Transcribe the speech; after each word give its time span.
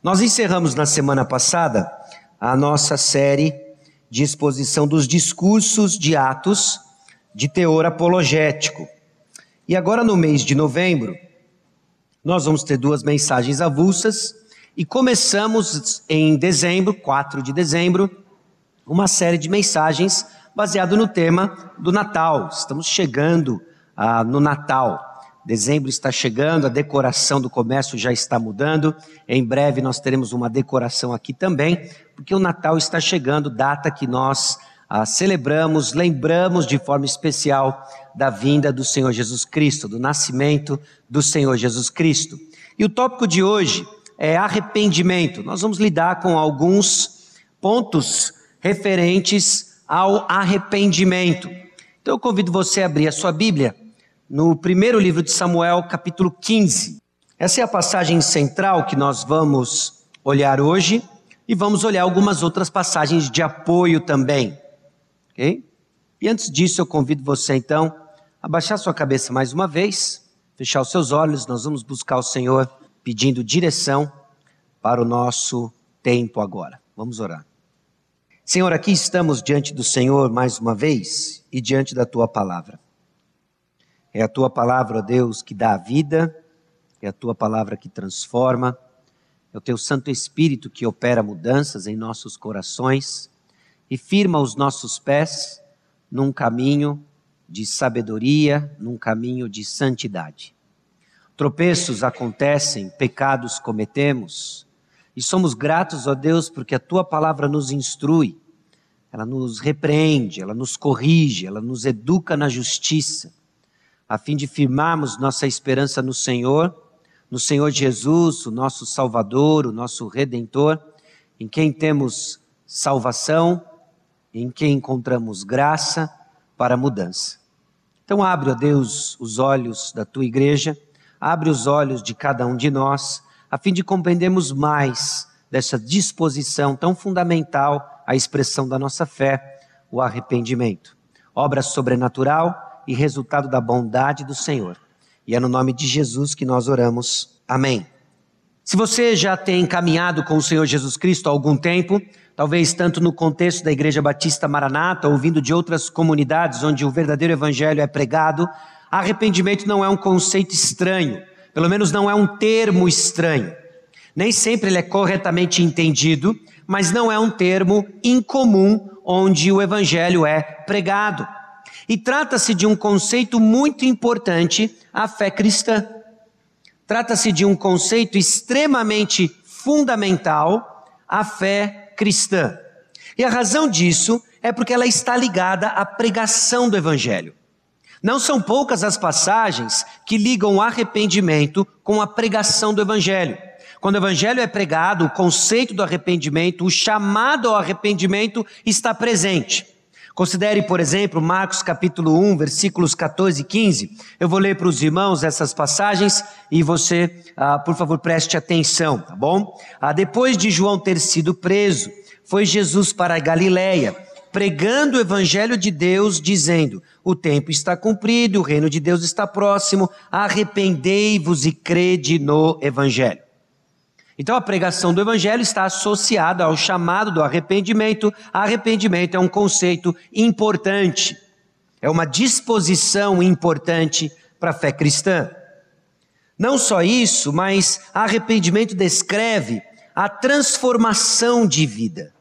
Nós 0.00 0.20
encerramos 0.20 0.76
na 0.76 0.86
semana 0.86 1.24
passada 1.24 1.90
a 2.40 2.56
nossa 2.56 2.96
série 2.96 3.52
de 4.08 4.22
exposição 4.22 4.86
dos 4.86 5.08
discursos 5.08 5.98
de 5.98 6.14
Atos 6.14 6.78
de 7.34 7.48
teor 7.48 7.84
apologético. 7.84 8.86
E 9.66 9.74
agora, 9.74 10.04
no 10.04 10.16
mês 10.16 10.42
de 10.42 10.54
novembro, 10.54 11.16
nós 12.24 12.44
vamos 12.44 12.62
ter 12.62 12.76
duas 12.76 13.02
mensagens 13.02 13.60
avulsas 13.60 14.36
e 14.76 14.84
começamos 14.84 16.04
em 16.08 16.36
dezembro, 16.36 16.94
4 16.94 17.42
de 17.42 17.52
dezembro, 17.52 18.08
uma 18.86 19.08
série 19.08 19.36
de 19.36 19.48
mensagens 19.48 20.24
baseado 20.54 20.96
no 20.96 21.08
tema 21.08 21.72
do 21.76 21.90
Natal. 21.90 22.48
Estamos 22.52 22.86
chegando 22.86 23.60
ah, 23.96 24.22
no 24.22 24.38
Natal. 24.38 25.07
Dezembro 25.48 25.88
está 25.88 26.12
chegando, 26.12 26.66
a 26.66 26.68
decoração 26.68 27.40
do 27.40 27.48
comércio 27.48 27.96
já 27.96 28.12
está 28.12 28.38
mudando. 28.38 28.94
Em 29.26 29.42
breve 29.42 29.80
nós 29.80 29.98
teremos 29.98 30.34
uma 30.34 30.46
decoração 30.46 31.10
aqui 31.10 31.32
também, 31.32 31.88
porque 32.14 32.34
o 32.34 32.38
Natal 32.38 32.76
está 32.76 33.00
chegando, 33.00 33.48
data 33.48 33.90
que 33.90 34.06
nós 34.06 34.58
ah, 34.86 35.06
celebramos, 35.06 35.94
lembramos 35.94 36.66
de 36.66 36.78
forma 36.78 37.06
especial 37.06 37.82
da 38.14 38.28
vinda 38.28 38.70
do 38.70 38.84
Senhor 38.84 39.10
Jesus 39.10 39.46
Cristo, 39.46 39.88
do 39.88 39.98
nascimento 39.98 40.78
do 41.08 41.22
Senhor 41.22 41.56
Jesus 41.56 41.88
Cristo. 41.88 42.38
E 42.78 42.84
o 42.84 42.88
tópico 42.90 43.26
de 43.26 43.42
hoje 43.42 43.88
é 44.18 44.36
arrependimento. 44.36 45.42
Nós 45.42 45.62
vamos 45.62 45.78
lidar 45.78 46.20
com 46.20 46.36
alguns 46.36 47.38
pontos 47.58 48.34
referentes 48.60 49.78
ao 49.88 50.30
arrependimento. 50.30 51.48
Então 52.02 52.16
eu 52.16 52.18
convido 52.18 52.52
você 52.52 52.82
a 52.82 52.86
abrir 52.86 53.08
a 53.08 53.12
sua 53.12 53.32
Bíblia 53.32 53.74
no 54.28 54.54
primeiro 54.54 55.00
livro 55.00 55.22
de 55.22 55.30
Samuel, 55.30 55.84
capítulo 55.84 56.30
15. 56.30 57.00
Essa 57.38 57.60
é 57.60 57.64
a 57.64 57.68
passagem 57.68 58.20
central 58.20 58.84
que 58.84 58.94
nós 58.94 59.24
vamos 59.24 60.04
olhar 60.22 60.60
hoje 60.60 61.02
e 61.46 61.54
vamos 61.54 61.82
olhar 61.82 62.02
algumas 62.02 62.42
outras 62.42 62.68
passagens 62.68 63.30
de 63.30 63.40
apoio 63.40 64.00
também. 64.00 64.58
Ok? 65.30 65.64
E 66.20 66.28
antes 66.28 66.50
disso, 66.50 66.80
eu 66.80 66.86
convido 66.86 67.24
você 67.24 67.54
então 67.54 67.94
a 68.42 68.48
baixar 68.48 68.76
sua 68.76 68.92
cabeça 68.92 69.32
mais 69.32 69.52
uma 69.52 69.66
vez, 69.66 70.28
fechar 70.56 70.82
os 70.82 70.90
seus 70.90 71.10
olhos, 71.10 71.46
nós 71.46 71.64
vamos 71.64 71.82
buscar 71.82 72.18
o 72.18 72.22
Senhor 72.22 72.70
pedindo 73.02 73.42
direção 73.42 74.12
para 74.82 75.00
o 75.00 75.04
nosso 75.04 75.72
tempo 76.02 76.40
agora. 76.40 76.80
Vamos 76.94 77.18
orar. 77.18 77.46
Senhor, 78.44 78.72
aqui 78.72 78.92
estamos 78.92 79.42
diante 79.42 79.72
do 79.72 79.84
Senhor 79.84 80.30
mais 80.30 80.58
uma 80.58 80.74
vez 80.74 81.44
e 81.50 81.60
diante 81.60 81.94
da 81.94 82.04
tua 82.04 82.28
palavra. 82.28 82.78
É 84.18 84.22
a 84.22 84.28
tua 84.28 84.50
palavra, 84.50 84.98
ó 84.98 85.00
Deus, 85.00 85.42
que 85.42 85.54
dá 85.54 85.74
a 85.74 85.78
vida, 85.78 86.36
é 87.00 87.06
a 87.06 87.12
tua 87.12 87.36
palavra 87.36 87.76
que 87.76 87.88
transforma, 87.88 88.76
é 89.54 89.56
o 89.56 89.60
teu 89.60 89.78
Santo 89.78 90.10
Espírito 90.10 90.68
que 90.68 90.84
opera 90.84 91.22
mudanças 91.22 91.86
em 91.86 91.94
nossos 91.94 92.36
corações 92.36 93.30
e 93.88 93.96
firma 93.96 94.40
os 94.40 94.56
nossos 94.56 94.98
pés 94.98 95.62
num 96.10 96.32
caminho 96.32 97.00
de 97.48 97.64
sabedoria, 97.64 98.74
num 98.76 98.98
caminho 98.98 99.48
de 99.48 99.64
santidade. 99.64 100.52
Tropeços 101.36 102.02
acontecem, 102.02 102.90
pecados 102.98 103.60
cometemos, 103.60 104.66
e 105.14 105.22
somos 105.22 105.54
gratos, 105.54 106.08
ó 106.08 106.14
Deus, 106.16 106.50
porque 106.50 106.74
a 106.74 106.80
tua 106.80 107.04
palavra 107.04 107.46
nos 107.46 107.70
instrui, 107.70 108.36
ela 109.12 109.24
nos 109.24 109.60
repreende, 109.60 110.42
ela 110.42 110.54
nos 110.54 110.76
corrige, 110.76 111.46
ela 111.46 111.60
nos 111.60 111.84
educa 111.84 112.36
na 112.36 112.48
justiça 112.48 113.37
a 114.08 114.16
fim 114.16 114.34
de 114.34 114.46
firmarmos 114.46 115.18
nossa 115.18 115.46
esperança 115.46 116.00
no 116.00 116.14
Senhor, 116.14 116.74
no 117.30 117.38
Senhor 117.38 117.70
Jesus, 117.70 118.46
o 118.46 118.50
nosso 118.50 118.86
Salvador, 118.86 119.66
o 119.66 119.72
nosso 119.72 120.08
Redentor, 120.08 120.80
em 121.38 121.46
quem 121.46 121.70
temos 121.70 122.40
salvação, 122.66 123.62
em 124.32 124.50
quem 124.50 124.72
encontramos 124.72 125.44
graça 125.44 126.10
para 126.56 126.76
mudança. 126.76 127.38
Então, 128.04 128.22
abre, 128.22 128.50
ó 128.50 128.54
Deus, 128.54 129.18
os 129.20 129.38
olhos 129.38 129.92
da 129.92 130.06
tua 130.06 130.24
igreja, 130.24 130.76
abre 131.20 131.50
os 131.50 131.66
olhos 131.66 132.02
de 132.02 132.14
cada 132.14 132.46
um 132.46 132.56
de 132.56 132.70
nós, 132.70 133.22
a 133.50 133.58
fim 133.58 133.72
de 133.72 133.84
compreendermos 133.84 134.52
mais 134.52 135.28
dessa 135.50 135.78
disposição 135.78 136.74
tão 136.74 136.94
fundamental 136.94 138.02
à 138.06 138.16
expressão 138.16 138.66
da 138.66 138.78
nossa 138.78 139.04
fé, 139.04 139.60
o 139.90 140.00
arrependimento. 140.00 140.96
Obra 141.34 141.60
sobrenatural 141.60 142.67
e 142.88 142.94
resultado 142.94 143.50
da 143.50 143.60
bondade 143.60 144.24
do 144.24 144.34
Senhor. 144.34 144.78
E 145.26 145.36
é 145.36 145.40
no 145.40 145.48
nome 145.48 145.74
de 145.74 145.86
Jesus 145.86 146.34
que 146.34 146.46
nós 146.46 146.68
oramos. 146.68 147.38
Amém. 147.46 147.86
Se 148.64 148.76
você 148.76 149.14
já 149.14 149.36
tem 149.36 149.66
caminhado 149.66 150.24
com 150.24 150.38
o 150.38 150.42
Senhor 150.42 150.64
Jesus 150.64 150.96
Cristo 150.96 151.28
há 151.28 151.30
algum 151.30 151.54
tempo, 151.54 152.00
talvez 152.34 152.72
tanto 152.72 152.98
no 152.98 153.12
contexto 153.12 153.62
da 153.62 153.70
Igreja 153.70 154.00
Batista 154.00 154.48
Maranata, 154.48 155.06
ouvindo 155.06 155.42
de 155.42 155.52
outras 155.52 155.90
comunidades 155.90 156.64
onde 156.64 156.82
o 156.82 156.90
verdadeiro 156.90 157.34
evangelho 157.34 157.82
é 157.82 157.86
pregado, 157.86 158.48
arrependimento 158.90 159.66
não 159.66 159.84
é 159.84 159.88
um 159.88 159.96
conceito 159.96 160.54
estranho, 160.54 161.22
pelo 161.52 161.68
menos 161.68 161.92
não 161.92 162.08
é 162.08 162.14
um 162.14 162.26
termo 162.38 162.88
estranho. 162.88 163.54
Nem 164.16 164.32
sempre 164.32 164.70
ele 164.70 164.78
é 164.78 164.82
corretamente 164.82 165.62
entendido, 165.62 166.34
mas 166.66 166.90
não 166.90 167.12
é 167.12 167.18
um 167.18 167.30
termo 167.30 167.86
incomum 168.02 168.88
onde 169.04 169.52
o 169.52 169.60
evangelho 169.60 170.24
é 170.24 170.42
pregado. 170.42 171.26
E 171.88 171.96
trata-se 171.96 172.54
de 172.54 172.66
um 172.66 172.76
conceito 172.76 173.40
muito 173.40 173.84
importante, 173.84 174.76
a 174.92 175.08
fé 175.08 175.30
cristã. 175.30 175.88
Trata-se 176.86 177.32
de 177.32 177.44
um 177.44 177.56
conceito 177.56 178.18
extremamente 178.18 179.28
fundamental, 179.44 180.86
a 181.08 181.24
fé 181.24 181.92
cristã. 181.96 182.58
E 183.16 183.24
a 183.24 183.28
razão 183.28 183.68
disso 183.68 184.22
é 184.42 184.52
porque 184.52 184.72
ela 184.72 184.86
está 184.86 185.16
ligada 185.16 185.68
à 185.68 185.84
pregação 185.84 186.68
do 186.68 186.76
Evangelho. 186.76 187.34
Não 188.02 188.20
são 188.20 188.40
poucas 188.40 188.84
as 188.84 188.96
passagens 188.96 189.84
que 190.06 190.16
ligam 190.16 190.56
o 190.56 190.62
arrependimento 190.62 191.66
com 191.82 192.00
a 192.00 192.06
pregação 192.06 192.72
do 192.72 192.82
Evangelho. 192.82 193.36
Quando 193.80 193.94
o 193.94 193.98
Evangelho 193.98 194.40
é 194.40 194.46
pregado, 194.46 195.06
o 195.06 195.10
conceito 195.10 195.74
do 195.74 195.82
arrependimento, 195.82 196.64
o 196.64 196.70
chamado 196.70 197.48
ao 197.48 197.56
arrependimento 197.56 198.46
está 198.64 198.94
presente. 198.94 199.66
Considere, 200.18 200.62
por 200.62 200.80
exemplo, 200.80 201.22
Marcos 201.22 201.62
capítulo 201.62 202.18
1, 202.18 202.36
versículos 202.38 202.92
14 202.92 203.40
e 203.40 203.44
15. 203.44 203.90
Eu 204.18 204.28
vou 204.28 204.40
ler 204.40 204.56
para 204.56 204.66
os 204.66 204.82
irmãos 204.82 205.22
essas 205.22 205.54
passagens 205.54 206.24
e 206.50 206.60
você, 206.60 207.22
ah, 207.36 207.56
por 207.56 207.76
favor, 207.76 208.00
preste 208.00 208.36
atenção, 208.36 208.98
tá 208.98 209.14
bom? 209.14 209.56
Ah, 209.80 209.92
depois 209.92 210.36
de 210.36 210.50
João 210.50 210.76
ter 210.76 210.98
sido 210.98 211.32
preso, 211.32 211.88
foi 212.24 212.44
Jesus 212.44 212.92
para 212.92 213.14
a 213.14 213.20
Galiléia, 213.20 213.94
pregando 214.32 214.98
o 214.98 215.00
evangelho 215.00 215.56
de 215.56 215.70
Deus, 215.70 216.20
dizendo: 216.20 216.82
O 217.04 217.14
tempo 217.14 217.52
está 217.52 217.76
cumprido, 217.76 218.40
o 218.40 218.42
reino 218.42 218.68
de 218.68 218.80
Deus 218.80 219.04
está 219.04 219.24
próximo, 219.24 219.88
arrependei-vos 220.10 221.46
e 221.46 221.52
crede 221.52 222.18
no 222.18 222.58
evangelho. 222.60 223.27
Então 224.18 224.34
a 224.34 224.40
pregação 224.40 224.92
do 224.92 225.00
evangelho 225.00 225.42
está 225.42 225.64
associada 225.64 226.42
ao 226.42 226.56
chamado 226.56 227.12
do 227.12 227.22
arrependimento. 227.22 228.12
Arrependimento 228.32 229.14
é 229.14 229.20
um 229.20 229.28
conceito 229.28 229.94
importante, 230.12 231.16
é 231.80 231.88
uma 231.88 232.04
disposição 232.04 233.22
importante 233.22 234.10
para 234.40 234.50
a 234.50 234.54
fé 234.54 234.72
cristã. 234.72 235.30
Não 236.36 236.58
só 236.58 236.82
isso, 236.82 237.32
mas 237.32 237.80
arrependimento 237.94 238.74
descreve 238.74 239.62
a 239.94 240.08
transformação 240.08 241.46
de 241.46 241.64
vida. 241.64 242.12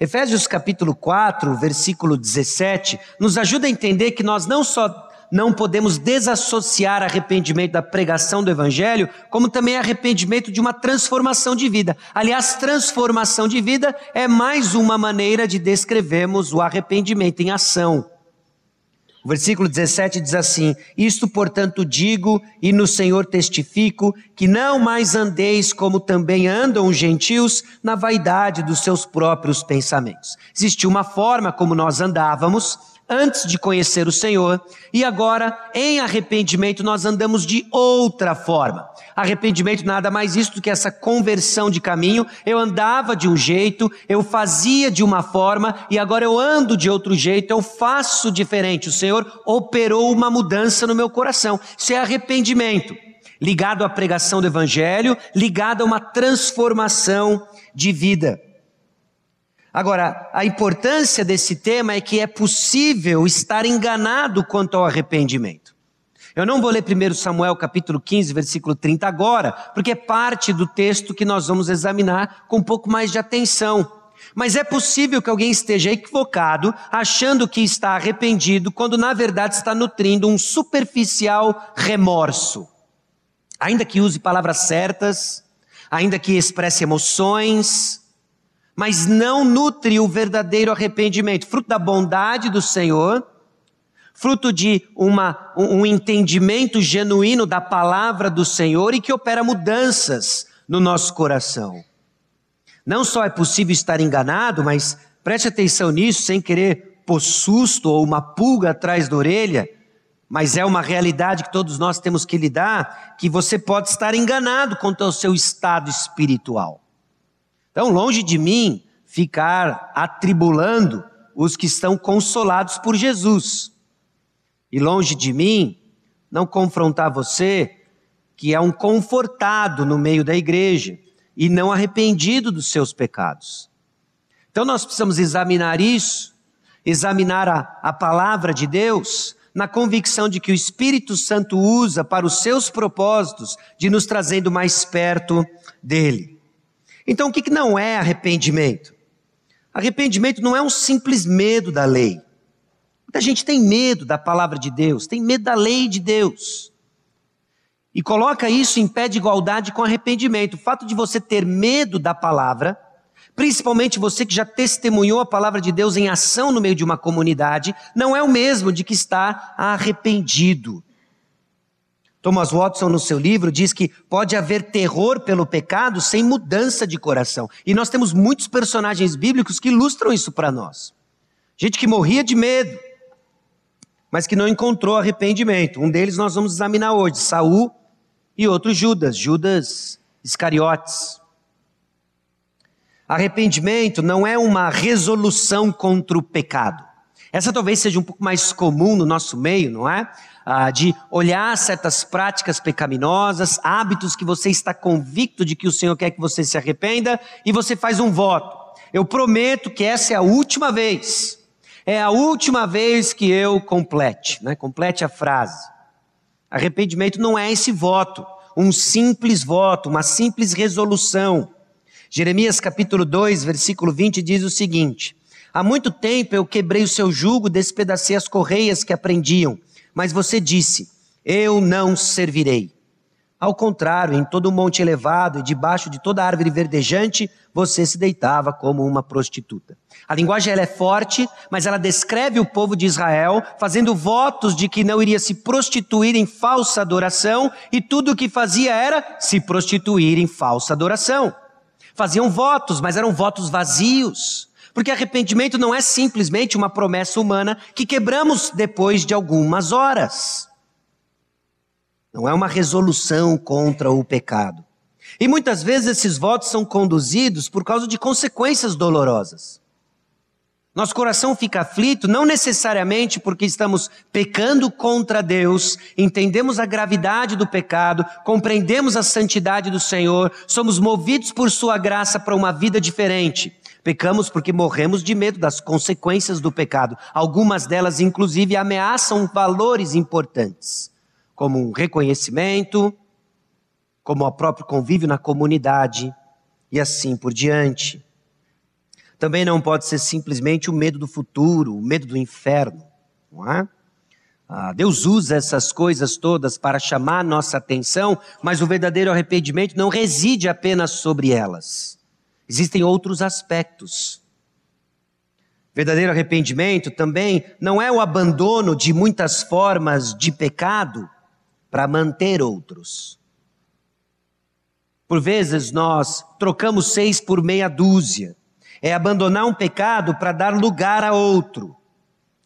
Efésios 0.00 0.46
capítulo 0.46 0.94
4, 0.94 1.54
versículo 1.56 2.16
17, 2.16 2.98
nos 3.18 3.36
ajuda 3.36 3.66
a 3.66 3.70
entender 3.70 4.12
que 4.12 4.22
nós 4.22 4.46
não 4.46 4.62
só 4.62 5.07
não 5.30 5.52
podemos 5.52 5.98
desassociar 5.98 7.02
arrependimento 7.02 7.72
da 7.72 7.82
pregação 7.82 8.42
do 8.42 8.50
Evangelho, 8.50 9.08
como 9.30 9.48
também 9.48 9.76
arrependimento 9.76 10.50
de 10.50 10.60
uma 10.60 10.72
transformação 10.72 11.54
de 11.54 11.68
vida. 11.68 11.96
Aliás, 12.14 12.54
transformação 12.54 13.46
de 13.46 13.60
vida 13.60 13.94
é 14.14 14.26
mais 14.26 14.74
uma 14.74 14.96
maneira 14.96 15.46
de 15.46 15.58
descrevermos 15.58 16.52
o 16.52 16.60
arrependimento 16.60 17.40
em 17.40 17.50
ação. 17.50 18.06
O 19.24 19.28
versículo 19.28 19.68
17 19.68 20.20
diz 20.20 20.34
assim: 20.34 20.74
Isto, 20.96 21.28
portanto, 21.28 21.84
digo 21.84 22.40
e 22.62 22.72
no 22.72 22.86
Senhor 22.86 23.26
testifico, 23.26 24.14
que 24.34 24.48
não 24.48 24.78
mais 24.78 25.14
andeis 25.14 25.72
como 25.72 26.00
também 26.00 26.46
andam 26.46 26.86
os 26.86 26.96
gentios 26.96 27.62
na 27.82 27.94
vaidade 27.94 28.62
dos 28.62 28.80
seus 28.80 29.04
próprios 29.04 29.62
pensamentos. 29.62 30.36
Existia 30.56 30.88
uma 30.88 31.04
forma 31.04 31.52
como 31.52 31.74
nós 31.74 32.00
andávamos, 32.00 32.78
antes 33.08 33.46
de 33.46 33.58
conhecer 33.58 34.06
o 34.06 34.12
Senhor, 34.12 34.60
e 34.92 35.04
agora, 35.04 35.56
em 35.74 36.00
arrependimento, 36.00 36.82
nós 36.82 37.04
andamos 37.04 37.46
de 37.46 37.66
outra 37.70 38.34
forma. 38.34 38.88
Arrependimento 39.16 39.84
nada 39.84 40.10
mais 40.10 40.36
isso 40.36 40.54
do 40.54 40.62
que 40.62 40.70
essa 40.70 40.92
conversão 40.92 41.70
de 41.70 41.80
caminho. 41.80 42.26
Eu 42.46 42.58
andava 42.58 43.16
de 43.16 43.28
um 43.28 43.36
jeito, 43.36 43.90
eu 44.08 44.22
fazia 44.22 44.90
de 44.90 45.02
uma 45.02 45.22
forma, 45.22 45.74
e 45.90 45.98
agora 45.98 46.24
eu 46.24 46.38
ando 46.38 46.76
de 46.76 46.88
outro 46.88 47.14
jeito, 47.14 47.50
eu 47.50 47.62
faço 47.62 48.30
diferente. 48.30 48.88
O 48.88 48.92
Senhor 48.92 49.40
operou 49.44 50.12
uma 50.12 50.30
mudança 50.30 50.86
no 50.86 50.94
meu 50.94 51.10
coração. 51.10 51.58
Isso 51.76 51.92
é 51.92 51.98
arrependimento. 51.98 52.94
ligado 53.40 53.84
à 53.84 53.88
pregação 53.88 54.40
do 54.40 54.46
Evangelho, 54.46 55.16
ligado 55.34 55.82
a 55.82 55.84
uma 55.84 56.00
transformação 56.00 57.46
de 57.74 57.92
vida. 57.92 58.40
Agora, 59.78 60.28
a 60.32 60.44
importância 60.44 61.24
desse 61.24 61.54
tema 61.54 61.92
é 61.92 62.00
que 62.00 62.18
é 62.18 62.26
possível 62.26 63.24
estar 63.24 63.64
enganado 63.64 64.44
quanto 64.44 64.76
ao 64.76 64.84
arrependimento. 64.84 65.72
Eu 66.34 66.44
não 66.44 66.60
vou 66.60 66.68
ler 66.68 66.82
1 66.82 67.14
Samuel 67.14 67.54
capítulo 67.54 68.00
15, 68.00 68.32
versículo 68.32 68.74
30 68.74 69.06
agora, 69.06 69.52
porque 69.52 69.92
é 69.92 69.94
parte 69.94 70.52
do 70.52 70.66
texto 70.66 71.14
que 71.14 71.24
nós 71.24 71.46
vamos 71.46 71.68
examinar 71.68 72.46
com 72.48 72.56
um 72.56 72.62
pouco 72.62 72.90
mais 72.90 73.12
de 73.12 73.20
atenção. 73.20 73.88
Mas 74.34 74.56
é 74.56 74.64
possível 74.64 75.22
que 75.22 75.30
alguém 75.30 75.52
esteja 75.52 75.92
equivocado, 75.92 76.74
achando 76.90 77.46
que 77.46 77.60
está 77.60 77.90
arrependido, 77.90 78.72
quando 78.72 78.98
na 78.98 79.12
verdade 79.12 79.54
está 79.54 79.76
nutrindo 79.76 80.26
um 80.26 80.36
superficial 80.36 81.72
remorso. 81.76 82.66
Ainda 83.60 83.84
que 83.84 84.00
use 84.00 84.18
palavras 84.18 84.66
certas, 84.66 85.44
ainda 85.88 86.18
que 86.18 86.36
expresse 86.36 86.82
emoções, 86.82 88.07
mas 88.78 89.08
não 89.08 89.44
nutre 89.44 89.98
o 89.98 90.06
verdadeiro 90.06 90.70
arrependimento, 90.70 91.48
fruto 91.48 91.68
da 91.68 91.80
bondade 91.80 92.48
do 92.48 92.62
Senhor, 92.62 93.26
fruto 94.14 94.52
de 94.52 94.88
uma, 94.94 95.52
um 95.56 95.84
entendimento 95.84 96.80
genuíno 96.80 97.44
da 97.44 97.60
palavra 97.60 98.30
do 98.30 98.44
Senhor 98.44 98.94
e 98.94 99.00
que 99.00 99.12
opera 99.12 99.42
mudanças 99.42 100.46
no 100.68 100.78
nosso 100.78 101.12
coração. 101.14 101.82
Não 102.86 103.02
só 103.02 103.24
é 103.24 103.28
possível 103.28 103.72
estar 103.72 104.00
enganado, 104.00 104.62
mas 104.62 104.96
preste 105.24 105.48
atenção 105.48 105.90
nisso, 105.90 106.22
sem 106.22 106.40
querer 106.40 107.02
pôr 107.04 107.18
susto 107.18 107.90
ou 107.90 108.04
uma 108.04 108.22
pulga 108.22 108.70
atrás 108.70 109.08
da 109.08 109.16
orelha, 109.16 109.68
mas 110.28 110.56
é 110.56 110.64
uma 110.64 110.82
realidade 110.82 111.42
que 111.42 111.50
todos 111.50 111.80
nós 111.80 111.98
temos 111.98 112.24
que 112.24 112.38
lidar, 112.38 113.16
que 113.18 113.28
você 113.28 113.58
pode 113.58 113.88
estar 113.88 114.14
enganado 114.14 114.76
quanto 114.76 115.02
ao 115.02 115.10
seu 115.10 115.34
estado 115.34 115.90
espiritual. 115.90 116.80
Então, 117.78 117.90
longe 117.90 118.24
de 118.24 118.36
mim 118.38 118.82
ficar 119.06 119.92
atribulando 119.94 121.04
os 121.32 121.56
que 121.56 121.66
estão 121.66 121.96
consolados 121.96 122.76
por 122.76 122.96
Jesus. 122.96 123.70
E 124.72 124.80
longe 124.80 125.14
de 125.14 125.32
mim 125.32 125.78
não 126.28 126.44
confrontar 126.44 127.12
você, 127.12 127.84
que 128.36 128.52
é 128.52 128.58
um 128.58 128.72
confortado 128.72 129.86
no 129.86 129.96
meio 129.96 130.24
da 130.24 130.34
igreja 130.34 130.98
e 131.36 131.48
não 131.48 131.70
arrependido 131.70 132.50
dos 132.50 132.68
seus 132.68 132.92
pecados. 132.92 133.70
Então 134.50 134.64
nós 134.64 134.84
precisamos 134.84 135.20
examinar 135.20 135.80
isso, 135.80 136.34
examinar 136.84 137.48
a, 137.48 137.78
a 137.80 137.92
palavra 137.92 138.52
de 138.52 138.66
Deus, 138.66 139.36
na 139.54 139.68
convicção 139.68 140.28
de 140.28 140.40
que 140.40 140.50
o 140.50 140.54
Espírito 140.54 141.16
Santo 141.16 141.56
usa 141.56 142.02
para 142.02 142.26
os 142.26 142.42
seus 142.42 142.68
propósitos 142.68 143.56
de 143.78 143.88
nos 143.88 144.04
trazendo 144.04 144.50
mais 144.50 144.84
perto 144.84 145.46
dele. 145.80 146.37
Então, 147.10 147.30
o 147.30 147.32
que 147.32 147.50
não 147.50 147.78
é 147.78 147.96
arrependimento? 147.96 148.94
Arrependimento 149.72 150.42
não 150.42 150.54
é 150.54 150.60
um 150.60 150.68
simples 150.68 151.24
medo 151.24 151.72
da 151.72 151.86
lei. 151.86 152.20
Muita 153.06 153.18
gente 153.18 153.46
tem 153.46 153.58
medo 153.58 154.04
da 154.04 154.18
palavra 154.18 154.58
de 154.58 154.70
Deus, 154.70 155.06
tem 155.06 155.22
medo 155.22 155.44
da 155.44 155.54
lei 155.54 155.88
de 155.88 156.00
Deus. 156.00 156.70
E 157.94 158.02
coloca 158.02 158.50
isso 158.50 158.78
em 158.78 158.86
pé 158.86 159.08
de 159.08 159.16
igualdade 159.16 159.72
com 159.72 159.82
arrependimento. 159.82 160.54
O 160.54 160.58
fato 160.58 160.84
de 160.84 160.94
você 160.94 161.18
ter 161.18 161.46
medo 161.46 161.98
da 161.98 162.14
palavra, 162.14 162.78
principalmente 163.34 163.98
você 163.98 164.26
que 164.26 164.34
já 164.34 164.44
testemunhou 164.44 165.18
a 165.18 165.26
palavra 165.26 165.62
de 165.62 165.72
Deus 165.72 165.96
em 165.96 166.10
ação 166.10 166.52
no 166.52 166.60
meio 166.60 166.74
de 166.74 166.84
uma 166.84 166.98
comunidade, 166.98 167.74
não 167.96 168.14
é 168.14 168.22
o 168.22 168.28
mesmo 168.28 168.70
de 168.70 168.84
que 168.84 168.92
está 168.92 169.54
arrependido. 169.56 170.84
Thomas 172.20 172.50
Watson, 172.50 172.88
no 172.88 172.98
seu 172.98 173.18
livro, 173.18 173.52
diz 173.52 173.72
que 173.72 173.88
pode 173.88 174.34
haver 174.34 174.70
terror 174.70 175.20
pelo 175.20 175.46
pecado 175.46 176.00
sem 176.00 176.22
mudança 176.22 176.86
de 176.86 176.98
coração. 176.98 177.48
E 177.64 177.72
nós 177.72 177.88
temos 177.88 178.12
muitos 178.12 178.48
personagens 178.48 179.14
bíblicos 179.14 179.60
que 179.60 179.68
ilustram 179.68 180.12
isso 180.12 180.32
para 180.32 180.50
nós. 180.50 180.92
Gente 181.56 181.78
que 181.78 181.86
morria 181.86 182.24
de 182.24 182.34
medo, 182.34 182.78
mas 184.10 184.26
que 184.26 184.36
não 184.36 184.48
encontrou 184.48 184.96
arrependimento. 184.96 185.80
Um 185.80 185.90
deles 185.90 186.16
nós 186.16 186.34
vamos 186.34 186.54
examinar 186.54 186.92
hoje, 186.92 187.18
Saul 187.18 187.70
e 188.36 188.48
outro 188.48 188.72
Judas, 188.72 189.16
Judas 189.16 190.00
Iscariotes. 190.24 191.20
Arrependimento 193.08 194.02
não 194.02 194.26
é 194.26 194.36
uma 194.36 194.70
resolução 194.70 195.72
contra 195.72 196.18
o 196.18 196.22
pecado. 196.22 196.87
Essa 197.32 197.52
talvez 197.52 197.78
seja 197.78 197.98
um 197.98 198.02
pouco 198.02 198.22
mais 198.22 198.52
comum 198.52 198.96
no 198.96 199.04
nosso 199.04 199.36
meio, 199.36 199.70
não 199.70 199.88
é? 199.88 200.10
ah, 200.50 200.70
de 200.70 200.94
olhar 201.10 201.54
certas 201.58 202.04
práticas 202.04 202.58
pecaminosas, 202.58 203.60
hábitos 203.62 204.16
que 204.16 204.24
você 204.24 204.48
está 204.48 204.72
convicto 204.72 205.44
de 205.44 205.54
que 205.54 205.68
o 205.68 205.72
Senhor 205.72 205.94
quer 205.94 206.10
que 206.10 206.18
você 206.18 206.42
se 206.42 206.56
arrependa, 206.56 207.20
e 207.44 207.52
você 207.52 207.76
faz 207.76 208.00
um 208.00 208.10
voto. 208.10 208.56
Eu 208.90 209.04
prometo 209.04 209.68
que 209.68 209.84
essa 209.84 210.14
é 210.14 210.16
a 210.16 210.22
última 210.22 210.72
vez. 210.72 211.38
É 211.84 212.00
a 212.00 212.08
última 212.08 212.66
vez 212.66 213.12
que 213.12 213.30
eu 213.30 213.60
complete, 213.60 214.42
né? 214.42 214.56
complete 214.56 215.04
a 215.04 215.08
frase. 215.10 215.68
Arrependimento 216.50 217.20
não 217.20 217.38
é 217.38 217.52
esse 217.52 217.70
voto, 217.70 218.24
um 218.56 218.72
simples 218.72 219.44
voto, 219.44 219.90
uma 219.90 220.02
simples 220.02 220.54
resolução. 220.54 221.50
Jeremias 222.08 222.58
capítulo 222.58 223.04
2, 223.04 223.44
versículo 223.44 223.92
20 223.92 224.22
diz 224.22 224.42
o 224.42 224.48
seguinte: 224.48 225.14
Há 225.52 225.62
muito 225.62 225.90
tempo 225.90 226.34
eu 226.34 226.46
quebrei 226.46 226.82
o 226.82 226.88
seu 226.88 227.10
jugo, 227.10 227.48
despedacei 227.48 228.16
as 228.16 228.28
correias 228.28 228.84
que 228.84 228.92
aprendiam. 228.92 229.58
Mas 229.94 230.12
você 230.12 230.40
disse: 230.40 230.88
Eu 231.24 231.60
não 231.60 231.96
servirei. 231.96 232.72
Ao 233.40 233.54
contrário, 233.54 234.18
em 234.18 234.24
todo 234.24 234.50
monte 234.50 234.82
elevado 234.82 235.38
e 235.38 235.42
debaixo 235.42 235.88
de 235.88 236.02
toda 236.02 236.24
árvore 236.24 236.50
verdejante, 236.50 237.30
você 237.54 237.86
se 237.86 237.96
deitava 237.96 238.52
como 238.52 238.84
uma 238.84 239.00
prostituta. 239.00 239.78
A 240.08 240.14
linguagem 240.14 240.52
ela 240.52 240.62
é 240.62 240.66
forte, 240.66 241.28
mas 241.48 241.64
ela 241.64 241.78
descreve 241.78 242.40
o 242.40 242.46
povo 242.46 242.74
de 242.74 242.84
Israel 242.84 243.40
fazendo 243.56 243.94
votos 243.94 244.56
de 244.56 244.68
que 244.68 244.82
não 244.82 245.00
iria 245.00 245.20
se 245.20 245.34
prostituir 245.34 246.16
em 246.16 246.26
falsa 246.26 246.80
adoração 246.80 247.50
e 247.70 247.80
tudo 247.80 248.10
o 248.10 248.16
que 248.16 248.28
fazia 248.28 248.74
era 248.74 249.16
se 249.20 249.40
prostituir 249.40 250.18
em 250.18 250.26
falsa 250.26 250.72
adoração. 250.72 251.32
Faziam 251.94 252.28
votos, 252.28 252.80
mas 252.80 252.96
eram 252.96 253.12
votos 253.12 253.48
vazios. 253.48 254.47
Porque 254.78 254.92
arrependimento 254.92 255.58
não 255.58 255.74
é 255.74 255.80
simplesmente 255.80 256.56
uma 256.56 256.70
promessa 256.70 257.18
humana 257.18 257.58
que 257.74 257.84
quebramos 257.84 258.52
depois 258.54 259.04
de 259.04 259.12
algumas 259.12 259.72
horas. 259.72 260.48
Não 262.14 262.28
é 262.28 262.32
uma 262.32 262.46
resolução 262.46 263.36
contra 263.36 263.90
o 263.90 264.04
pecado. 264.04 264.64
E 265.18 265.26
muitas 265.26 265.64
vezes 265.64 265.88
esses 265.98 266.16
votos 266.16 266.46
são 266.46 266.64
conduzidos 266.64 267.48
por 267.48 267.64
causa 267.64 267.88
de 267.88 267.98
consequências 267.98 268.76
dolorosas. 268.76 269.60
Nosso 270.72 270.94
coração 270.94 271.34
fica 271.34 271.62
aflito 271.62 272.06
não 272.06 272.24
necessariamente 272.24 273.18
porque 273.18 273.44
estamos 273.44 273.90
pecando 274.12 274.70
contra 274.70 275.24
Deus, 275.24 275.76
entendemos 275.96 276.60
a 276.60 276.66
gravidade 276.66 277.34
do 277.34 277.48
pecado, 277.48 278.06
compreendemos 278.24 278.96
a 278.96 279.02
santidade 279.02 279.72
do 279.72 279.80
Senhor, 279.80 280.30
somos 280.46 280.78
movidos 280.78 281.32
por 281.32 281.50
Sua 281.50 281.76
graça 281.78 282.20
para 282.20 282.36
uma 282.36 282.52
vida 282.52 282.80
diferente. 282.80 283.58
Pecamos 283.82 284.28
porque 284.28 284.52
morremos 284.52 285.02
de 285.02 285.14
medo 285.14 285.38
das 285.38 285.60
consequências 285.60 286.40
do 286.40 286.52
pecado. 286.52 286.96
Algumas 287.14 287.66
delas, 287.66 288.00
inclusive, 288.00 288.56
ameaçam 288.56 289.26
valores 289.32 289.94
importantes, 289.94 290.90
como 291.34 291.58
um 291.58 291.72
reconhecimento, 291.72 292.92
como 294.02 294.24
o 294.24 294.32
próprio 294.32 294.66
convívio 294.66 295.06
na 295.06 295.18
comunidade 295.18 296.14
e 296.70 296.80
assim 296.80 297.16
por 297.16 297.32
diante. 297.32 298.04
Também 299.18 299.44
não 299.44 299.60
pode 299.60 299.84
ser 299.84 299.98
simplesmente 299.98 300.70
o 300.70 300.72
medo 300.72 300.98
do 300.98 301.06
futuro, 301.06 301.76
o 301.76 301.82
medo 301.82 302.06
do 302.06 302.16
inferno, 302.16 302.84
não 303.30 303.50
é? 303.50 303.68
Ah, 304.48 304.72
Deus 304.72 305.04
usa 305.04 305.36
essas 305.36 305.72
coisas 305.72 306.16
todas 306.16 306.56
para 306.56 306.78
chamar 306.78 307.22
nossa 307.22 307.58
atenção, 307.58 308.18
mas 308.42 308.62
o 308.62 308.66
verdadeiro 308.66 309.10
arrependimento 309.10 309.76
não 309.76 309.90
reside 309.90 310.48
apenas 310.48 310.92
sobre 310.92 311.32
elas. 311.32 311.97
Existem 312.48 312.82
outros 312.82 313.20
aspectos. 313.20 314.22
Verdadeiro 315.74 316.10
arrependimento 316.10 316.90
também 316.90 317.44
não 317.60 317.80
é 317.80 317.92
o 317.92 318.00
abandono 318.00 318.74
de 318.74 318.92
muitas 318.92 319.42
formas 319.42 320.14
de 320.14 320.32
pecado 320.32 321.08
para 321.70 321.86
manter 321.86 322.42
outros. 322.42 323.18
Por 325.06 325.20
vezes 325.20 325.70
nós 325.70 326.24
trocamos 326.38 326.92
seis 326.92 327.20
por 327.20 327.42
meia 327.42 327.68
dúzia. 327.68 328.36
É 328.80 328.92
abandonar 328.92 329.44
um 329.46 329.54
pecado 329.54 330.14
para 330.16 330.32
dar 330.32 330.54
lugar 330.54 331.04
a 331.04 331.12
outro. 331.12 331.76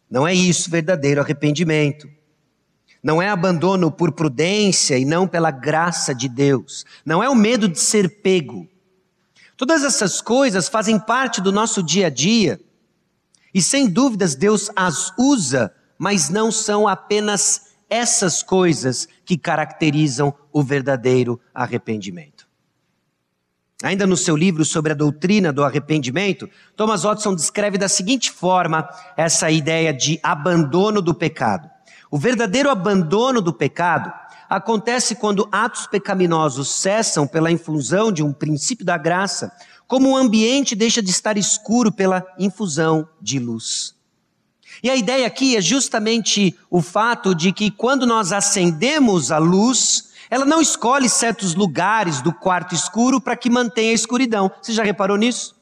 Não 0.09 0.27
é 0.27 0.33
isso 0.33 0.69
verdadeiro 0.69 1.21
arrependimento. 1.21 2.07
Não 3.01 3.21
é 3.21 3.29
abandono 3.29 3.91
por 3.91 4.13
prudência 4.13 4.97
e 4.97 5.05
não 5.05 5.27
pela 5.27 5.51
graça 5.51 6.13
de 6.15 6.29
Deus. 6.29 6.85
Não 7.05 7.21
é 7.21 7.27
o 7.27 7.35
medo 7.35 7.67
de 7.67 7.79
ser 7.79 8.21
pego. 8.21 8.67
Todas 9.65 9.85
essas 9.85 10.19
coisas 10.19 10.67
fazem 10.67 10.99
parte 10.99 11.39
do 11.39 11.49
nosso 11.49 11.81
dia 11.81 12.07
a 12.07 12.09
dia 12.09 12.59
e 13.53 13.61
sem 13.61 13.87
dúvidas 13.87 14.35
Deus 14.35 14.69
as 14.75 15.13
usa, 15.17 15.73
mas 15.97 16.27
não 16.27 16.51
são 16.51 16.85
apenas 16.85 17.67
essas 17.89 18.43
coisas 18.43 19.07
que 19.23 19.37
caracterizam 19.37 20.35
o 20.51 20.61
verdadeiro 20.61 21.39
arrependimento. 21.53 22.45
Ainda 23.81 24.05
no 24.05 24.17
seu 24.17 24.35
livro 24.35 24.65
sobre 24.65 24.91
a 24.91 24.95
doutrina 24.95 25.53
do 25.53 25.63
arrependimento, 25.63 26.49
Thomas 26.75 27.03
Watson 27.03 27.33
descreve 27.33 27.77
da 27.77 27.87
seguinte 27.87 28.31
forma 28.31 28.85
essa 29.15 29.49
ideia 29.49 29.93
de 29.93 30.19
abandono 30.21 31.01
do 31.01 31.15
pecado. 31.15 31.71
O 32.13 32.17
verdadeiro 32.19 32.69
abandono 32.69 33.41
do 33.41 33.51
pecado 33.51 34.13
acontece 34.47 35.15
quando 35.15 35.49
atos 35.51 35.87
pecaminosos 35.87 36.69
cessam 36.69 37.25
pela 37.25 37.51
infusão 37.51 38.11
de 38.11 38.21
um 38.21 38.31
princípio 38.31 38.85
da 38.85 38.99
graça, 38.99 39.51
como 39.87 40.11
o 40.11 40.15
ambiente 40.15 40.75
deixa 40.75 41.01
de 41.01 41.09
estar 41.09 41.39
escuro 41.39 41.91
pela 41.91 42.23
infusão 42.37 43.09
de 43.19 43.39
luz. 43.39 43.95
E 44.83 44.91
a 44.91 44.95
ideia 44.95 45.25
aqui 45.25 45.57
é 45.57 45.61
justamente 45.61 46.55
o 46.69 46.83
fato 46.83 47.33
de 47.33 47.51
que 47.51 47.71
quando 47.71 48.05
nós 48.05 48.31
acendemos 48.31 49.31
a 49.31 49.39
luz, 49.39 50.11
ela 50.29 50.45
não 50.45 50.61
escolhe 50.61 51.09
certos 51.09 51.55
lugares 51.55 52.21
do 52.21 52.31
quarto 52.31 52.75
escuro 52.75 53.19
para 53.19 53.35
que 53.35 53.49
mantenha 53.49 53.89
a 53.89 53.95
escuridão. 53.95 54.51
Você 54.61 54.71
já 54.71 54.83
reparou 54.83 55.17
nisso? 55.17 55.55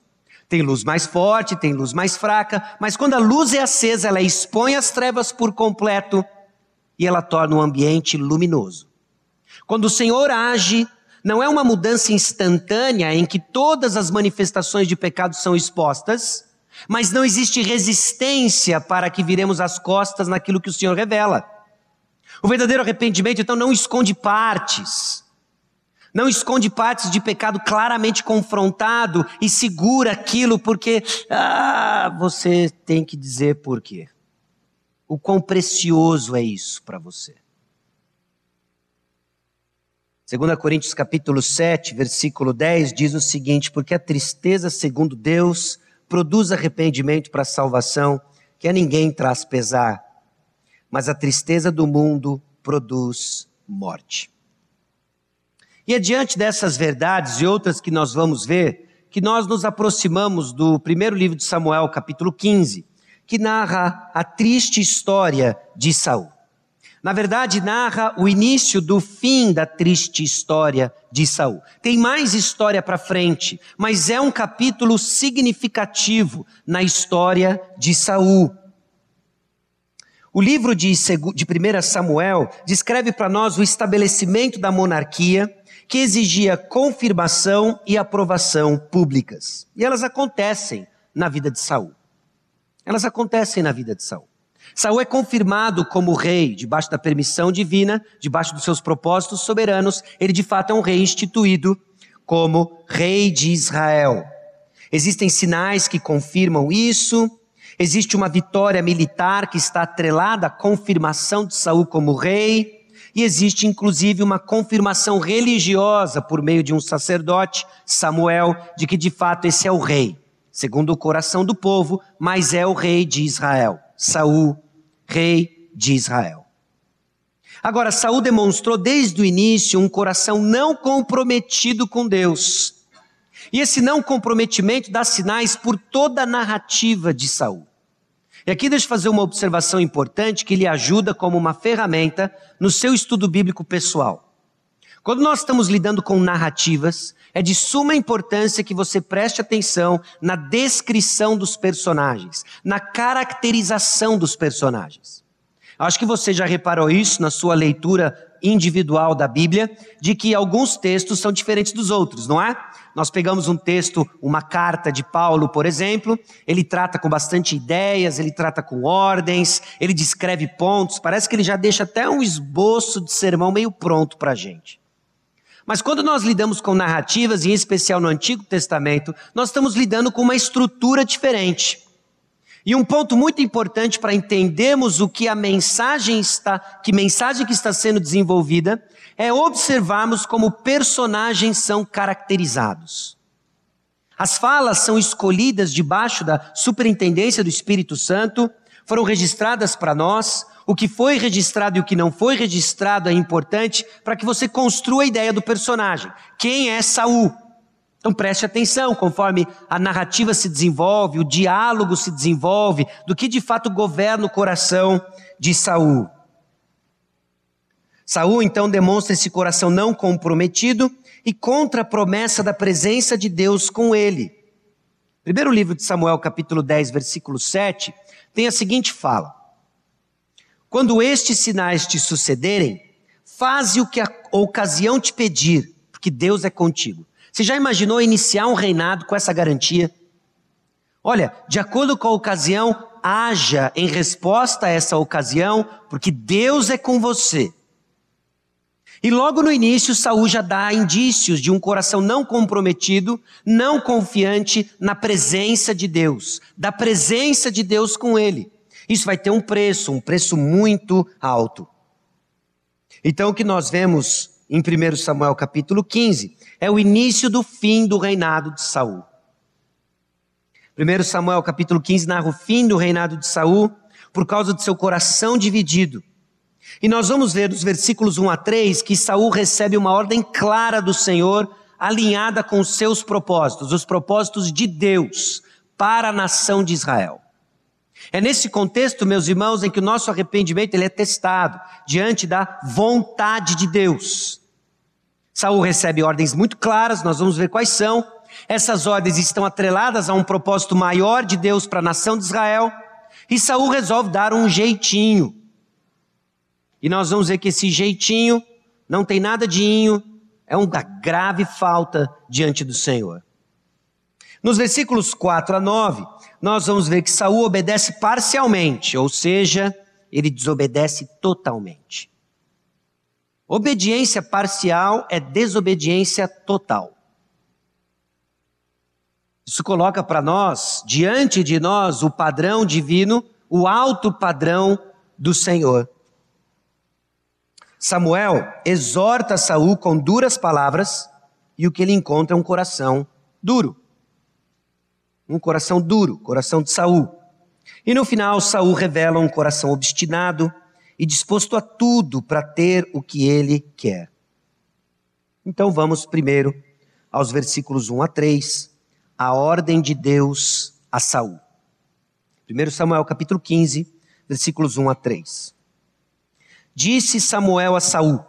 Tem 0.49 0.61
luz 0.61 0.83
mais 0.83 1.05
forte, 1.05 1.55
tem 1.55 1.71
luz 1.71 1.93
mais 1.93 2.17
fraca, 2.17 2.61
mas 2.77 2.97
quando 2.97 3.13
a 3.13 3.19
luz 3.19 3.53
é 3.53 3.61
acesa, 3.61 4.09
ela 4.09 4.19
expõe 4.19 4.75
as 4.75 4.91
trevas 4.91 5.31
por 5.31 5.53
completo 5.53 6.25
e 6.97 7.07
ela 7.07 7.21
torna 7.21 7.55
o 7.55 7.61
ambiente 7.61 8.17
luminoso. 8.17 8.87
Quando 9.65 9.85
o 9.85 9.89
Senhor 9.89 10.29
age, 10.29 10.87
não 11.23 11.41
é 11.41 11.47
uma 11.47 11.63
mudança 11.63 12.11
instantânea 12.11 13.13
em 13.13 13.25
que 13.25 13.39
todas 13.39 13.95
as 13.95 14.09
manifestações 14.09 14.87
de 14.87 14.95
pecado 14.95 15.35
são 15.35 15.55
expostas, 15.55 16.45
mas 16.87 17.11
não 17.11 17.23
existe 17.23 17.61
resistência 17.61 18.81
para 18.81 19.09
que 19.09 19.23
viremos 19.23 19.61
as 19.61 19.77
costas 19.77 20.27
naquilo 20.27 20.59
que 20.59 20.69
o 20.69 20.73
Senhor 20.73 20.95
revela. 20.95 21.45
O 22.41 22.47
verdadeiro 22.47 22.81
arrependimento, 22.81 23.41
então, 23.41 23.55
não 23.55 23.71
esconde 23.71 24.13
partes. 24.13 25.23
Não 26.13 26.27
esconde 26.27 26.69
partes 26.69 27.09
de 27.09 27.21
pecado 27.21 27.59
claramente 27.59 28.23
confrontado 28.23 29.25
e 29.39 29.47
segura 29.47 30.11
aquilo 30.11 30.59
porque, 30.59 31.03
ah, 31.29 32.13
você 32.19 32.69
tem 32.85 33.05
que 33.05 33.15
dizer 33.15 33.55
por 33.61 33.79
quê. 33.79 34.09
O 35.11 35.19
quão 35.19 35.41
precioso 35.41 36.37
é 36.37 36.41
isso 36.41 36.81
para 36.83 36.97
você. 36.97 37.35
2 40.31 40.55
Coríntios 40.57 40.93
capítulo 40.93 41.41
7, 41.41 41.93
versículo 41.93 42.53
10 42.53 42.93
diz 42.93 43.13
o 43.13 43.19
seguinte: 43.19 43.69
Porque 43.69 43.93
a 43.93 43.99
tristeza, 43.99 44.69
segundo 44.69 45.13
Deus, 45.13 45.77
produz 46.07 46.49
arrependimento 46.49 47.29
para 47.29 47.41
a 47.41 47.43
salvação, 47.43 48.21
que 48.57 48.69
a 48.69 48.71
ninguém 48.71 49.11
traz 49.11 49.43
pesar, 49.43 50.01
mas 50.89 51.09
a 51.09 51.13
tristeza 51.13 51.69
do 51.69 51.85
mundo 51.85 52.41
produz 52.63 53.49
morte. 53.67 54.31
E 55.85 55.93
é 55.93 55.99
diante 55.99 56.37
dessas 56.37 56.77
verdades 56.77 57.41
e 57.41 57.45
outras 57.45 57.81
que 57.81 57.91
nós 57.91 58.13
vamos 58.13 58.45
ver, 58.45 59.07
que 59.09 59.19
nós 59.19 59.45
nos 59.45 59.65
aproximamos 59.65 60.53
do 60.53 60.79
primeiro 60.79 61.17
livro 61.17 61.35
de 61.35 61.43
Samuel, 61.43 61.89
capítulo 61.89 62.31
15, 62.31 62.85
que 63.31 63.37
narra 63.37 64.11
a 64.13 64.25
triste 64.25 64.81
história 64.81 65.57
de 65.73 65.93
Saul. 65.93 66.27
Na 67.01 67.13
verdade, 67.13 67.61
narra 67.61 68.13
o 68.17 68.27
início 68.27 68.81
do 68.81 68.99
fim 68.99 69.53
da 69.53 69.65
triste 69.65 70.21
história 70.21 70.93
de 71.09 71.25
Saul. 71.25 71.61
Tem 71.81 71.97
mais 71.97 72.33
história 72.33 72.81
para 72.81 72.97
frente, 72.97 73.57
mas 73.77 74.09
é 74.09 74.19
um 74.19 74.29
capítulo 74.29 74.97
significativo 74.97 76.45
na 76.67 76.83
história 76.83 77.61
de 77.77 77.95
Saul. 77.95 78.53
O 80.33 80.41
livro 80.41 80.75
de, 80.75 80.91
de 80.91 81.45
1 81.45 81.81
Samuel 81.83 82.51
descreve 82.67 83.13
para 83.13 83.29
nós 83.29 83.57
o 83.57 83.63
estabelecimento 83.63 84.59
da 84.59 84.73
monarquia 84.73 85.49
que 85.87 85.99
exigia 85.99 86.57
confirmação 86.57 87.79
e 87.87 87.97
aprovação 87.97 88.77
públicas. 88.77 89.67
E 89.73 89.85
elas 89.85 90.03
acontecem 90.03 90.85
na 91.15 91.29
vida 91.29 91.49
de 91.49 91.61
Saul. 91.61 91.95
Elas 92.85 93.05
acontecem 93.05 93.61
na 93.61 93.71
vida 93.71 93.95
de 93.95 94.03
Saul. 94.03 94.27
Saul 94.73 95.01
é 95.01 95.05
confirmado 95.05 95.85
como 95.85 96.13
rei, 96.13 96.55
debaixo 96.55 96.89
da 96.89 96.97
permissão 96.97 97.51
divina, 97.51 98.03
debaixo 98.19 98.53
dos 98.53 98.63
seus 98.63 98.79
propósitos 98.79 99.41
soberanos, 99.41 100.03
ele 100.19 100.33
de 100.33 100.43
fato 100.43 100.71
é 100.71 100.73
um 100.73 100.81
rei 100.81 101.01
instituído 101.01 101.77
como 102.25 102.83
rei 102.87 103.31
de 103.31 103.51
Israel. 103.51 104.23
Existem 104.91 105.29
sinais 105.29 105.87
que 105.87 105.99
confirmam 105.99 106.71
isso. 106.71 107.29
Existe 107.77 108.15
uma 108.15 108.29
vitória 108.29 108.81
militar 108.81 109.49
que 109.49 109.57
está 109.57 109.81
atrelada 109.81 110.47
à 110.47 110.49
confirmação 110.49 111.45
de 111.45 111.55
Saul 111.55 111.85
como 111.85 112.15
rei, 112.15 112.81
e 113.13 113.23
existe 113.23 113.67
inclusive 113.67 114.23
uma 114.23 114.39
confirmação 114.39 115.19
religiosa 115.19 116.21
por 116.21 116.41
meio 116.41 116.63
de 116.63 116.73
um 116.73 116.79
sacerdote, 116.79 117.65
Samuel, 117.85 118.55
de 118.77 118.87
que 118.87 118.95
de 118.95 119.09
fato 119.09 119.45
esse 119.45 119.67
é 119.67 119.71
o 119.71 119.79
rei 119.79 120.20
segundo 120.51 120.91
o 120.91 120.97
coração 120.97 121.45
do 121.45 121.55
povo, 121.55 122.01
mas 122.19 122.53
é 122.53 122.65
o 122.65 122.73
rei 122.73 123.05
de 123.05 123.23
Israel. 123.23 123.79
Saul, 123.95 124.57
rei 125.07 125.69
de 125.73 125.93
Israel. 125.93 126.45
Agora, 127.63 127.91
Saul 127.91 128.21
demonstrou 128.21 128.77
desde 128.77 129.21
o 129.21 129.25
início 129.25 129.79
um 129.79 129.87
coração 129.87 130.41
não 130.41 130.75
comprometido 130.75 131.87
com 131.87 132.07
Deus. 132.07 132.81
E 133.53 133.59
esse 133.59 133.81
não 133.81 134.01
comprometimento 134.01 134.91
dá 134.91 135.03
sinais 135.03 135.55
por 135.55 135.77
toda 135.77 136.23
a 136.23 136.25
narrativa 136.25 137.13
de 137.13 137.27
Saul. 137.27 137.67
E 138.45 138.51
aqui 138.51 138.69
deixa 138.69 138.85
eu 138.85 138.89
fazer 138.89 139.09
uma 139.09 139.21
observação 139.21 139.79
importante 139.79 140.43
que 140.43 140.55
lhe 140.55 140.65
ajuda 140.65 141.13
como 141.13 141.37
uma 141.37 141.53
ferramenta 141.53 142.33
no 142.59 142.71
seu 142.71 142.93
estudo 142.93 143.27
bíblico 143.27 143.63
pessoal. 143.63 144.33
Quando 145.03 145.21
nós 145.21 145.39
estamos 145.39 145.67
lidando 145.67 146.01
com 146.01 146.19
narrativas, 146.19 147.13
é 147.33 147.41
de 147.41 147.55
suma 147.55 147.95
importância 147.95 148.63
que 148.63 148.73
você 148.73 148.99
preste 148.99 149.41
atenção 149.41 149.99
na 150.21 150.35
descrição 150.35 151.37
dos 151.37 151.55
personagens, 151.57 152.43
na 152.63 152.79
caracterização 152.79 154.17
dos 154.17 154.35
personagens. 154.35 155.23
Acho 155.77 155.97
que 155.97 156.05
você 156.05 156.31
já 156.31 156.45
reparou 156.45 156.91
isso 156.91 157.21
na 157.21 157.31
sua 157.31 157.55
leitura 157.55 158.15
individual 158.43 159.15
da 159.15 159.27
Bíblia, 159.27 159.69
de 159.99 160.15
que 160.15 160.33
alguns 160.33 160.77
textos 160.77 161.19
são 161.19 161.31
diferentes 161.31 161.73
dos 161.73 161.89
outros, 161.89 162.27
não 162.27 162.41
é? 162.41 162.55
Nós 162.95 163.09
pegamos 163.09 163.47
um 163.47 163.55
texto, 163.55 164.05
uma 164.21 164.41
carta 164.41 164.91
de 164.91 165.03
Paulo, 165.03 165.47
por 165.47 165.65
exemplo, 165.65 166.19
ele 166.45 166.63
trata 166.63 166.99
com 166.99 167.07
bastante 167.07 167.55
ideias, 167.55 168.19
ele 168.19 168.31
trata 168.31 168.61
com 168.61 168.83
ordens, 168.83 169.61
ele 169.79 169.93
descreve 169.93 170.47
pontos, 170.47 170.99
parece 170.99 171.29
que 171.29 171.35
ele 171.35 171.43
já 171.43 171.55
deixa 171.55 171.83
até 171.83 172.09
um 172.09 172.21
esboço 172.21 172.99
de 172.99 173.11
sermão 173.11 173.51
meio 173.51 173.71
pronto 173.71 174.17
para 174.17 174.31
a 174.31 174.35
gente. 174.35 174.80
Mas 175.71 175.81
quando 175.81 176.03
nós 176.03 176.21
lidamos 176.21 176.59
com 176.59 176.75
narrativas, 176.75 177.45
em 177.45 177.53
especial 177.53 178.01
no 178.01 178.09
Antigo 178.09 178.43
Testamento, 178.43 179.15
nós 179.33 179.47
estamos 179.47 179.73
lidando 179.73 180.11
com 180.11 180.21
uma 180.21 180.35
estrutura 180.35 181.05
diferente. 181.05 181.87
E 182.65 182.75
um 182.75 182.83
ponto 182.83 183.15
muito 183.15 183.41
importante 183.41 183.97
para 183.97 184.13
entendermos 184.13 184.99
o 184.99 185.07
que 185.07 185.29
a 185.29 185.33
mensagem 185.33 186.19
está, 186.19 186.59
que 186.59 186.91
mensagem 186.91 187.45
que 187.45 187.53
está 187.53 187.71
sendo 187.71 188.01
desenvolvida, 188.01 188.85
é 189.17 189.31
observarmos 189.31 190.25
como 190.25 190.51
personagens 190.51 191.59
são 191.59 191.85
caracterizados. 191.85 193.17
As 194.17 194.37
falas 194.37 194.79
são 194.79 194.99
escolhidas 194.99 195.73
debaixo 195.73 196.25
da 196.25 196.51
superintendência 196.53 197.45
do 197.45 197.49
Espírito 197.49 197.95
Santo, 197.95 198.51
foram 198.85 199.03
registradas 199.03 199.73
para 199.73 199.95
nós, 199.95 200.45
o 200.65 200.75
que 200.75 200.87
foi 200.87 201.17
registrado 201.17 201.77
e 201.77 201.81
o 201.81 201.83
que 201.83 201.95
não 201.95 202.11
foi 202.11 202.35
registrado 202.35 203.09
é 203.09 203.13
importante 203.13 203.85
para 204.03 204.15
que 204.15 204.25
você 204.25 204.47
construa 204.47 205.03
a 205.03 205.05
ideia 205.05 205.33
do 205.33 205.41
personagem. 205.41 206.11
Quem 206.37 206.69
é 206.69 206.81
Saul? 206.81 207.31
Então 207.97 208.13
preste 208.13 208.45
atenção, 208.45 208.95
conforme 208.95 209.47
a 209.69 209.77
narrativa 209.77 210.33
se 210.33 210.49
desenvolve, 210.49 211.19
o 211.19 211.23
diálogo 211.23 211.95
se 211.95 212.09
desenvolve, 212.09 212.87
do 213.05 213.15
que 213.15 213.27
de 213.27 213.39
fato 213.39 213.69
governa 213.69 214.25
o 214.25 214.29
coração 214.29 214.99
de 215.39 215.53
Saul. 215.53 216.09
Saul 218.05 218.41
então 218.41 218.69
demonstra 218.69 219.13
esse 219.13 219.29
coração 219.29 219.69
não 219.69 219.93
comprometido 219.93 220.91
e 221.23 221.31
contra 221.31 221.81
a 221.81 221.85
promessa 221.85 222.41
da 222.41 222.53
presença 222.53 223.17
de 223.17 223.29
Deus 223.29 223.69
com 223.69 223.95
ele. 223.95 224.31
Primeiro 225.23 225.51
livro 225.51 225.75
de 225.75 225.83
Samuel, 225.83 226.17
capítulo 226.17 226.63
10, 226.63 226.89
versículo 226.89 227.37
7, 227.37 227.93
tem 228.33 228.47
a 228.47 228.51
seguinte 228.51 228.91
fala: 228.91 229.31
quando 230.71 231.01
estes 231.01 231.37
sinais 231.37 231.85
te 231.85 231.99
sucederem, 231.99 232.81
faze 233.25 233.81
o 233.81 233.85
que 233.85 233.99
a 233.99 234.09
ocasião 234.31 235.01
te 235.01 235.11
pedir, 235.11 235.75
porque 235.91 236.09
Deus 236.09 236.45
é 236.45 236.49
contigo. 236.49 237.05
Você 237.29 237.43
já 237.43 237.57
imaginou 237.57 238.01
iniciar 238.01 238.47
um 238.47 238.53
reinado 238.53 239.05
com 239.05 239.13
essa 239.13 239.33
garantia? 239.33 239.91
Olha, 241.03 241.33
de 241.49 241.59
acordo 241.59 241.97
com 241.97 242.07
a 242.07 242.13
ocasião, 242.13 242.87
haja 243.03 243.69
em 243.75 243.85
resposta 243.85 244.67
a 244.67 244.69
essa 244.69 244.95
ocasião, 244.95 245.67
porque 245.89 246.09
Deus 246.09 246.69
é 246.69 246.77
com 246.77 247.01
você. 247.01 247.53
E 249.03 249.11
logo 249.11 249.43
no 249.43 249.51
início, 249.51 249.93
Saul 249.93 250.29
já 250.29 250.41
dá 250.41 250.71
indícios 250.71 251.41
de 251.41 251.51
um 251.51 251.59
coração 251.59 251.99
não 251.99 252.23
comprometido, 252.23 253.19
não 253.45 253.81
confiante 253.81 254.71
na 254.79 254.95
presença 254.95 255.75
de 255.75 255.85
Deus, 255.85 256.39
da 256.55 256.71
presença 256.71 257.51
de 257.51 257.61
Deus 257.61 257.97
com 257.97 258.17
ele. 258.17 258.49
Isso 258.87 259.05
vai 259.05 259.17
ter 259.17 259.29
um 259.29 259.41
preço, 259.41 259.91
um 259.91 260.01
preço 260.01 260.35
muito 260.35 261.07
alto. 261.19 261.67
Então 263.03 263.29
o 263.29 263.33
que 263.33 263.43
nós 263.43 263.69
vemos 263.69 264.31
em 264.49 264.59
1 264.59 264.95
Samuel 264.97 265.35
capítulo 265.35 265.83
15 265.83 266.35
é 266.59 266.69
o 266.69 266.77
início 266.77 267.29
do 267.29 267.41
fim 267.41 267.87
do 267.87 267.97
reinado 267.97 268.53
de 268.53 268.61
Saul. 268.61 269.03
1 270.77 271.03
Samuel 271.03 271.41
capítulo 271.41 271.81
15 271.81 272.07
narra 272.07 272.29
o 272.29 272.33
fim 272.33 272.67
do 272.67 272.75
reinado 272.75 273.17
de 273.17 273.27
Saul 273.27 273.71
por 274.11 274.25
causa 274.25 274.53
do 274.53 274.61
seu 274.61 274.75
coração 274.75 275.37
dividido. 275.37 276.03
E 276.81 276.87
nós 276.87 277.09
vamos 277.09 277.33
ver 277.33 277.49
dos 277.49 277.63
versículos 277.63 278.17
1 278.17 278.29
a 278.29 278.37
3 278.37 278.81
que 278.81 278.95
Saul 278.95 279.29
recebe 279.29 279.77
uma 279.77 279.91
ordem 279.91 280.21
clara 280.21 280.81
do 280.81 280.93
Senhor, 280.93 281.49
alinhada 281.79 282.43
com 282.43 282.59
os 282.59 282.75
seus 282.75 283.03
propósitos, 283.03 283.71
os 283.71 283.85
propósitos 283.85 284.51
de 284.51 284.67
Deus 284.67 285.41
para 285.77 286.09
a 286.09 286.13
nação 286.13 286.63
de 286.63 286.73
Israel. 286.73 287.20
É 288.11 288.21
nesse 288.21 288.49
contexto, 288.49 289.05
meus 289.05 289.27
irmãos, 289.27 289.63
em 289.63 289.69
que 289.69 289.79
o 289.79 289.83
nosso 289.83 290.09
arrependimento 290.09 290.73
ele 290.73 290.85
é 290.85 290.89
testado 290.89 291.59
diante 291.85 292.25
da 292.25 292.59
vontade 292.63 293.55
de 293.55 293.67
Deus. 293.67 294.41
Saul 295.33 295.61
recebe 295.61 296.03
ordens 296.03 296.33
muito 296.33 296.57
claras, 296.57 297.03
nós 297.03 297.19
vamos 297.19 297.35
ver 297.35 297.49
quais 297.49 297.69
são. 297.69 298.05
Essas 298.47 298.87
ordens 298.87 299.17
estão 299.17 299.43
atreladas 299.45 300.09
a 300.09 300.13
um 300.13 300.23
propósito 300.23 300.75
maior 300.75 301.25
de 301.25 301.35
Deus 301.35 301.67
para 301.67 301.79
a 301.79 301.83
nação 301.83 302.17
de 302.17 302.23
Israel. 302.23 302.71
E 303.29 303.39
Saul 303.39 303.69
resolve 303.69 304.09
dar 304.09 304.33
um 304.33 304.47
jeitinho. 304.47 305.35
E 306.81 306.89
nós 306.89 307.09
vamos 307.09 307.27
ver 307.27 307.37
que 307.37 307.49
esse 307.49 307.69
jeitinho 307.69 308.43
não 308.89 309.05
tem 309.05 309.19
nada 309.19 309.47
de 309.47 309.63
inho, 309.63 310.03
é 310.47 310.57
uma 310.57 310.81
grave 310.81 311.45
falta 311.45 312.09
diante 312.29 312.65
do 312.65 312.73
Senhor. 312.73 313.23
Nos 314.43 314.57
versículos 314.57 315.13
4 315.13 315.55
a 315.55 315.59
9, 315.59 316.03
nós 316.41 316.67
vamos 316.67 316.87
ver 316.87 317.01
que 317.03 317.11
Saul 317.11 317.45
obedece 317.45 317.99
parcialmente, 317.99 318.97
ou 318.97 319.07
seja, 319.07 319.75
ele 320.11 320.29
desobedece 320.29 321.07
totalmente. 321.21 322.09
Obediência 323.47 324.21
parcial 324.21 325.05
é 325.09 325.19
desobediência 325.19 326.27
total. 326.27 326.93
Isso 329.45 329.63
coloca 329.63 330.01
para 330.01 330.21
nós, 330.21 330.83
diante 330.85 331.43
de 331.43 331.59
nós, 331.59 332.03
o 332.03 332.09
padrão 332.09 332.65
divino, 332.65 333.23
o 333.49 333.67
alto 333.67 334.11
padrão 334.11 334.79
do 335.17 335.33
Senhor. 335.33 335.89
Samuel 337.77 338.47
exorta 338.63 339.35
Saul 339.37 339.75
com 339.75 339.97
duras 339.97 340.37
palavras 340.37 341.09
e 341.57 341.67
o 341.67 341.71
que 341.71 341.81
ele 341.81 341.91
encontra 341.91 342.35
é 342.35 342.39
um 342.39 342.43
coração 342.43 343.05
duro. 343.43 343.80
Um 345.31 345.39
coração 345.39 345.79
duro, 345.79 346.17
coração 346.17 346.61
de 346.61 346.69
Saul. 346.69 347.07
E 347.85 347.93
no 347.93 348.03
final 348.03 348.41
Saul 348.41 348.73
revela 348.73 349.17
um 349.17 349.29
coração 349.29 349.71
obstinado 349.71 350.51
e 350.99 351.05
disposto 351.05 351.55
a 351.55 351.61
tudo 351.61 352.21
para 352.21 352.43
ter 352.43 352.85
o 352.93 353.01
que 353.01 353.29
ele 353.29 353.61
quer. 353.77 354.11
Então 355.45 355.71
vamos 355.71 356.05
primeiro 356.05 356.53
aos 357.09 357.31
versículos 357.31 357.89
1 357.89 358.01
a 358.01 358.07
3, 358.09 358.71
a 359.17 359.33
ordem 359.33 359.81
de 359.81 359.95
Deus 359.95 360.73
a 360.91 360.99
Saul. 360.99 361.39
1 362.49 362.69
Samuel 362.69 363.05
capítulo 363.05 363.39
15, 363.39 363.87
versículos 364.27 364.77
1 364.77 364.89
a 364.89 364.95
3. 364.95 365.55
Disse 366.75 367.21
Samuel 367.21 367.73
a 367.73 367.79
Saul: 367.79 368.19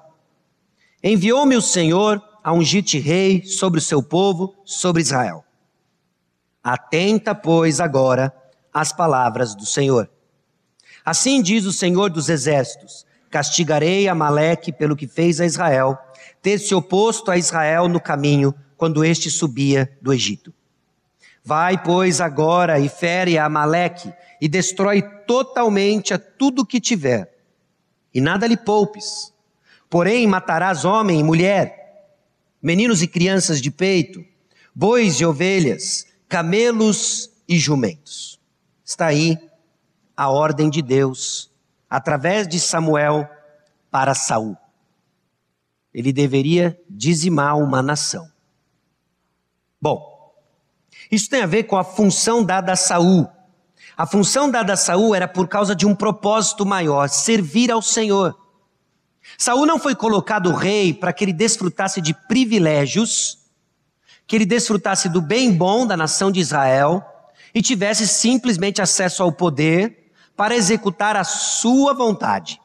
Enviou-me 1.02 1.56
o 1.56 1.62
Senhor 1.62 2.22
a 2.44 2.52
ungir-te 2.52 3.00
rei 3.00 3.44
sobre 3.44 3.80
o 3.80 3.82
seu 3.82 4.00
povo, 4.04 4.54
sobre 4.64 5.02
Israel. 5.02 5.44
Atenta, 6.62 7.34
pois, 7.34 7.80
agora 7.80 8.32
às 8.72 8.92
palavras 8.92 9.54
do 9.54 9.66
Senhor. 9.66 10.08
Assim 11.04 11.42
diz 11.42 11.64
o 11.64 11.72
Senhor 11.72 12.10
dos 12.10 12.28
Exércitos: 12.28 13.04
Castigarei 13.30 14.08
Amaleque 14.08 14.72
pelo 14.72 14.96
que 14.96 15.06
fez 15.06 15.40
a 15.40 15.46
Israel, 15.46 15.98
ter 16.40 16.58
se 16.58 16.74
oposto 16.74 17.30
a 17.30 17.36
Israel 17.36 17.88
no 17.88 18.00
caminho 18.00 18.54
quando 18.76 19.04
este 19.04 19.30
subia 19.30 19.90
do 20.00 20.12
Egito. 20.12 20.52
Vai, 21.44 21.82
pois, 21.82 22.20
agora 22.20 22.78
e 22.78 22.88
fere 22.88 23.36
a 23.36 23.46
Amaleque 23.46 24.12
e 24.40 24.48
destrói 24.48 25.02
totalmente 25.26 26.14
a 26.14 26.18
tudo 26.18 26.64
que 26.64 26.80
tiver 26.80 27.32
e 28.14 28.20
nada 28.20 28.46
lhe 28.46 28.56
poupes. 28.56 29.32
Porém, 29.88 30.26
matarás 30.26 30.84
homem 30.84 31.20
e 31.20 31.24
mulher, 31.24 32.06
meninos 32.62 33.02
e 33.02 33.08
crianças 33.08 33.60
de 33.60 33.70
peito, 33.70 34.24
bois 34.74 35.20
e 35.20 35.24
ovelhas, 35.24 36.06
camelos 36.32 37.30
e 37.46 37.58
jumentos. 37.58 38.40
Está 38.82 39.08
aí 39.08 39.36
a 40.16 40.30
ordem 40.30 40.70
de 40.70 40.80
Deus, 40.80 41.52
através 41.90 42.48
de 42.48 42.58
Samuel, 42.58 43.28
para 43.90 44.14
Saul. 44.14 44.56
Ele 45.92 46.10
deveria 46.10 46.80
dizimar 46.88 47.58
uma 47.58 47.82
nação. 47.82 48.26
Bom, 49.78 50.32
isso 51.10 51.28
tem 51.28 51.42
a 51.42 51.46
ver 51.46 51.64
com 51.64 51.76
a 51.76 51.84
função 51.84 52.42
dada 52.42 52.72
a 52.72 52.76
Saul 52.76 53.28
a 53.94 54.06
função 54.06 54.50
dada 54.50 54.72
a 54.72 54.76
Saul 54.76 55.14
era 55.14 55.28
por 55.28 55.46
causa 55.46 55.76
de 55.76 55.86
um 55.86 55.94
propósito 55.94 56.64
maior, 56.64 57.08
servir 57.10 57.70
ao 57.70 57.82
Senhor. 57.82 58.34
Saul 59.36 59.66
não 59.66 59.78
foi 59.78 59.94
colocado 59.94 60.50
rei 60.50 60.94
para 60.94 61.12
que 61.12 61.24
ele 61.24 61.32
desfrutasse 61.32 62.00
de 62.00 62.14
privilégios, 62.26 63.38
que 64.26 64.36
ele 64.36 64.46
desfrutasse 64.46 65.08
do 65.08 65.20
bem 65.20 65.52
bom 65.52 65.86
da 65.86 65.96
nação 65.96 66.30
de 66.30 66.40
Israel 66.40 67.04
e 67.54 67.60
tivesse 67.60 68.06
simplesmente 68.08 68.80
acesso 68.80 69.22
ao 69.22 69.32
poder 69.32 70.10
para 70.36 70.56
executar 70.56 71.16
a 71.16 71.24
sua 71.24 71.92
vontade. 71.92 72.60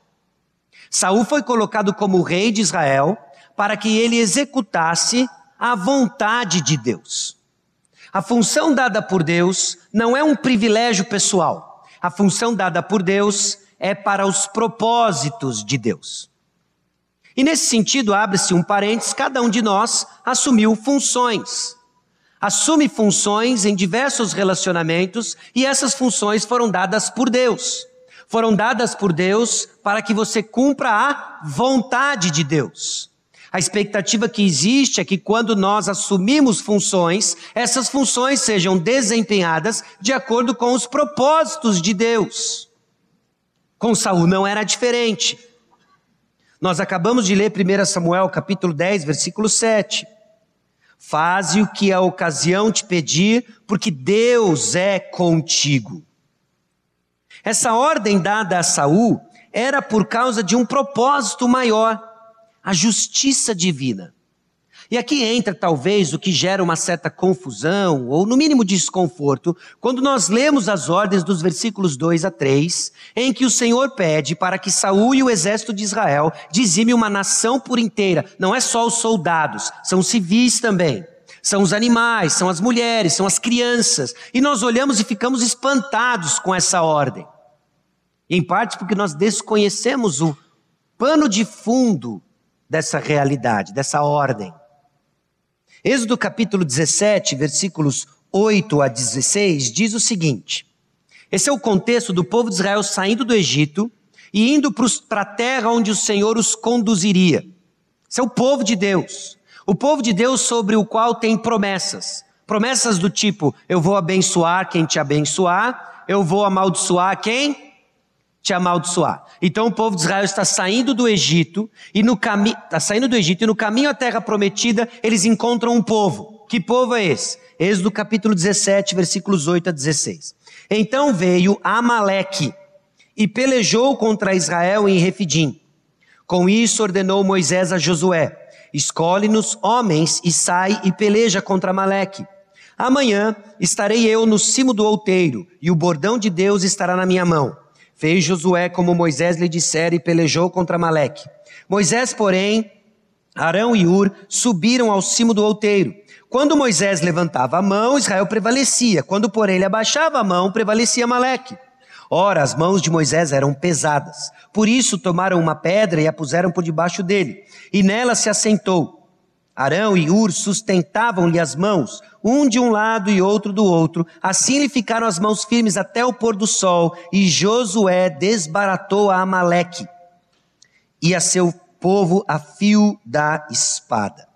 Saul 0.89 1.26
foi 1.26 1.43
colocado 1.43 1.93
como 1.93 2.22
rei 2.22 2.52
de 2.52 2.62
Israel 2.62 3.17
para 3.56 3.76
que 3.76 3.98
ele 3.98 4.17
executasse 4.17 5.28
a 5.60 5.76
vontade 5.76 6.62
de 6.62 6.78
Deus. 6.78 7.36
A 8.13 8.22
função 8.22 8.74
dada 8.74 9.02
por 9.02 9.24
Deus 9.24 9.78
não 9.91 10.15
é 10.15 10.24
um 10.24 10.36
privilégio 10.36 11.06
pessoal. 11.06 11.86
A 12.02 12.10
função 12.10 12.54
dada 12.54 12.82
por 12.82 13.04
Deus 13.04 13.58
é 13.80 13.93
para 13.93 14.26
os 14.26 14.48
propósitos 14.48 15.63
de 15.63 15.78
Deus. 15.78 16.30
E 17.38 17.43
nesse 17.43 17.67
sentido, 17.67 18.15
abre-se 18.15 18.52
um 18.56 18.63
parênteses, 18.63 19.13
cada 19.13 19.43
um 19.43 19.50
de 19.50 19.62
nós 19.62 20.08
assumiu 20.26 20.76
funções. 20.76 21.78
Assume 22.41 22.89
funções 22.89 23.63
em 23.63 23.76
diversos 23.76 24.34
relacionamentos 24.34 25.38
e 25.54 25.63
essas 25.63 25.93
funções 25.93 26.43
foram 26.43 26.67
dadas 26.67 27.12
por 27.12 27.30
Deus. 27.30 27.86
Foram 28.28 28.56
dadas 28.56 28.95
por 28.95 29.13
Deus 29.13 29.69
para 29.84 30.02
que 30.02 30.15
você 30.15 30.41
cumpra 30.41 30.89
a 30.89 31.41
vontade 31.45 32.32
de 32.32 32.43
Deus. 32.43 33.12
A 33.52 33.60
expectativa 33.60 34.28
que 34.28 34.43
existe 34.43 35.00
é 35.00 35.06
que 35.06 35.17
quando 35.17 35.56
nós 35.56 35.88
assumimos 35.88 36.60
funções, 36.60 37.38
essas 37.54 37.88
funções 37.88 38.41
sejam 38.41 38.78
desempenhadas 38.78 39.84
de 40.02 40.12
acordo 40.12 40.56
com 40.56 40.73
os 40.73 40.88
propósitos 40.88 41.82
de 41.82 41.93
Deus. 41.93 42.67
Com 43.78 43.93
Saul 43.93 44.26
não 44.26 44.45
era 44.45 44.63
diferente. 44.63 45.46
Nós 46.60 46.80
acabamos 46.80 47.26
de 47.26 47.36
ler 47.36 47.52
1 47.52 47.86
Samuel 47.86 48.30
capítulo 48.30 48.74
10, 48.74 49.04
versículo 49.04 49.48
7. 49.48 50.08
Faze 50.98 51.62
o 51.62 51.67
que 51.67 51.93
a 51.93 52.02
ocasião 52.02 52.72
te 52.72 52.84
pedir, 52.84 53.62
porque 53.67 53.91
Deus 53.91 54.74
é 54.74 55.00
contigo. 55.00 56.04
Essa 57.43 57.74
ordem 57.74 58.20
dada 58.20 58.58
a 58.58 58.63
Saul 58.63 59.22
era 59.54 59.82
por 59.82 60.08
causa 60.08 60.43
de 60.43 60.56
um 60.56 60.65
propósito 60.65 61.48
maior 61.48 62.04
a 62.63 62.74
justiça 62.74 63.54
divina. 63.54 64.13
E 64.89 64.97
aqui 64.97 65.23
entra 65.23 65.54
talvez 65.54 66.13
o 66.13 66.19
que 66.19 66.32
gera 66.32 66.63
uma 66.63 66.76
certa 66.78 67.10
confusão, 67.10 68.08
ou 68.08 68.26
no 68.26 68.38
mínimo 68.38 68.63
desconforto, 68.63 69.56
quando 69.82 70.02
nós 70.02 70.30
lemos 70.30 70.69
as 70.69 70.89
ordens 70.89 71.23
dos 71.23 71.41
versículos 71.41 71.97
2 71.97 72.23
a 72.23 72.32
3, 72.32 72.91
em 73.15 73.34
que 73.34 73.45
o 73.45 73.52
Senhor 73.52 73.91
pede 73.91 74.36
para 74.36 74.58
que 74.58 74.71
Saul 74.71 75.13
e 75.13 75.21
o 75.21 75.30
exército 75.30 75.73
de 75.73 75.84
Israel 75.84 76.32
dizime 76.52 76.93
uma 76.93 77.10
nação 77.10 77.60
por 77.60 77.80
inteira. 77.80 78.23
Não 78.39 78.56
é 78.56 78.62
só 78.62 78.88
os 78.88 78.95
soldados, 78.95 79.71
são 79.84 80.02
civis 80.02 80.62
também. 80.62 81.06
São 81.43 81.62
os 81.62 81.71
animais, 81.71 82.34
são 82.34 82.50
as 82.50 82.60
mulheres, 82.60 83.13
são 83.13 83.26
as 83.26 83.39
crianças. 83.39 84.13
E 84.34 84.41
nós 84.41 84.63
olhamos 84.63 85.00
e 85.00 85.04
ficamos 85.04 85.41
espantados 85.41 86.39
com 86.39 86.54
essa 86.54 86.82
ordem. 86.82 87.26
Em 88.30 88.43
parte 88.43 88.78
porque 88.78 88.95
nós 88.95 89.13
desconhecemos 89.13 90.19
o 90.21 90.36
pano 90.97 91.30
de 91.30 91.45
fundo 91.45 92.21
dessa 92.69 93.00
realidade, 93.00 93.73
dessa 93.73 94.02
ordem. 94.02 94.54
Êxodo 95.84 96.18
capítulo 96.18 96.66
17, 96.66 97.36
versículos 97.36 98.08
8 98.32 98.82
a 98.82 98.88
16, 98.88 99.72
diz 99.72 99.94
o 99.94 100.00
seguinte: 100.00 100.68
esse 101.32 101.50
é 101.50 101.52
o 101.52 101.60
contexto 101.60 102.13
do 102.13 102.24
povo 102.24 102.50
de 102.50 102.56
Israel 102.56 102.82
saindo 102.82 103.26
do 103.26 103.34
Egito 103.34 103.92
e 104.34 104.54
indo 104.54 104.72
para 104.72 105.22
a 105.22 105.26
terra 105.26 105.70
onde 105.70 105.92
o 105.92 105.96
Senhor 105.96 106.38
os 106.38 106.56
conduziria. 106.56 107.46
Esse 108.10 108.22
é 108.22 108.24
o 108.24 108.30
povo 108.30 108.63
de 108.63 108.76
Deus. 108.76 109.38
O 109.66 109.76
povo 109.76 110.02
de 110.02 110.13
Deus 110.13 110.42
sobre 110.42 110.78
o 110.78 110.86
qual 110.86 111.16
tem 111.16 111.38
promessas. 111.38 112.24
Promessas 112.46 112.98
do 112.98 113.10
tipo: 113.10 113.54
eu 113.68 113.82
vou 113.82 113.98
abençoar 113.98 114.70
quem 114.70 114.86
te 114.86 115.00
abençoar, 115.00 116.06
eu 116.08 116.24
vou 116.24 116.46
amaldiçoar 116.46 117.20
quem 117.20 117.66
te 118.47 118.53
amaldiçoar. 118.53 119.25
Então 119.41 119.67
o 119.67 119.71
povo 119.71 119.97
de 119.97 120.03
Israel 120.03 120.23
está 120.23 120.45
saindo 120.45 120.93
do 120.93 121.05
Egito 121.05 121.69
e 121.93 122.01
no 122.01 122.15
caminho, 122.15 122.55
está 122.63 122.79
saindo 122.79 123.05
do 123.05 123.15
Egito 123.17 123.43
e 123.43 123.47
no 123.47 123.53
caminho 123.53 123.89
à 123.89 123.93
terra 123.93 124.21
prometida, 124.21 124.88
eles 125.03 125.25
encontram 125.25 125.75
um 125.75 125.83
povo. 125.83 126.45
Que 126.47 126.57
povo 126.57 126.95
é 126.95 127.03
esse? 127.03 127.38
Êxodo 127.60 127.91
capítulo 127.91 128.33
17, 128.33 128.95
versículos 128.95 129.49
8 129.49 129.67
a 129.67 129.71
16. 129.73 130.33
Então 130.69 131.13
veio 131.13 131.60
Amaleque 131.62 132.53
e 133.17 133.27
pelejou 133.27 133.97
contra 133.97 134.33
Israel 134.33 134.88
em 134.88 134.97
Refidim. 134.97 135.60
Com 136.25 136.47
isso 136.47 136.81
ordenou 136.81 137.25
Moisés 137.25 137.73
a 137.73 137.77
Josué: 137.77 138.33
Escolhe-nos 138.73 139.57
homens 139.62 140.21
e 140.23 140.31
sai 140.31 140.79
e 140.86 140.91
peleja 140.93 141.41
contra 141.41 141.71
Amaleque. 141.71 142.25
Amanhã 142.77 143.36
estarei 143.60 144.05
eu 144.05 144.25
no 144.25 144.39
cimo 144.39 144.73
do 144.73 144.86
outeiro, 144.86 145.45
e 145.62 145.69
o 145.69 145.75
bordão 145.75 146.17
de 146.17 146.29
Deus 146.29 146.63
estará 146.63 146.95
na 146.95 147.05
minha 147.05 147.25
mão. 147.25 147.66
Fez 147.97 148.23
Josué 148.23 148.69
como 148.69 148.93
Moisés 148.93 149.38
lhe 149.38 149.49
dissera 149.49 149.95
e 149.95 149.99
pelejou 149.99 150.51
contra 150.51 150.77
Maleque. 150.77 151.27
Moisés, 151.67 152.13
porém, 152.13 152.71
Arão 153.36 153.75
e 153.75 153.88
Ur 153.88 154.12
subiram 154.29 154.91
ao 154.91 155.01
cimo 155.01 155.33
do 155.33 155.43
outeiro. 155.43 155.93
Quando 156.29 156.55
Moisés 156.55 157.01
levantava 157.01 157.57
a 157.57 157.62
mão, 157.62 157.97
Israel 157.97 158.27
prevalecia. 158.27 159.01
Quando, 159.01 159.29
porém, 159.29 159.55
ele 159.55 159.65
abaixava 159.65 160.19
a 160.19 160.23
mão, 160.23 160.51
prevalecia 160.51 161.07
Maleque. 161.07 161.57
Ora, 162.10 162.43
as 162.43 162.55
mãos 162.55 162.83
de 162.83 162.91
Moisés 162.91 163.31
eram 163.31 163.51
pesadas. 163.51 164.31
Por 164.53 164.69
isso 164.69 164.99
tomaram 164.99 165.39
uma 165.39 165.55
pedra 165.55 165.99
e 165.99 166.07
a 166.07 166.13
puseram 166.13 166.51
por 166.51 166.63
debaixo 166.63 167.01
dele. 167.01 167.43
E 167.73 167.81
nela 167.81 168.13
se 168.13 168.29
assentou. 168.29 169.10
Arão 169.55 169.97
e 169.97 170.10
Ur 170.12 170.31
sustentavam-lhe 170.31 171.39
as 171.39 171.55
mãos, 171.55 171.99
um 172.28 172.48
de 172.48 172.60
um 172.60 172.70
lado 172.70 173.10
e 173.10 173.22
outro 173.22 173.54
do 173.54 173.63
outro. 173.63 174.06
Assim 174.22 174.60
lhe 174.60 174.68
ficaram 174.68 175.08
as 175.08 175.18
mãos 175.18 175.46
firmes 175.46 175.78
até 175.78 176.06
o 176.06 176.12
pôr 176.12 176.36
do 176.36 176.46
sol, 176.46 176.94
e 177.13 177.26
Josué 177.30 178.10
desbaratou 178.10 179.10
a 179.10 179.22
Amaleque 179.22 179.88
e 181.02 181.16
a 181.16 181.22
seu 181.22 181.54
povo 181.80 182.26
a 182.28 182.38
fio 182.38 183.00
da 183.06 183.48
espada. 183.50 184.28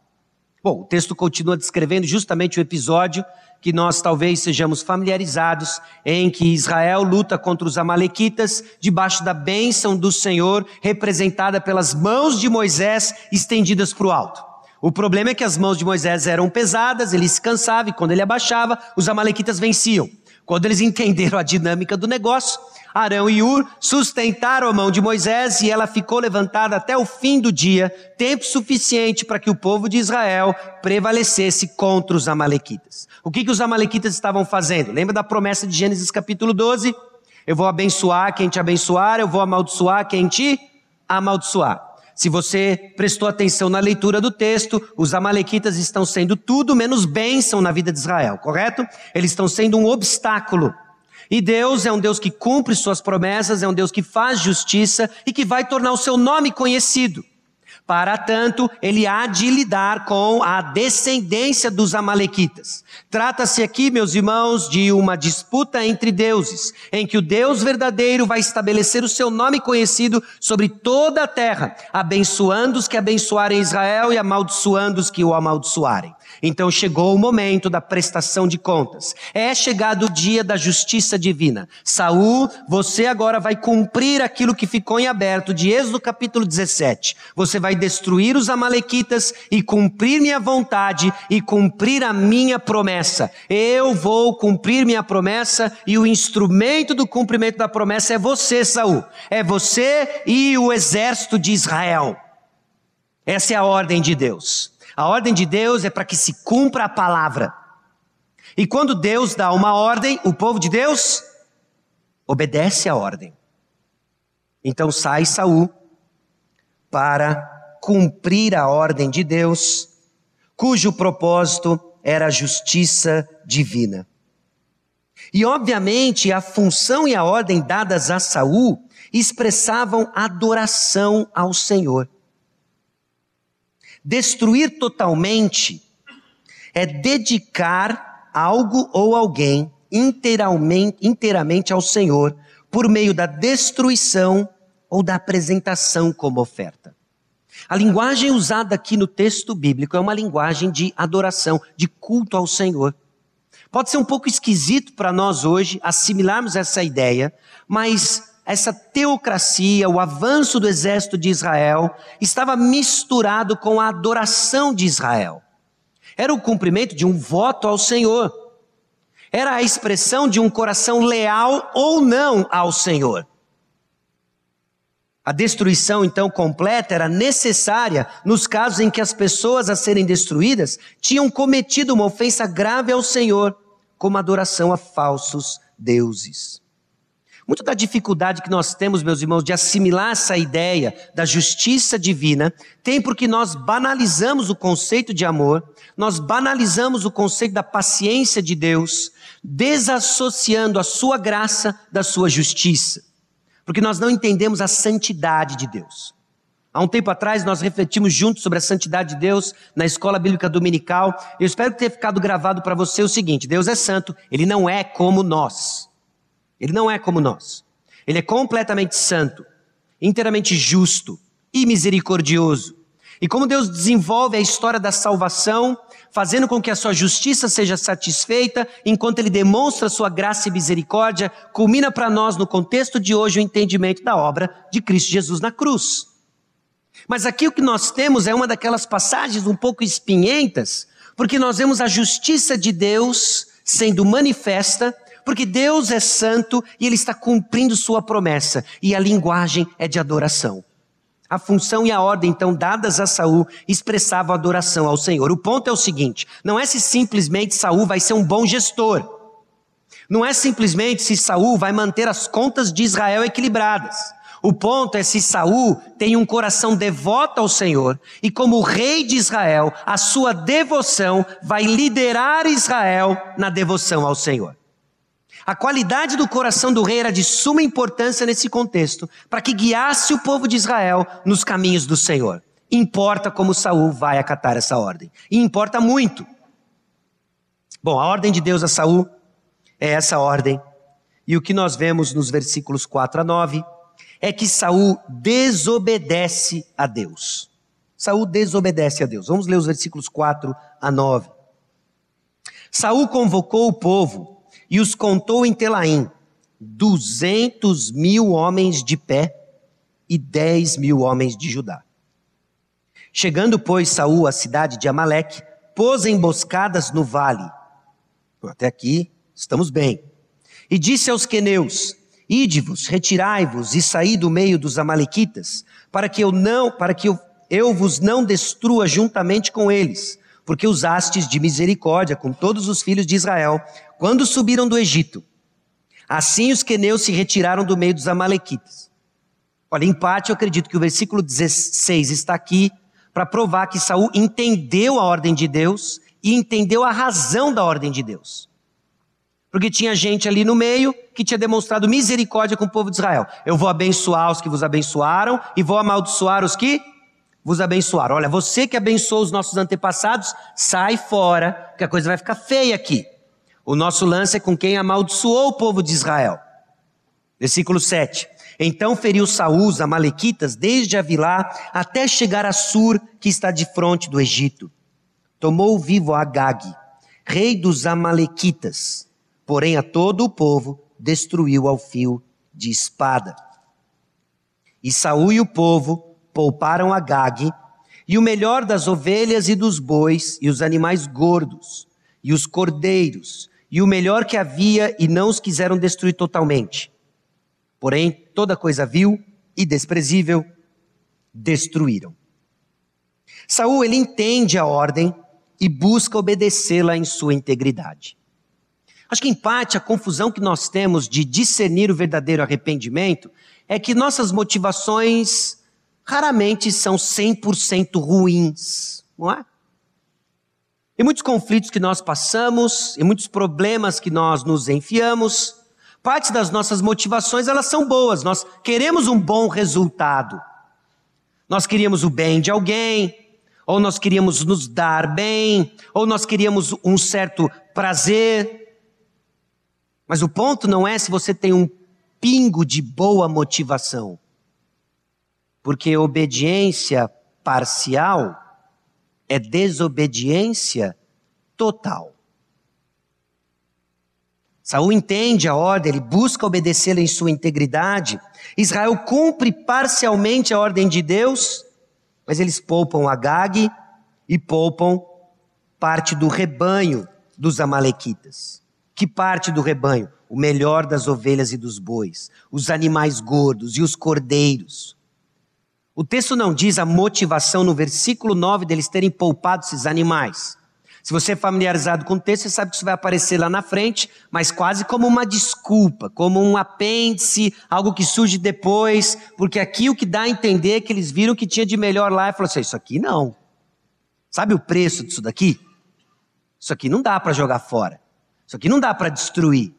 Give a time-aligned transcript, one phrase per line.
[0.63, 3.25] Bom, o texto continua descrevendo justamente o episódio
[3.59, 9.95] que nós talvez sejamos familiarizados, em que Israel luta contra os Amalequitas, debaixo da bênção
[9.95, 14.50] do Senhor, representada pelas mãos de Moisés estendidas para o alto.
[14.81, 18.11] O problema é que as mãos de Moisés eram pesadas, ele se cansava e quando
[18.11, 20.09] ele abaixava, os amalequitas venciam.
[20.43, 22.59] Quando eles entenderam a dinâmica do negócio,
[22.91, 27.39] Arão e Ur sustentaram a mão de Moisés e ela ficou levantada até o fim
[27.39, 33.07] do dia, tempo suficiente para que o povo de Israel prevalecesse contra os amalequitas.
[33.23, 34.91] O que, que os amalequitas estavam fazendo?
[34.91, 36.95] Lembra da promessa de Gênesis capítulo 12?
[37.45, 40.59] Eu vou abençoar quem te abençoar, eu vou amaldiçoar quem te
[41.07, 41.90] amaldiçoar.
[42.21, 47.61] Se você prestou atenção na leitura do texto, os amalequitas estão sendo tudo menos bênção
[47.61, 48.85] na vida de Israel, correto?
[49.15, 50.71] Eles estão sendo um obstáculo.
[51.31, 55.09] E Deus é um Deus que cumpre suas promessas, é um Deus que faz justiça
[55.25, 57.25] e que vai tornar o seu nome conhecido.
[57.91, 62.85] Para tanto, ele há de lidar com a descendência dos Amalequitas.
[63.09, 68.39] Trata-se aqui, meus irmãos, de uma disputa entre deuses, em que o Deus verdadeiro vai
[68.39, 74.17] estabelecer o seu nome conhecido sobre toda a terra, abençoando os que abençoarem Israel e
[74.17, 76.15] amaldiçoando os que o amaldiçoarem.
[76.41, 79.15] Então chegou o momento da prestação de contas.
[79.33, 81.69] É chegado o dia da justiça divina.
[81.83, 87.15] Saul, você agora vai cumprir aquilo que ficou em aberto de Êxodo capítulo 17.
[87.35, 93.31] Você vai destruir os amalequitas e cumprir minha vontade e cumprir a minha promessa.
[93.47, 99.03] Eu vou cumprir minha promessa e o instrumento do cumprimento da promessa é você, Saul.
[99.29, 102.17] É você e o exército de Israel.
[103.25, 104.70] Essa é a ordem de Deus.
[104.95, 107.53] A ordem de Deus é para que se cumpra a palavra.
[108.57, 111.23] E quando Deus dá uma ordem, o povo de Deus
[112.27, 113.33] obedece a ordem.
[114.63, 115.69] Então sai Saul
[116.89, 119.89] para cumprir a ordem de Deus,
[120.55, 124.07] cujo propósito era a justiça divina.
[125.33, 132.09] E obviamente a função e a ordem dadas a Saul expressavam adoração ao Senhor.
[134.03, 135.81] Destruir totalmente
[136.73, 142.35] é dedicar algo ou alguém inteiramente, inteiramente ao Senhor
[142.69, 144.47] por meio da destruição
[144.89, 146.95] ou da apresentação como oferta.
[147.67, 152.47] A linguagem usada aqui no texto bíblico é uma linguagem de adoração, de culto ao
[152.47, 152.95] Senhor.
[153.69, 157.33] Pode ser um pouco esquisito para nós hoje assimilarmos essa ideia,
[157.67, 164.85] mas essa teocracia, o avanço do exército de Israel, estava misturado com a adoração de
[164.85, 165.41] Israel.
[166.17, 168.31] Era o cumprimento de um voto ao Senhor.
[169.31, 173.25] Era a expressão de um coração leal ou não ao Senhor.
[175.23, 180.79] A destruição, então, completa era necessária nos casos em que as pessoas a serem destruídas
[180.99, 183.55] tinham cometido uma ofensa grave ao Senhor,
[183.97, 186.60] como adoração a falsos deuses.
[187.51, 192.53] Muito da dificuldade que nós temos, meus irmãos, de assimilar essa ideia da justiça divina,
[192.81, 195.61] tem porque nós banalizamos o conceito de amor,
[195.97, 199.11] nós banalizamos o conceito da paciência de Deus,
[199.43, 203.03] desassociando a sua graça da sua justiça.
[203.65, 206.15] Porque nós não entendemos a santidade de Deus.
[206.73, 210.47] Há um tempo atrás nós refletimos juntos sobre a santidade de Deus na escola bíblica
[210.47, 211.13] dominical.
[211.37, 214.85] Eu espero ter ficado gravado para você o seguinte: Deus é santo, ele não é
[214.85, 215.90] como nós.
[216.61, 217.65] Ele não é como nós.
[218.05, 219.43] Ele é completamente santo,
[219.99, 221.19] inteiramente justo
[221.51, 222.75] e misericordioso.
[223.19, 225.77] E como Deus desenvolve a história da salvação,
[226.11, 231.29] fazendo com que a sua justiça seja satisfeita, enquanto ele demonstra sua graça e misericórdia,
[231.51, 235.51] culmina para nós no contexto de hoje o entendimento da obra de Cristo Jesus na
[235.51, 236.07] cruz.
[237.07, 241.57] Mas aqui o que nós temos é uma daquelas passagens um pouco espinhentas, porque nós
[241.57, 244.95] vemos a justiça de Deus sendo manifesta,
[245.25, 249.99] porque Deus é santo e ele está cumprindo sua promessa, e a linguagem é de
[249.99, 250.63] adoração.
[251.29, 255.31] A função e a ordem então dadas a Saul expressavam adoração ao Senhor.
[255.31, 259.21] O ponto é o seguinte: não é se simplesmente Saul vai ser um bom gestor.
[260.09, 263.95] Não é simplesmente se Saul vai manter as contas de Israel equilibradas.
[264.43, 269.15] O ponto é se Saul tem um coração devoto ao Senhor e como rei de
[269.15, 274.57] Israel, a sua devoção vai liderar Israel na devoção ao Senhor.
[275.45, 280.13] A qualidade do coração do rei era de suma importância nesse contexto, para que guiasse
[280.13, 282.43] o povo de Israel nos caminhos do Senhor.
[282.71, 285.11] Importa como Saul vai acatar essa ordem.
[285.29, 286.25] E importa muito.
[287.83, 289.09] Bom, a ordem de Deus a Saul
[289.79, 290.61] é essa ordem.
[291.27, 293.63] E o que nós vemos nos versículos 4 a 9
[294.21, 297.49] é que Saul desobedece a Deus.
[297.97, 299.27] Saul desobedece a Deus.
[299.27, 301.29] Vamos ler os versículos 4 a 9.
[302.71, 304.40] Saul convocou o povo
[304.71, 306.09] e os contou em Telaim,
[306.57, 309.35] duzentos mil homens de pé
[310.07, 311.83] e dez mil homens de Judá.
[313.11, 315.43] Chegando, pois, Saul à cidade de Amaleque,
[315.75, 317.43] pôs emboscadas no vale.
[318.41, 320.01] Até aqui estamos bem.
[320.69, 321.93] E disse aos queneus:
[322.29, 327.19] Ide-vos, retirai-vos e saí do meio dos amalequitas, para que eu não, para que eu,
[327.49, 333.05] eu vos não destrua juntamente com eles, porque usastes de misericórdia com todos os filhos
[333.05, 333.61] de Israel,
[333.97, 335.23] quando subiram do Egito.
[336.07, 338.91] Assim os queneus se retiraram do meio dos amalequitas.
[339.69, 342.69] Olha, empate, eu acredito que o versículo 16 está aqui
[343.13, 347.91] para provar que Saul entendeu a ordem de Deus e entendeu a razão da ordem
[347.91, 348.49] de Deus.
[349.49, 353.25] Porque tinha gente ali no meio que tinha demonstrado misericórdia com o povo de Israel.
[353.45, 356.81] Eu vou abençoar os que vos abençoaram e vou amaldiçoar os que
[357.43, 358.15] vos abençoaram.
[358.15, 362.75] Olha, você que abençoou os nossos antepassados, sai fora, que a coisa vai ficar feia
[362.75, 363.05] aqui.
[363.65, 366.39] O nosso lance é com quem amaldiçoou o povo de Israel.
[367.39, 368.27] Versículo 7.
[368.59, 374.09] Então feriu Saúl os amalequitas desde Avilá até chegar a Sur, que está de frente
[374.09, 374.71] do Egito.
[375.39, 376.63] Tomou vivo Agag,
[377.25, 379.09] rei dos amalequitas,
[379.45, 382.21] porém a todo o povo destruiu ao fio
[382.53, 383.35] de espada.
[384.83, 387.51] E Saúl e o povo pouparam Agag,
[388.07, 391.87] e o melhor das ovelhas e dos bois, e os animais gordos,
[392.23, 396.91] e os cordeiros, e o melhor que havia, e não os quiseram destruir totalmente.
[397.79, 399.17] Porém, toda coisa vil
[399.55, 400.45] e desprezível
[401.33, 402.15] destruíram.
[403.47, 405.13] Saul ele entende a ordem
[405.59, 408.17] e busca obedecê-la em sua integridade.
[409.09, 413.29] Acho que em parte a confusão que nós temos de discernir o verdadeiro arrependimento
[413.67, 415.60] é que nossas motivações
[416.03, 419.45] raramente são 100% ruins, não é?
[420.97, 425.55] E muitos conflitos que nós passamos, e muitos problemas que nós nos enfiamos,
[426.03, 430.39] parte das nossas motivações, elas são boas, nós queremos um bom resultado.
[431.49, 433.13] Nós queríamos o bem de alguém,
[433.65, 438.77] ou nós queríamos nos dar bem, ou nós queríamos um certo prazer.
[440.07, 441.69] Mas o ponto não é se você tem um
[442.19, 444.19] pingo de boa motivação.
[445.63, 447.09] Porque obediência
[447.43, 448.35] parcial
[449.27, 450.95] é desobediência
[451.55, 452.13] total.
[454.63, 458.19] Saul entende a ordem, ele busca obedecê-la em sua integridade.
[458.55, 461.65] Israel cumpre parcialmente a ordem de Deus,
[462.25, 463.69] mas eles poupam Agag
[464.29, 465.01] e poupam
[465.79, 468.61] parte do rebanho dos amalequitas.
[468.95, 470.07] Que parte do rebanho?
[470.29, 474.95] O melhor das ovelhas e dos bois, os animais gordos e os cordeiros.
[476.01, 480.57] O texto não diz a motivação no versículo 9 deles terem poupado esses animais.
[481.03, 483.61] Se você é familiarizado com o texto, você sabe que isso vai aparecer lá na
[483.61, 489.91] frente, mas quase como uma desculpa, como um apêndice, algo que surge depois, porque aqui
[489.91, 492.33] o que dá a entender é que eles viram que tinha de melhor lá e
[492.33, 493.35] falaram assim: Isso aqui não.
[494.31, 495.59] Sabe o preço disso daqui?
[496.59, 498.01] Isso aqui não dá para jogar fora.
[498.47, 499.71] Isso aqui não dá para destruir.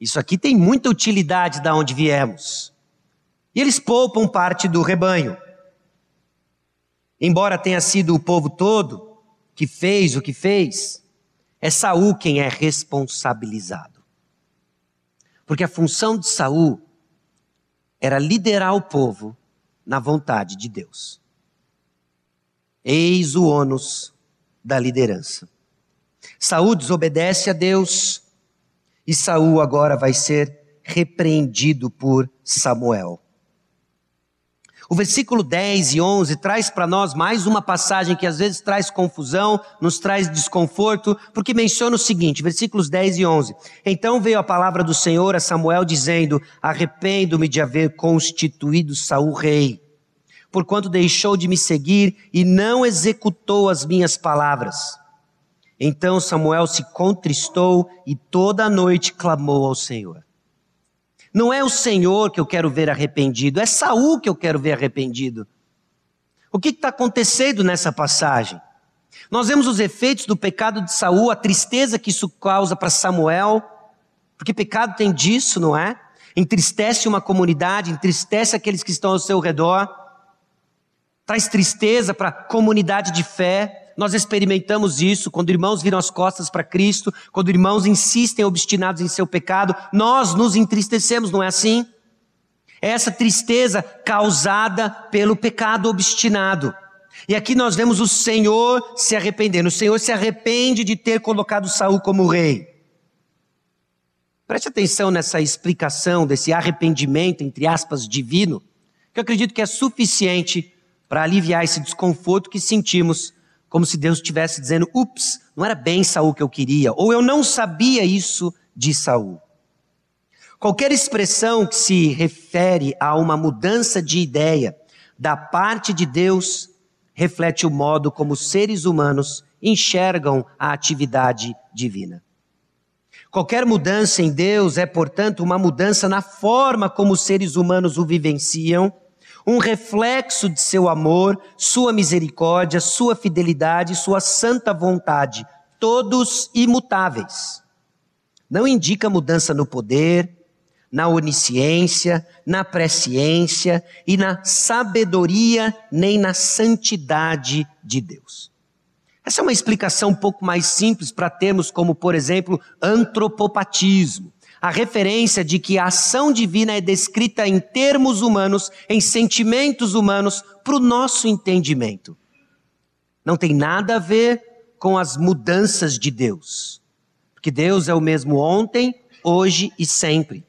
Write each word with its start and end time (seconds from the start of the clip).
Isso 0.00 0.16
aqui 0.16 0.38
tem 0.38 0.56
muita 0.56 0.88
utilidade 0.88 1.60
da 1.60 1.74
onde 1.74 1.92
viemos. 1.92 2.72
E 3.54 3.60
eles 3.60 3.78
poupam 3.78 4.26
parte 4.26 4.66
do 4.66 4.82
rebanho. 4.82 5.36
Embora 7.20 7.56
tenha 7.56 7.80
sido 7.80 8.14
o 8.14 8.20
povo 8.20 8.50
todo 8.50 9.22
que 9.54 9.66
fez 9.66 10.16
o 10.16 10.22
que 10.22 10.32
fez, 10.32 11.02
é 11.60 11.70
Saul 11.70 12.14
quem 12.16 12.40
é 12.40 12.48
responsabilizado. 12.48 14.02
Porque 15.46 15.64
a 15.64 15.68
função 15.68 16.18
de 16.18 16.26
Saul 16.26 16.80
era 18.00 18.18
liderar 18.18 18.74
o 18.74 18.82
povo 18.82 19.36
na 19.86 19.98
vontade 19.98 20.56
de 20.56 20.68
Deus. 20.68 21.20
Eis 22.84 23.34
o 23.34 23.46
ônus 23.46 24.12
da 24.62 24.78
liderança. 24.78 25.48
Saúl 26.38 26.74
desobedece 26.74 27.48
a 27.48 27.52
Deus 27.52 28.22
e 29.06 29.14
Saul 29.14 29.60
agora 29.60 29.96
vai 29.96 30.12
ser 30.12 30.78
repreendido 30.82 31.90
por 31.90 32.30
Samuel. 32.42 33.23
O 34.88 34.94
versículo 34.94 35.42
10 35.42 35.94
e 35.94 36.00
11 36.00 36.36
traz 36.36 36.68
para 36.68 36.86
nós 36.86 37.14
mais 37.14 37.46
uma 37.46 37.62
passagem 37.62 38.14
que 38.14 38.26
às 38.26 38.38
vezes 38.38 38.60
traz 38.60 38.90
confusão, 38.90 39.58
nos 39.80 39.98
traz 39.98 40.30
desconforto, 40.30 41.16
porque 41.32 41.54
menciona 41.54 41.96
o 41.96 41.98
seguinte, 41.98 42.42
versículos 42.42 42.90
10 42.90 43.18
e 43.18 43.26
11. 43.26 43.54
Então 43.84 44.20
veio 44.20 44.38
a 44.38 44.42
palavra 44.42 44.84
do 44.84 44.92
Senhor 44.92 45.34
a 45.34 45.40
Samuel 45.40 45.84
dizendo: 45.84 46.40
Arrependo-me 46.60 47.48
de 47.48 47.62
haver 47.62 47.96
constituído 47.96 48.94
Saul 48.94 49.32
rei, 49.32 49.80
porquanto 50.52 50.90
deixou 50.90 51.34
de 51.36 51.48
me 51.48 51.56
seguir 51.56 52.16
e 52.32 52.44
não 52.44 52.84
executou 52.84 53.70
as 53.70 53.86
minhas 53.86 54.18
palavras. 54.18 54.98
Então 55.80 56.20
Samuel 56.20 56.66
se 56.66 56.84
contristou 56.92 57.88
e 58.06 58.14
toda 58.14 58.66
a 58.66 58.70
noite 58.70 59.14
clamou 59.14 59.64
ao 59.64 59.74
Senhor. 59.74 60.22
Não 61.34 61.52
é 61.52 61.64
o 61.64 61.68
Senhor 61.68 62.30
que 62.30 62.38
eu 62.38 62.46
quero 62.46 62.70
ver 62.70 62.88
arrependido, 62.88 63.60
é 63.60 63.66
Saul 63.66 64.20
que 64.20 64.28
eu 64.28 64.36
quero 64.36 64.56
ver 64.58 64.72
arrependido. 64.72 65.44
O 66.52 66.60
que 66.60 66.68
está 66.68 66.88
acontecendo 66.88 67.64
nessa 67.64 67.90
passagem? 67.92 68.60
Nós 69.28 69.48
vemos 69.48 69.66
os 69.66 69.80
efeitos 69.80 70.26
do 70.26 70.36
pecado 70.36 70.80
de 70.80 70.92
Saul, 70.92 71.32
a 71.32 71.36
tristeza 71.36 71.98
que 71.98 72.10
isso 72.10 72.28
causa 72.28 72.76
para 72.76 72.88
Samuel, 72.88 73.60
porque 74.38 74.54
pecado 74.54 74.94
tem 74.94 75.12
disso, 75.12 75.58
não 75.58 75.76
é? 75.76 75.98
Entristece 76.36 77.08
uma 77.08 77.20
comunidade, 77.20 77.90
entristece 77.90 78.54
aqueles 78.54 78.84
que 78.84 78.92
estão 78.92 79.10
ao 79.10 79.18
seu 79.18 79.40
redor, 79.40 79.88
traz 81.26 81.48
tristeza 81.48 82.14
para 82.14 82.28
a 82.28 82.32
comunidade 82.32 83.10
de 83.10 83.24
fé. 83.24 83.83
Nós 83.96 84.14
experimentamos 84.14 85.00
isso 85.00 85.30
quando 85.30 85.50
irmãos 85.50 85.82
viram 85.82 85.98
as 85.98 86.10
costas 86.10 86.50
para 86.50 86.64
Cristo, 86.64 87.12
quando 87.30 87.50
irmãos 87.50 87.86
insistem 87.86 88.44
obstinados 88.44 89.00
em 89.00 89.08
seu 89.08 89.26
pecado, 89.26 89.74
nós 89.92 90.34
nos 90.34 90.56
entristecemos, 90.56 91.30
não 91.30 91.42
é 91.42 91.46
assim? 91.46 91.86
É 92.82 92.90
essa 92.90 93.10
tristeza 93.10 93.82
causada 93.82 94.90
pelo 94.90 95.36
pecado 95.36 95.88
obstinado. 95.88 96.74
E 97.28 97.34
aqui 97.34 97.54
nós 97.54 97.74
vemos 97.74 98.00
o 98.00 98.08
Senhor 98.08 98.94
se 98.96 99.16
arrependendo. 99.16 99.68
O 99.68 99.72
Senhor 99.72 99.98
se 99.98 100.12
arrepende 100.12 100.84
de 100.84 100.96
ter 100.96 101.20
colocado 101.20 101.68
Saul 101.68 102.00
como 102.00 102.26
rei. 102.26 102.74
Preste 104.46 104.68
atenção 104.68 105.10
nessa 105.10 105.40
explicação 105.40 106.26
desse 106.26 106.52
arrependimento, 106.52 107.42
entre 107.42 107.66
aspas, 107.66 108.06
divino, 108.06 108.62
que 109.12 109.20
eu 109.20 109.22
acredito 109.22 109.54
que 109.54 109.62
é 109.62 109.66
suficiente 109.66 110.74
para 111.08 111.22
aliviar 111.22 111.64
esse 111.64 111.80
desconforto 111.80 112.50
que 112.50 112.60
sentimos 112.60 113.32
como 113.74 113.84
se 113.84 113.96
Deus 113.96 114.18
estivesse 114.18 114.60
dizendo: 114.60 114.88
ups, 114.94 115.40
não 115.56 115.64
era 115.64 115.74
bem 115.74 116.04
Saul 116.04 116.32
que 116.32 116.40
eu 116.40 116.48
queria, 116.48 116.92
ou 116.92 117.12
eu 117.12 117.20
não 117.20 117.42
sabia 117.42 118.04
isso 118.04 118.54
de 118.74 118.94
Saul. 118.94 119.40
Qualquer 120.60 120.92
expressão 120.92 121.66
que 121.66 121.74
se 121.74 122.06
refere 122.06 122.94
a 123.00 123.16
uma 123.16 123.36
mudança 123.36 124.00
de 124.00 124.20
ideia 124.20 124.76
da 125.18 125.36
parte 125.36 125.92
de 125.92 126.06
Deus 126.06 126.70
reflete 127.14 127.66
o 127.66 127.70
modo 127.70 128.12
como 128.12 128.36
seres 128.36 128.84
humanos 128.84 129.42
enxergam 129.60 130.46
a 130.56 130.72
atividade 130.72 131.52
divina. 131.74 132.22
Qualquer 133.28 133.66
mudança 133.66 134.22
em 134.22 134.30
Deus 134.30 134.78
é, 134.78 134.86
portanto, 134.86 135.42
uma 135.42 135.58
mudança 135.58 136.08
na 136.08 136.22
forma 136.22 136.88
como 136.88 137.12
os 137.12 137.22
seres 137.22 137.56
humanos 137.56 137.98
o 137.98 138.06
vivenciam 138.06 138.92
um 139.46 139.58
reflexo 139.58 140.48
de 140.48 140.60
seu 140.60 140.88
amor, 140.88 141.40
sua 141.56 141.92
misericórdia, 141.92 142.80
sua 142.80 143.14
fidelidade, 143.14 143.94
sua 143.94 144.20
santa 144.20 144.72
vontade, 144.72 145.46
todos 145.78 146.50
imutáveis. 146.54 147.62
Não 148.50 148.66
indica 148.66 149.10
mudança 149.10 149.52
no 149.52 149.66
poder, 149.66 150.30
na 150.90 151.08
onisciência, 151.08 152.26
na 152.46 152.64
presciência 152.64 153.84
e 154.06 154.16
na 154.16 154.42
sabedoria, 154.44 155.76
nem 155.90 156.18
na 156.18 156.32
santidade 156.32 157.66
de 157.82 158.00
Deus. 158.00 158.52
Essa 159.24 159.40
é 159.40 159.42
uma 159.42 159.52
explicação 159.52 160.10
um 160.10 160.14
pouco 160.14 160.44
mais 160.44 160.66
simples 160.66 161.10
para 161.10 161.30
termos 161.30 161.70
como, 161.70 161.94
por 161.94 162.14
exemplo, 162.14 162.60
antropopatismo 162.80 164.33
a 164.64 164.70
referência 164.70 165.44
de 165.44 165.58
que 165.58 165.78
a 165.78 165.84
ação 165.84 166.32
divina 166.32 166.72
é 166.72 166.80
descrita 166.80 167.46
em 167.46 167.60
termos 167.60 168.22
humanos, 168.22 168.70
em 168.88 168.98
sentimentos 168.98 169.94
humanos, 169.94 170.42
para 170.64 170.76
o 170.76 170.80
nosso 170.80 171.28
entendimento. 171.28 172.16
Não 173.22 173.36
tem 173.36 173.52
nada 173.52 173.96
a 173.96 173.98
ver 173.98 174.42
com 174.78 174.96
as 174.96 175.18
mudanças 175.18 175.98
de 175.98 176.10
Deus. 176.10 176.80
Porque 177.34 177.50
Deus 177.50 177.90
é 177.90 177.94
o 177.94 178.00
mesmo 178.00 178.38
ontem, 178.38 178.94
hoje 179.22 179.70
e 179.78 179.84
sempre. 179.84 180.46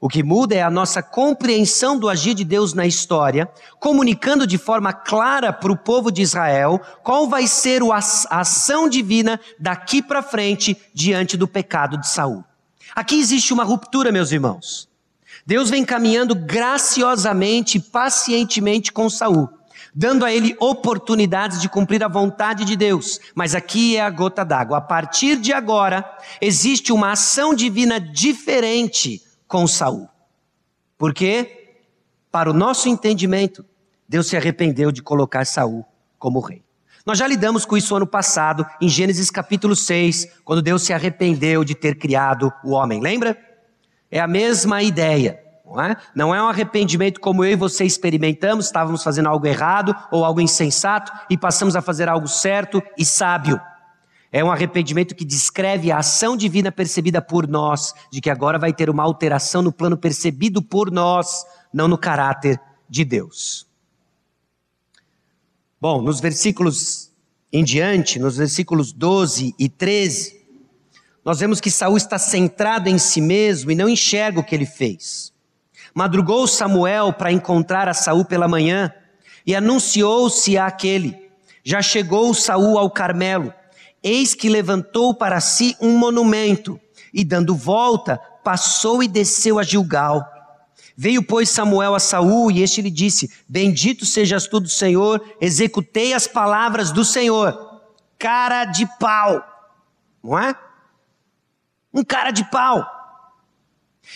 O 0.00 0.08
que 0.08 0.22
muda 0.22 0.54
é 0.54 0.62
a 0.62 0.70
nossa 0.70 1.02
compreensão 1.02 1.98
do 1.98 2.08
agir 2.08 2.34
de 2.34 2.44
Deus 2.44 2.74
na 2.74 2.86
história, 2.86 3.50
comunicando 3.80 4.46
de 4.46 4.56
forma 4.56 4.92
clara 4.92 5.52
para 5.52 5.72
o 5.72 5.76
povo 5.76 6.12
de 6.12 6.22
Israel 6.22 6.80
qual 7.02 7.28
vai 7.28 7.48
ser 7.48 7.82
a 7.82 7.98
ação 8.38 8.88
divina 8.88 9.40
daqui 9.58 10.00
para 10.00 10.22
frente 10.22 10.76
diante 10.94 11.36
do 11.36 11.48
pecado 11.48 11.98
de 11.98 12.08
Saul. 12.08 12.44
Aqui 12.94 13.18
existe 13.18 13.52
uma 13.52 13.64
ruptura, 13.64 14.12
meus 14.12 14.32
irmãos. 14.32 14.88
Deus 15.46 15.70
vem 15.70 15.84
caminhando 15.84 16.34
graciosamente, 16.34 17.80
pacientemente 17.80 18.92
com 18.92 19.08
Saul, 19.08 19.48
dando 19.94 20.24
a 20.24 20.32
ele 20.32 20.56
oportunidades 20.60 21.60
de 21.60 21.68
cumprir 21.68 22.04
a 22.04 22.08
vontade 22.08 22.64
de 22.64 22.76
Deus. 22.76 23.18
Mas 23.34 23.54
aqui 23.54 23.96
é 23.96 24.02
a 24.02 24.10
gota 24.10 24.44
d'água. 24.44 24.78
A 24.78 24.82
partir 24.82 25.36
de 25.36 25.52
agora, 25.52 26.04
existe 26.40 26.92
uma 26.92 27.12
ação 27.12 27.54
divina 27.54 27.98
diferente 27.98 29.22
com 29.46 29.66
Saul. 29.66 30.08
Por 30.98 31.14
quê? 31.14 31.78
Para 32.30 32.50
o 32.50 32.54
nosso 32.54 32.88
entendimento, 32.88 33.64
Deus 34.06 34.26
se 34.26 34.36
arrependeu 34.36 34.92
de 34.92 35.02
colocar 35.02 35.46
Saul 35.46 35.84
como 36.18 36.40
rei. 36.40 36.67
Nós 37.08 37.16
já 37.16 37.26
lidamos 37.26 37.64
com 37.64 37.74
isso 37.74 37.96
ano 37.96 38.06
passado, 38.06 38.66
em 38.82 38.86
Gênesis 38.86 39.30
capítulo 39.30 39.74
6, 39.74 40.28
quando 40.44 40.60
Deus 40.60 40.82
se 40.82 40.92
arrependeu 40.92 41.64
de 41.64 41.74
ter 41.74 41.94
criado 41.94 42.52
o 42.62 42.72
homem. 42.72 43.00
Lembra? 43.00 43.34
É 44.10 44.20
a 44.20 44.26
mesma 44.26 44.82
ideia. 44.82 45.40
Não 45.64 45.80
é? 45.80 45.96
não 46.14 46.34
é 46.34 46.42
um 46.42 46.48
arrependimento 46.48 47.18
como 47.18 47.42
eu 47.42 47.52
e 47.52 47.56
você 47.56 47.86
experimentamos, 47.86 48.66
estávamos 48.66 49.02
fazendo 49.02 49.26
algo 49.30 49.46
errado 49.46 49.96
ou 50.10 50.22
algo 50.22 50.38
insensato 50.38 51.10
e 51.30 51.38
passamos 51.38 51.74
a 51.76 51.80
fazer 51.80 52.10
algo 52.10 52.28
certo 52.28 52.82
e 52.98 53.06
sábio. 53.06 53.58
É 54.30 54.44
um 54.44 54.52
arrependimento 54.52 55.14
que 55.14 55.24
descreve 55.24 55.90
a 55.90 56.00
ação 56.00 56.36
divina 56.36 56.70
percebida 56.70 57.22
por 57.22 57.48
nós, 57.48 57.94
de 58.12 58.20
que 58.20 58.28
agora 58.28 58.58
vai 58.58 58.74
ter 58.74 58.90
uma 58.90 59.02
alteração 59.02 59.62
no 59.62 59.72
plano 59.72 59.96
percebido 59.96 60.60
por 60.60 60.90
nós, 60.90 61.42
não 61.72 61.88
no 61.88 61.96
caráter 61.96 62.60
de 62.86 63.02
Deus. 63.02 63.67
Bom, 65.80 66.02
nos 66.02 66.18
versículos 66.18 67.12
em 67.52 67.62
diante, 67.62 68.18
nos 68.18 68.36
versículos 68.36 68.92
12 68.92 69.54
e 69.56 69.68
13, 69.68 70.36
nós 71.24 71.38
vemos 71.38 71.60
que 71.60 71.70
Saul 71.70 71.96
está 71.96 72.18
centrado 72.18 72.88
em 72.88 72.98
si 72.98 73.20
mesmo 73.20 73.70
e 73.70 73.76
não 73.76 73.88
enxerga 73.88 74.40
o 74.40 74.44
que 74.44 74.56
ele 74.56 74.66
fez. 74.66 75.32
Madrugou 75.94 76.48
Samuel 76.48 77.12
para 77.12 77.30
encontrar 77.30 77.88
a 77.88 77.94
Saul 77.94 78.24
pela 78.24 78.48
manhã 78.48 78.92
e 79.46 79.54
anunciou-se 79.54 80.58
àquele: 80.58 81.16
Já 81.62 81.80
chegou 81.80 82.34
Saul 82.34 82.76
ao 82.76 82.90
Carmelo. 82.90 83.54
Eis 84.02 84.34
que 84.34 84.48
levantou 84.48 85.14
para 85.14 85.40
si 85.40 85.76
um 85.80 85.96
monumento 85.96 86.80
e 87.14 87.22
dando 87.22 87.54
volta, 87.54 88.20
passou 88.42 89.00
e 89.00 89.06
desceu 89.06 89.60
a 89.60 89.62
Gilgal. 89.62 90.37
Veio, 91.00 91.22
pois, 91.22 91.48
Samuel 91.48 91.94
a 91.94 92.00
Saul 92.00 92.50
e 92.50 92.60
este 92.60 92.82
lhe 92.82 92.90
disse: 92.90 93.30
Bendito 93.48 94.04
sejas 94.04 94.48
tu 94.48 94.58
do 94.58 94.68
Senhor, 94.68 95.24
executei 95.40 96.12
as 96.12 96.26
palavras 96.26 96.90
do 96.90 97.04
Senhor. 97.04 97.80
Cara 98.18 98.64
de 98.64 98.84
pau, 98.98 99.40
não 100.20 100.36
é? 100.36 100.56
Um 101.94 102.02
cara 102.02 102.32
de 102.32 102.44
pau. 102.50 102.84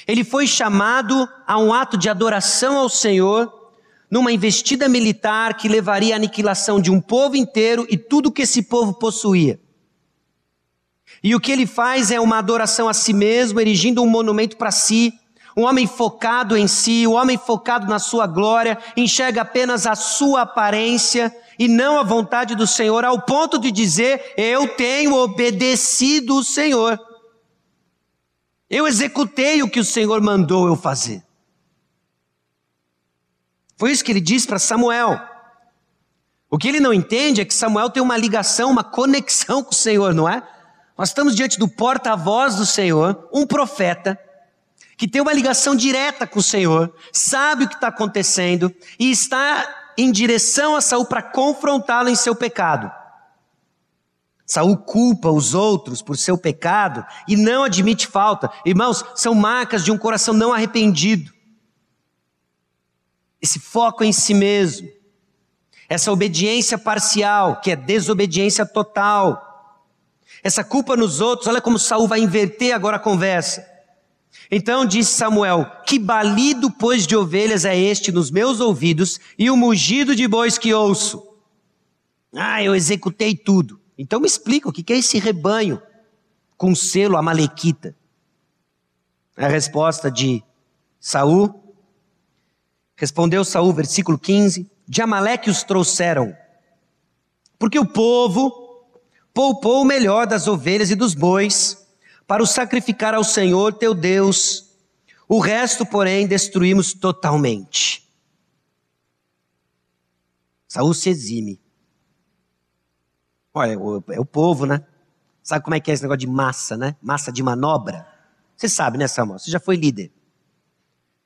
Ele 0.09 0.25
foi 0.25 0.45
chamado 0.45 1.29
a 1.47 1.57
um 1.57 1.73
ato 1.73 1.97
de 1.97 2.09
adoração 2.09 2.77
ao 2.77 2.88
Senhor, 2.88 3.71
numa 4.11 4.33
investida 4.33 4.88
militar 4.88 5.57
que 5.57 5.69
levaria 5.69 6.15
à 6.15 6.17
aniquilação 6.17 6.81
de 6.81 6.90
um 6.90 7.00
povo 7.00 7.37
inteiro 7.37 7.87
e 7.88 7.96
tudo 7.96 8.33
que 8.33 8.42
esse 8.42 8.61
povo 8.61 8.94
possuía. 8.94 9.61
E 11.23 11.33
o 11.37 11.38
que 11.38 11.52
ele 11.52 11.65
faz 11.65 12.11
é 12.11 12.19
uma 12.19 12.38
adoração 12.38 12.88
a 12.88 12.92
si 12.92 13.13
mesmo, 13.13 13.61
erigindo 13.61 14.02
um 14.02 14.09
monumento 14.09 14.56
para 14.56 14.73
si, 14.73 15.17
um 15.57 15.65
homem 15.65 15.87
focado 15.87 16.57
em 16.57 16.67
si, 16.67 17.07
um 17.07 17.13
homem 17.13 17.37
focado 17.37 17.87
na 17.87 17.98
sua 17.98 18.27
glória, 18.27 18.79
enxerga 18.96 19.42
apenas 19.42 19.87
a 19.87 19.94
sua 19.94 20.42
aparência 20.42 21.35
e 21.59 21.69
não 21.69 21.98
a 21.98 22.03
vontade 22.03 22.55
do 22.55 22.67
Senhor, 22.67 23.05
ao 23.05 23.21
ponto 23.23 23.59
de 23.59 23.71
dizer: 23.71 24.35
Eu 24.37 24.69
tenho 24.77 25.15
obedecido 25.15 26.37
o 26.37 26.44
Senhor. 26.44 26.98
Eu 28.69 28.87
executei 28.87 29.63
o 29.63 29.69
que 29.69 29.81
o 29.81 29.85
Senhor 29.85 30.21
mandou 30.23 30.67
eu 30.67 30.77
fazer. 30.77 31.23
Foi 33.77 33.90
isso 33.90 34.05
que 34.05 34.13
ele 34.13 34.21
disse 34.21 34.46
para 34.46 34.59
Samuel. 34.59 35.21
O 36.48 36.57
que 36.57 36.69
ele 36.69 36.81
não 36.81 36.92
entende 36.92 37.40
é 37.40 37.44
que 37.44 37.55
Samuel 37.55 37.90
tem 37.90 38.03
uma 38.03 38.17
ligação, 38.17 38.71
uma 38.71 38.85
conexão 38.85 39.63
com 39.63 39.73
o 39.73 39.75
Senhor, 39.75 40.15
não 40.15 40.29
é? 40.29 40.42
Nós 40.96 41.09
estamos 41.09 41.35
diante 41.35 41.59
do 41.59 41.67
porta-voz 41.67 42.57
do 42.57 42.65
Senhor, 42.67 43.29
um 43.33 43.46
profeta, 43.46 44.19
que 45.03 45.09
tem 45.09 45.21
uma 45.21 45.33
ligação 45.33 45.75
direta 45.75 46.29
com 46.29 46.38
o 46.38 46.42
Senhor, 46.42 46.94
sabe 47.13 47.65
o 47.65 47.69
que 47.69 47.75
está 47.75 47.88
acontecendo 47.88 48.73
e 49.00 49.11
está 49.11 49.92
em 49.98 50.13
direção 50.13 50.77
a 50.77 50.81
Saul 50.81 51.07
para 51.07 51.21
confrontá-lo 51.21 52.09
em 52.09 52.15
seu 52.15 52.37
pecado. 52.37 52.88
Saul 54.46 54.77
culpa 54.77 55.29
os 55.29 55.55
outros 55.55 56.03
por 56.03 56.17
seu 56.17 56.38
pecado 56.38 57.05
e 57.27 57.35
não 57.35 57.65
admite 57.65 58.07
falta. 58.07 58.48
Irmãos, 58.65 59.05
são 59.17 59.35
marcas 59.35 59.85
de 59.85 59.90
um 59.90 59.98
coração 59.98 60.33
não 60.33 60.53
arrependido. 60.53 61.33
Esse 63.40 63.59
foco 63.59 64.05
em 64.05 64.13
si 64.13 64.35
mesmo, 64.35 64.88
essa 65.88 66.13
obediência 66.13 66.79
parcial, 66.79 67.61
que 67.61 67.73
é 67.73 67.75
desobediência 67.75 68.65
total, 68.65 69.75
essa 70.44 70.63
culpa 70.63 70.94
nos 70.96 71.21
outros, 71.21 71.48
olha 71.48 71.61
como 71.61 71.77
Saul 71.77 72.07
vai 72.07 72.21
inverter 72.21 72.73
agora 72.73 72.98
a 72.98 73.00
conversa. 73.00 73.71
Então 74.55 74.85
disse 74.85 75.15
Samuel: 75.15 75.65
Que 75.87 75.98
balido, 75.98 76.71
pois, 76.71 77.07
de 77.07 77.17
ovelhas 77.17 77.65
é 77.65 77.75
este 77.75 78.13
nos 78.13 78.31
meus 78.31 78.61
ouvidos 78.61 79.19
e 79.38 79.50
o 79.50 79.57
mugido 79.57 80.15
de 80.15 80.29
bois 80.29 80.59
que 80.59 80.75
ouço? 80.75 81.27
Ah, 82.35 82.63
eu 82.63 82.75
executei 82.75 83.35
tudo. 83.35 83.81
Então 83.96 84.21
me 84.21 84.27
explica 84.27 84.69
o 84.69 84.73
que 84.73 84.92
é 84.92 84.98
esse 84.98 85.19
rebanho 85.19 85.81
com 86.59 86.75
selo 86.75 87.17
amalequita? 87.17 87.96
A 89.35 89.48
resposta 89.48 90.11
de 90.11 90.44
Saul. 91.00 91.59
Respondeu 92.94 93.46
Saul, 93.46 93.73
versículo 93.73 94.19
15: 94.19 94.71
De 94.87 95.00
Amaleque 95.00 95.48
os 95.48 95.63
trouxeram, 95.63 96.37
porque 97.59 97.79
o 97.79 97.87
povo 97.87 98.85
poupou 99.33 99.81
o 99.81 99.87
melhor 99.87 100.27
das 100.27 100.46
ovelhas 100.46 100.90
e 100.90 100.94
dos 100.94 101.15
bois 101.15 101.81
para 102.27 102.42
o 102.42 102.46
sacrificar 102.46 103.14
ao 103.14 103.25
Senhor 103.25 103.73
teu 103.75 103.94
Deus. 103.94 104.70
O 105.29 105.38
resto, 105.38 105.85
porém, 105.87 106.27
destruímos 106.27 106.92
totalmente. 106.92 108.08
Saul 110.68 110.94
se 110.94 111.08
exime. 111.08 111.60
Olha, 113.54 113.73
é 114.10 114.20
o 114.20 114.25
povo, 114.25 114.64
né? 114.64 114.85
Sabe 115.42 115.64
como 115.64 115.75
é 115.75 115.81
que 115.81 115.90
é 115.90 115.94
esse 115.94 116.02
negócio 116.02 116.20
de 116.20 116.27
massa, 116.27 116.77
né? 116.77 116.96
Massa 117.02 117.31
de 117.31 117.42
manobra. 117.42 118.06
Você 118.56 118.68
sabe, 118.68 118.96
né, 118.96 119.06
Samuel? 119.08 119.38
Você 119.38 119.50
já 119.50 119.60
foi 119.60 119.77
líder. 119.77 120.10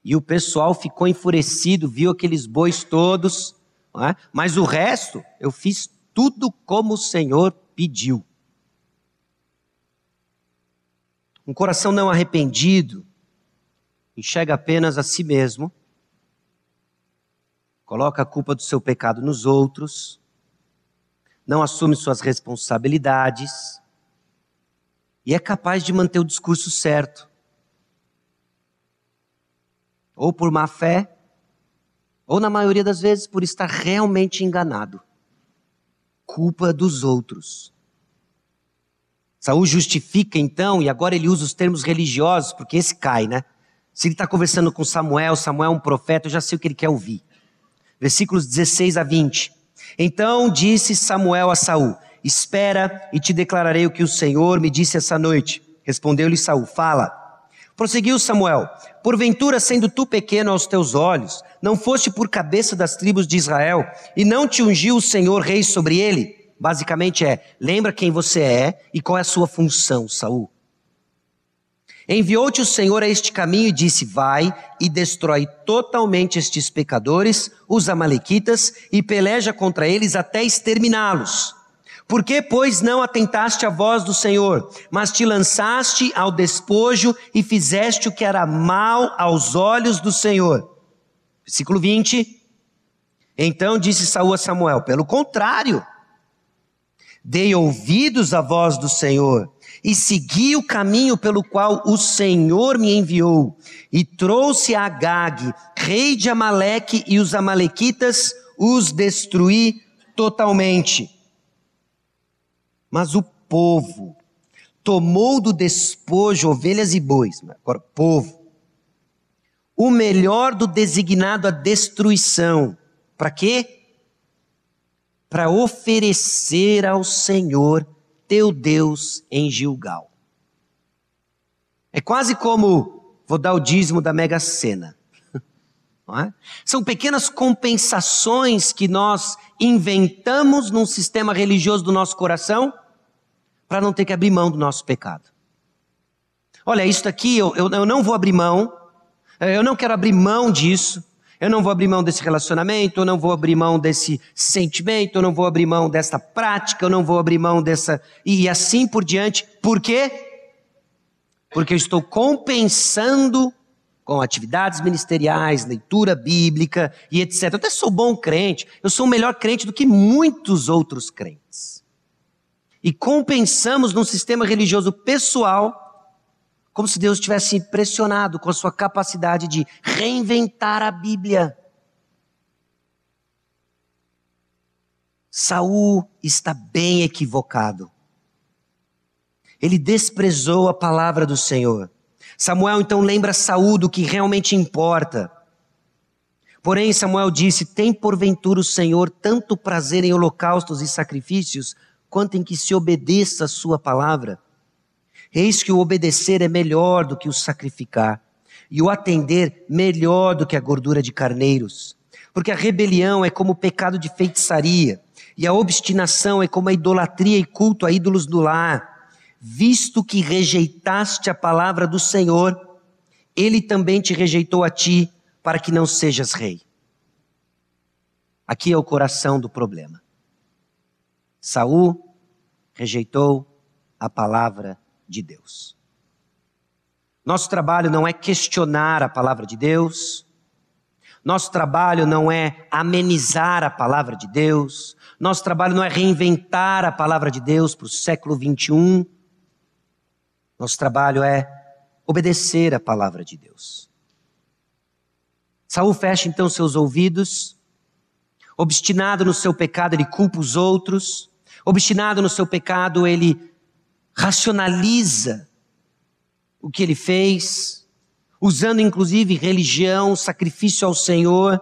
E 0.05 0.17
o 0.17 0.23
pessoal 0.23 0.73
ficou 0.73 1.07
enfurecido, 1.07 1.89
viu 1.89 2.13
aqueles 2.13 2.47
bois 2.47 2.83
todos, 2.85 3.55
é? 3.97 4.15
mas 4.33 4.57
o 4.57 4.65
resto 4.65 5.23
eu 5.41 5.51
fiz 5.51 5.91
tudo 6.15 6.51
como 6.65 6.95
o 6.95 6.99
Senhor 6.99 7.53
pediu. 7.75 8.25
Um 11.47 11.55
coração 11.55 11.93
não 11.93 12.11
arrependido 12.11 13.07
enxerga 14.17 14.55
apenas 14.55 14.97
a 14.97 15.03
si 15.03 15.23
mesmo, 15.23 15.71
coloca 17.85 18.23
a 18.23 18.27
culpa 18.27 18.55
do 18.55 18.63
seu 18.63 18.81
pecado 18.81 19.21
nos 19.21 19.45
outros, 19.45 20.21
não 21.47 21.63
assume 21.63 21.95
suas 21.95 22.21
responsabilidades 22.21 23.81
e 25.25 25.35
é 25.35 25.39
capaz 25.39 25.85
de 25.85 25.93
manter 25.93 26.19
o 26.19 26.25
discurso 26.25 26.71
certo. 26.71 27.29
Ou 30.15 30.33
por 30.33 30.51
má 30.51 30.67
fé, 30.67 31.15
ou 32.27 32.41
na 32.41 32.49
maioria 32.49 32.83
das 32.83 33.01
vezes 33.01 33.27
por 33.27 33.45
estar 33.45 33.69
realmente 33.69 34.45
enganado. 34.45 35.01
Culpa 36.25 36.73
dos 36.73 37.05
outros. 37.05 37.76
Saul 39.41 39.67
justifica 39.67 40.39
então, 40.39 40.83
e 40.83 40.89
agora 40.89 41.15
ele 41.15 41.29
usa 41.29 41.45
os 41.45 41.55
termos 41.55 41.83
religiosos, 41.83 42.53
porque 42.53 42.77
esse 42.77 42.95
cai, 42.95 43.27
né? 43.27 43.45
Se 43.93 44.09
ele 44.09 44.15
está 44.15 44.27
conversando 44.27 44.73
com 44.73 44.85
Samuel, 44.85 45.37
Samuel 45.37 45.73
é 45.73 45.75
um 45.75 45.81
profeta, 45.81 46.27
eu 46.27 46.33
já 46.33 46.41
sei 46.41 46.57
o 46.57 46.59
que 46.59 46.69
ele 46.69 46.75
quer 46.75 46.89
ouvir. 46.89 47.23
Versículos 48.01 48.47
16 48.47 48.97
a 48.97 49.03
20. 49.03 49.53
Então 49.99 50.51
disse 50.51 50.95
Samuel 50.95 51.51
a 51.51 51.57
Saul: 51.57 51.97
Espera 52.23 53.09
e 53.13 53.19
te 53.19 53.33
declararei 53.33 53.87
o 53.87 53.91
que 53.91 54.03
o 54.03 54.09
Senhor 54.09 54.61
me 54.61 54.69
disse 54.69 54.97
essa 54.97 55.19
noite. 55.19 55.63
Respondeu-lhe 55.83 56.37
Saul: 56.37 56.67
Fala. 56.67 57.11
Prosseguiu 57.75 58.19
Samuel: 58.19 58.69
Porventura, 59.03 59.61
sendo 59.61 59.89
tu 59.89 60.05
pequeno 60.05 60.51
aos 60.51 60.67
teus 60.67 60.95
olhos, 60.95 61.43
não 61.63 61.77
foste 61.77 62.11
por 62.11 62.29
cabeça 62.29 62.77
das 62.77 62.97
tribos 62.97 63.27
de 63.27 63.37
Israel, 63.37 63.87
e 64.17 64.25
não 64.25 64.47
te 64.47 64.63
ungiu 64.63 64.97
o 64.97 65.03
Senhor 65.03 65.41
rei 65.41 65.63
sobre 65.63 65.99
ele? 65.99 66.36
Basicamente 66.59 67.25
é: 67.25 67.57
lembra 67.61 67.93
quem 67.93 68.11
você 68.11 68.41
é 68.41 68.81
e 68.93 69.01
qual 69.01 69.19
é 69.19 69.21
a 69.21 69.25
sua 69.25 69.47
função, 69.47 70.09
Saul. 70.09 70.51
Enviou-te 72.09 72.61
o 72.61 72.67
Senhor 72.67 73.03
a 73.03 73.09
este 73.09 73.33
caminho 73.33 73.69
e 73.69 73.73
disse: 73.73 74.05
Vai 74.05 74.55
e 74.81 74.89
destrói 74.89 75.47
totalmente 75.65 76.39
estes 76.39 76.71
pecadores, 76.71 77.51
os 77.69 77.89
Amalequitas, 77.89 78.73
e 78.93 79.03
peleja 79.03 79.53
contra 79.53 79.89
eles 79.89 80.15
até 80.15 80.45
exterminá-los. 80.45 81.55
Por 82.07 82.23
que, 82.23 82.41
pois, 82.41 82.81
não 82.81 83.03
atentaste 83.03 83.67
à 83.67 83.71
voz 83.71 84.05
do 84.05 84.15
Senhor, 84.15 84.71
mas 84.91 85.11
te 85.11 85.25
lançaste 85.25 86.13
ao 86.15 86.31
despojo 86.31 87.17
e 87.35 87.43
fizeste 87.43 88.09
o 88.09 88.13
que 88.13 88.25
era 88.25 88.47
mal 88.47 89.13
aos 89.19 89.57
olhos 89.57 89.99
do 89.99 90.13
Senhor? 90.13 90.77
Versículo 91.45 91.81
20. 91.81 92.41
Então 93.37 93.77
disse 93.77 94.07
Saul 94.07 94.33
a 94.33 94.39
Samuel: 94.39 94.83
Pelo 94.83 95.05
contrário, 95.05 95.85
Dei 97.29 97.57
ouvidos 97.57 98.33
à 98.33 98.41
voz 98.41 98.79
do 98.79 98.89
Senhor 98.89 99.53
e 99.83 99.97
segui 99.97 100.55
o 100.55 100.63
caminho 100.63 101.17
pelo 101.17 101.43
qual 101.43 101.83
o 101.85 101.97
Senhor 101.97 102.79
me 102.79 102.95
enviou 102.95 103.59
e 103.93 104.05
trouxe 104.05 104.77
a 104.77 104.85
Agag, 104.85 105.53
rei 105.77 106.15
de 106.15 106.31
Amaleque 106.31 107.03
e 107.05 107.19
os 107.19 107.35
amalequitas, 107.35 108.33
os 108.57 108.93
destruí 108.93 109.83
totalmente. 110.15 111.11
Mas 112.89 113.17
o 113.17 113.25
povo 113.49 114.17
tomou 114.85 115.41
do 115.41 115.53
despojo 115.53 116.49
ovelhas 116.51 116.95
e 116.95 117.01
bois, 117.01 117.43
agora 117.43 117.81
povo, 117.81 118.41
o 119.77 119.91
melhor 119.91 120.55
do 120.55 120.69
designado 120.69 121.49
à 121.49 121.51
destruição. 121.51 122.79
Para 123.19 123.33
quê? 123.33 123.86
Para 125.29 125.51
oferecer 125.51 126.87
ao 126.87 127.03
Senhor 127.03 127.87
teu 128.29 128.53
Deus 128.53 129.25
em 129.31 129.51
Gilgal. 129.51 130.11
É 131.93 132.01
quase 132.01 132.35
como 132.35 133.17
vou 133.27 133.39
dar 133.39 133.55
o 133.55 133.61
dízimo 133.61 134.01
da 134.01 134.13
Mega 134.13 134.39
Sena. 134.41 134.97
É? 136.09 136.33
São 136.65 136.85
pequenas 136.85 137.29
compensações 137.29 138.73
que 138.73 138.87
nós 138.87 139.37
inventamos 139.59 140.71
num 140.71 140.87
sistema 140.87 141.35
religioso 141.35 141.83
do 141.83 141.91
nosso 141.91 142.17
coração 142.17 142.73
para 143.69 143.81
não 143.81 143.93
ter 143.93 144.05
que 144.05 144.13
abrir 144.13 144.31
mão 144.31 144.49
do 144.49 144.57
nosso 144.57 144.85
pecado. 144.85 145.25
Olha, 146.65 146.87
isso 146.87 147.09
aqui 147.09 147.37
eu, 147.37 147.57
eu, 147.57 147.69
eu 147.71 147.85
não 147.85 148.05
vou 148.05 148.15
abrir 148.15 148.33
mão, 148.33 148.73
eu 149.41 149.65
não 149.65 149.75
quero 149.75 149.95
abrir 149.95 150.13
mão 150.13 150.49
disso, 150.49 151.03
eu 151.41 151.51
não 151.51 151.63
vou 151.63 151.71
abrir 151.71 151.89
mão 151.89 152.03
desse 152.03 152.23
relacionamento, 152.23 153.01
eu 153.01 153.05
não 153.05 153.19
vou 153.19 153.33
abrir 153.33 153.55
mão 153.55 153.79
desse 153.79 154.21
sentimento, 154.35 155.17
eu 155.17 155.23
não 155.23 155.35
vou 155.35 155.47
abrir 155.47 155.67
mão 155.67 155.91
dessa 155.91 156.19
prática, 156.19 156.85
eu 156.85 156.91
não 156.91 157.05
vou 157.05 157.19
abrir 157.19 157.39
mão 157.39 157.63
dessa. 157.63 158.01
E 158.25 158.49
assim 158.49 158.87
por 158.87 159.05
diante. 159.05 159.47
Por 159.61 159.81
quê? 159.81 160.11
Porque 161.51 161.75
eu 161.75 161.77
estou 161.77 162.03
compensando 162.03 163.53
com 164.05 164.21
atividades 164.21 164.81
ministeriais, 164.81 165.67
leitura 165.67 166.15
bíblica 166.15 166.93
e 167.11 167.21
etc. 167.21 167.43
Eu 167.53 167.57
até 167.57 167.69
sou 167.69 167.91
bom 167.91 168.17
crente, 168.17 168.67
eu 168.83 168.89
sou 168.89 169.07
melhor 169.07 169.35
crente 169.35 169.67
do 169.67 169.73
que 169.73 169.85
muitos 169.85 170.69
outros 170.69 171.11
crentes. 171.11 171.85
E 172.83 172.93
compensamos 172.93 173.93
num 173.93 174.05
sistema 174.05 174.47
religioso 174.47 174.93
pessoal 174.93 175.86
como 176.77 176.87
se 176.87 176.99
Deus 176.99 177.19
tivesse 177.19 177.57
impressionado 177.57 178.39
com 178.39 178.51
a 178.51 178.53
sua 178.53 178.71
capacidade 178.71 179.49
de 179.49 179.67
reinventar 179.83 180.83
a 180.83 180.91
Bíblia. 180.91 181.57
Saul 185.31 186.07
está 186.23 186.53
bem 186.53 187.01
equivocado. 187.01 187.91
Ele 189.59 189.79
desprezou 189.79 190.69
a 190.69 190.75
palavra 190.75 191.25
do 191.25 191.35
Senhor. 191.35 191.91
Samuel 192.37 192.83
então 192.83 193.01
lembra 193.01 193.33
Saul 193.33 193.79
do 193.79 193.89
que 193.89 194.03
realmente 194.03 194.55
importa. 194.55 195.33
Porém, 196.63 196.93
Samuel 196.93 197.31
disse: 197.31 197.65
Tem 197.65 197.91
porventura 197.91 198.61
o 198.61 198.65
Senhor 198.65 199.09
tanto 199.09 199.57
prazer 199.57 200.05
em 200.05 200.13
holocaustos 200.13 200.83
e 200.83 200.89
sacrifícios, 200.89 201.75
quanto 202.11 202.37
em 202.37 202.45
que 202.45 202.55
se 202.55 202.75
obedeça 202.75 203.47
a 203.47 203.49
sua 203.49 203.79
palavra? 203.79 204.39
Eis 205.37 205.63
que 205.63 205.71
o 205.71 205.79
obedecer 205.79 206.41
é 206.41 206.49
melhor 206.49 207.05
do 207.05 207.15
que 207.15 207.29
o 207.29 207.33
sacrificar, 207.33 208.23
e 208.71 208.81
o 208.81 208.89
atender 208.89 209.67
melhor 209.69 210.35
do 210.35 210.47
que 210.47 210.57
a 210.57 210.61
gordura 210.61 211.03
de 211.03 211.13
carneiros. 211.13 211.95
Porque 212.33 212.51
a 212.51 212.55
rebelião 212.55 213.23
é 213.23 213.29
como 213.29 213.53
o 213.53 213.55
pecado 213.55 213.99
de 213.99 214.09
feitiçaria, 214.09 214.99
E 215.37 215.47
a 215.47 215.53
obstinação 215.53 216.43
é 216.43 216.49
como 216.49 216.71
a 216.71 216.73
idolatria 216.73 217.37
e 217.37 217.45
culto 217.45 217.85
a 217.85 217.93
ídolos 217.93 218.25
do 218.25 218.41
lar. 218.41 219.11
Visto 219.39 220.03
que 220.03 220.23
rejeitaste 220.23 221.29
a 221.29 221.35
palavra 221.35 221.87
do 221.87 221.99
Senhor, 221.99 222.59
ele 223.37 223.61
também 223.61 224.01
te 224.01 224.15
rejeitou 224.15 224.65
a 224.65 224.71
ti, 224.71 225.13
para 225.43 225.59
que 225.59 225.71
não 225.71 225.85
sejas 225.85 226.33
rei. 226.33 226.63
Aqui 228.47 228.73
é 228.73 228.77
o 228.79 228.83
coração 228.83 229.39
do 229.39 229.51
problema. 229.51 230.01
Saul 231.39 232.17
rejeitou 232.73 233.47
a 234.01 234.09
palavra 234.09 234.79
de 235.09 235.23
Deus. 235.23 235.77
Nosso 237.25 237.49
trabalho 237.51 237.91
não 237.91 238.07
é 238.07 238.13
questionar 238.13 239.03
a 239.03 239.09
palavra 239.09 239.45
de 239.45 239.57
Deus, 239.57 240.27
nosso 241.25 241.51
trabalho 241.51 242.07
não 242.07 242.31
é 242.31 242.69
amenizar 242.71 243.65
a 243.65 243.71
palavra 243.71 244.17
de 244.17 244.29
Deus, 244.29 244.97
nosso 245.19 245.43
trabalho 245.43 245.75
não 245.75 245.83
é 245.83 245.89
reinventar 245.89 246.85
a 246.85 246.93
palavra 246.93 247.33
de 247.33 247.41
Deus 247.41 247.75
para 247.75 247.87
o 247.87 247.89
século 247.89 248.37
21. 248.37 249.05
Nosso 250.57 250.79
trabalho 250.79 251.25
é 251.25 251.51
obedecer 252.07 252.73
a 252.75 252.79
palavra 252.79 253.25
de 253.25 253.37
Deus. 253.37 253.91
Saul 255.67 255.93
fecha 255.93 256.29
então 256.29 256.49
seus 256.49 256.77
ouvidos, 256.77 257.59
obstinado 258.57 259.25
no 259.25 259.35
seu 259.35 259.53
pecado, 259.53 259.95
ele 259.95 260.07
culpa 260.07 260.39
os 260.39 260.55
outros, 260.55 261.29
obstinado 261.65 262.23
no 262.23 262.29
seu 262.29 262.47
pecado, 262.47 263.05
ele 263.05 263.53
racionaliza 264.17 265.47
o 266.61 266.71
que 266.71 266.83
ele 266.83 266.95
fez, 266.95 267.87
usando 268.41 268.81
inclusive 268.81 269.37
religião, 269.37 270.17
sacrifício 270.17 270.89
ao 270.89 270.95
Senhor, 270.95 271.61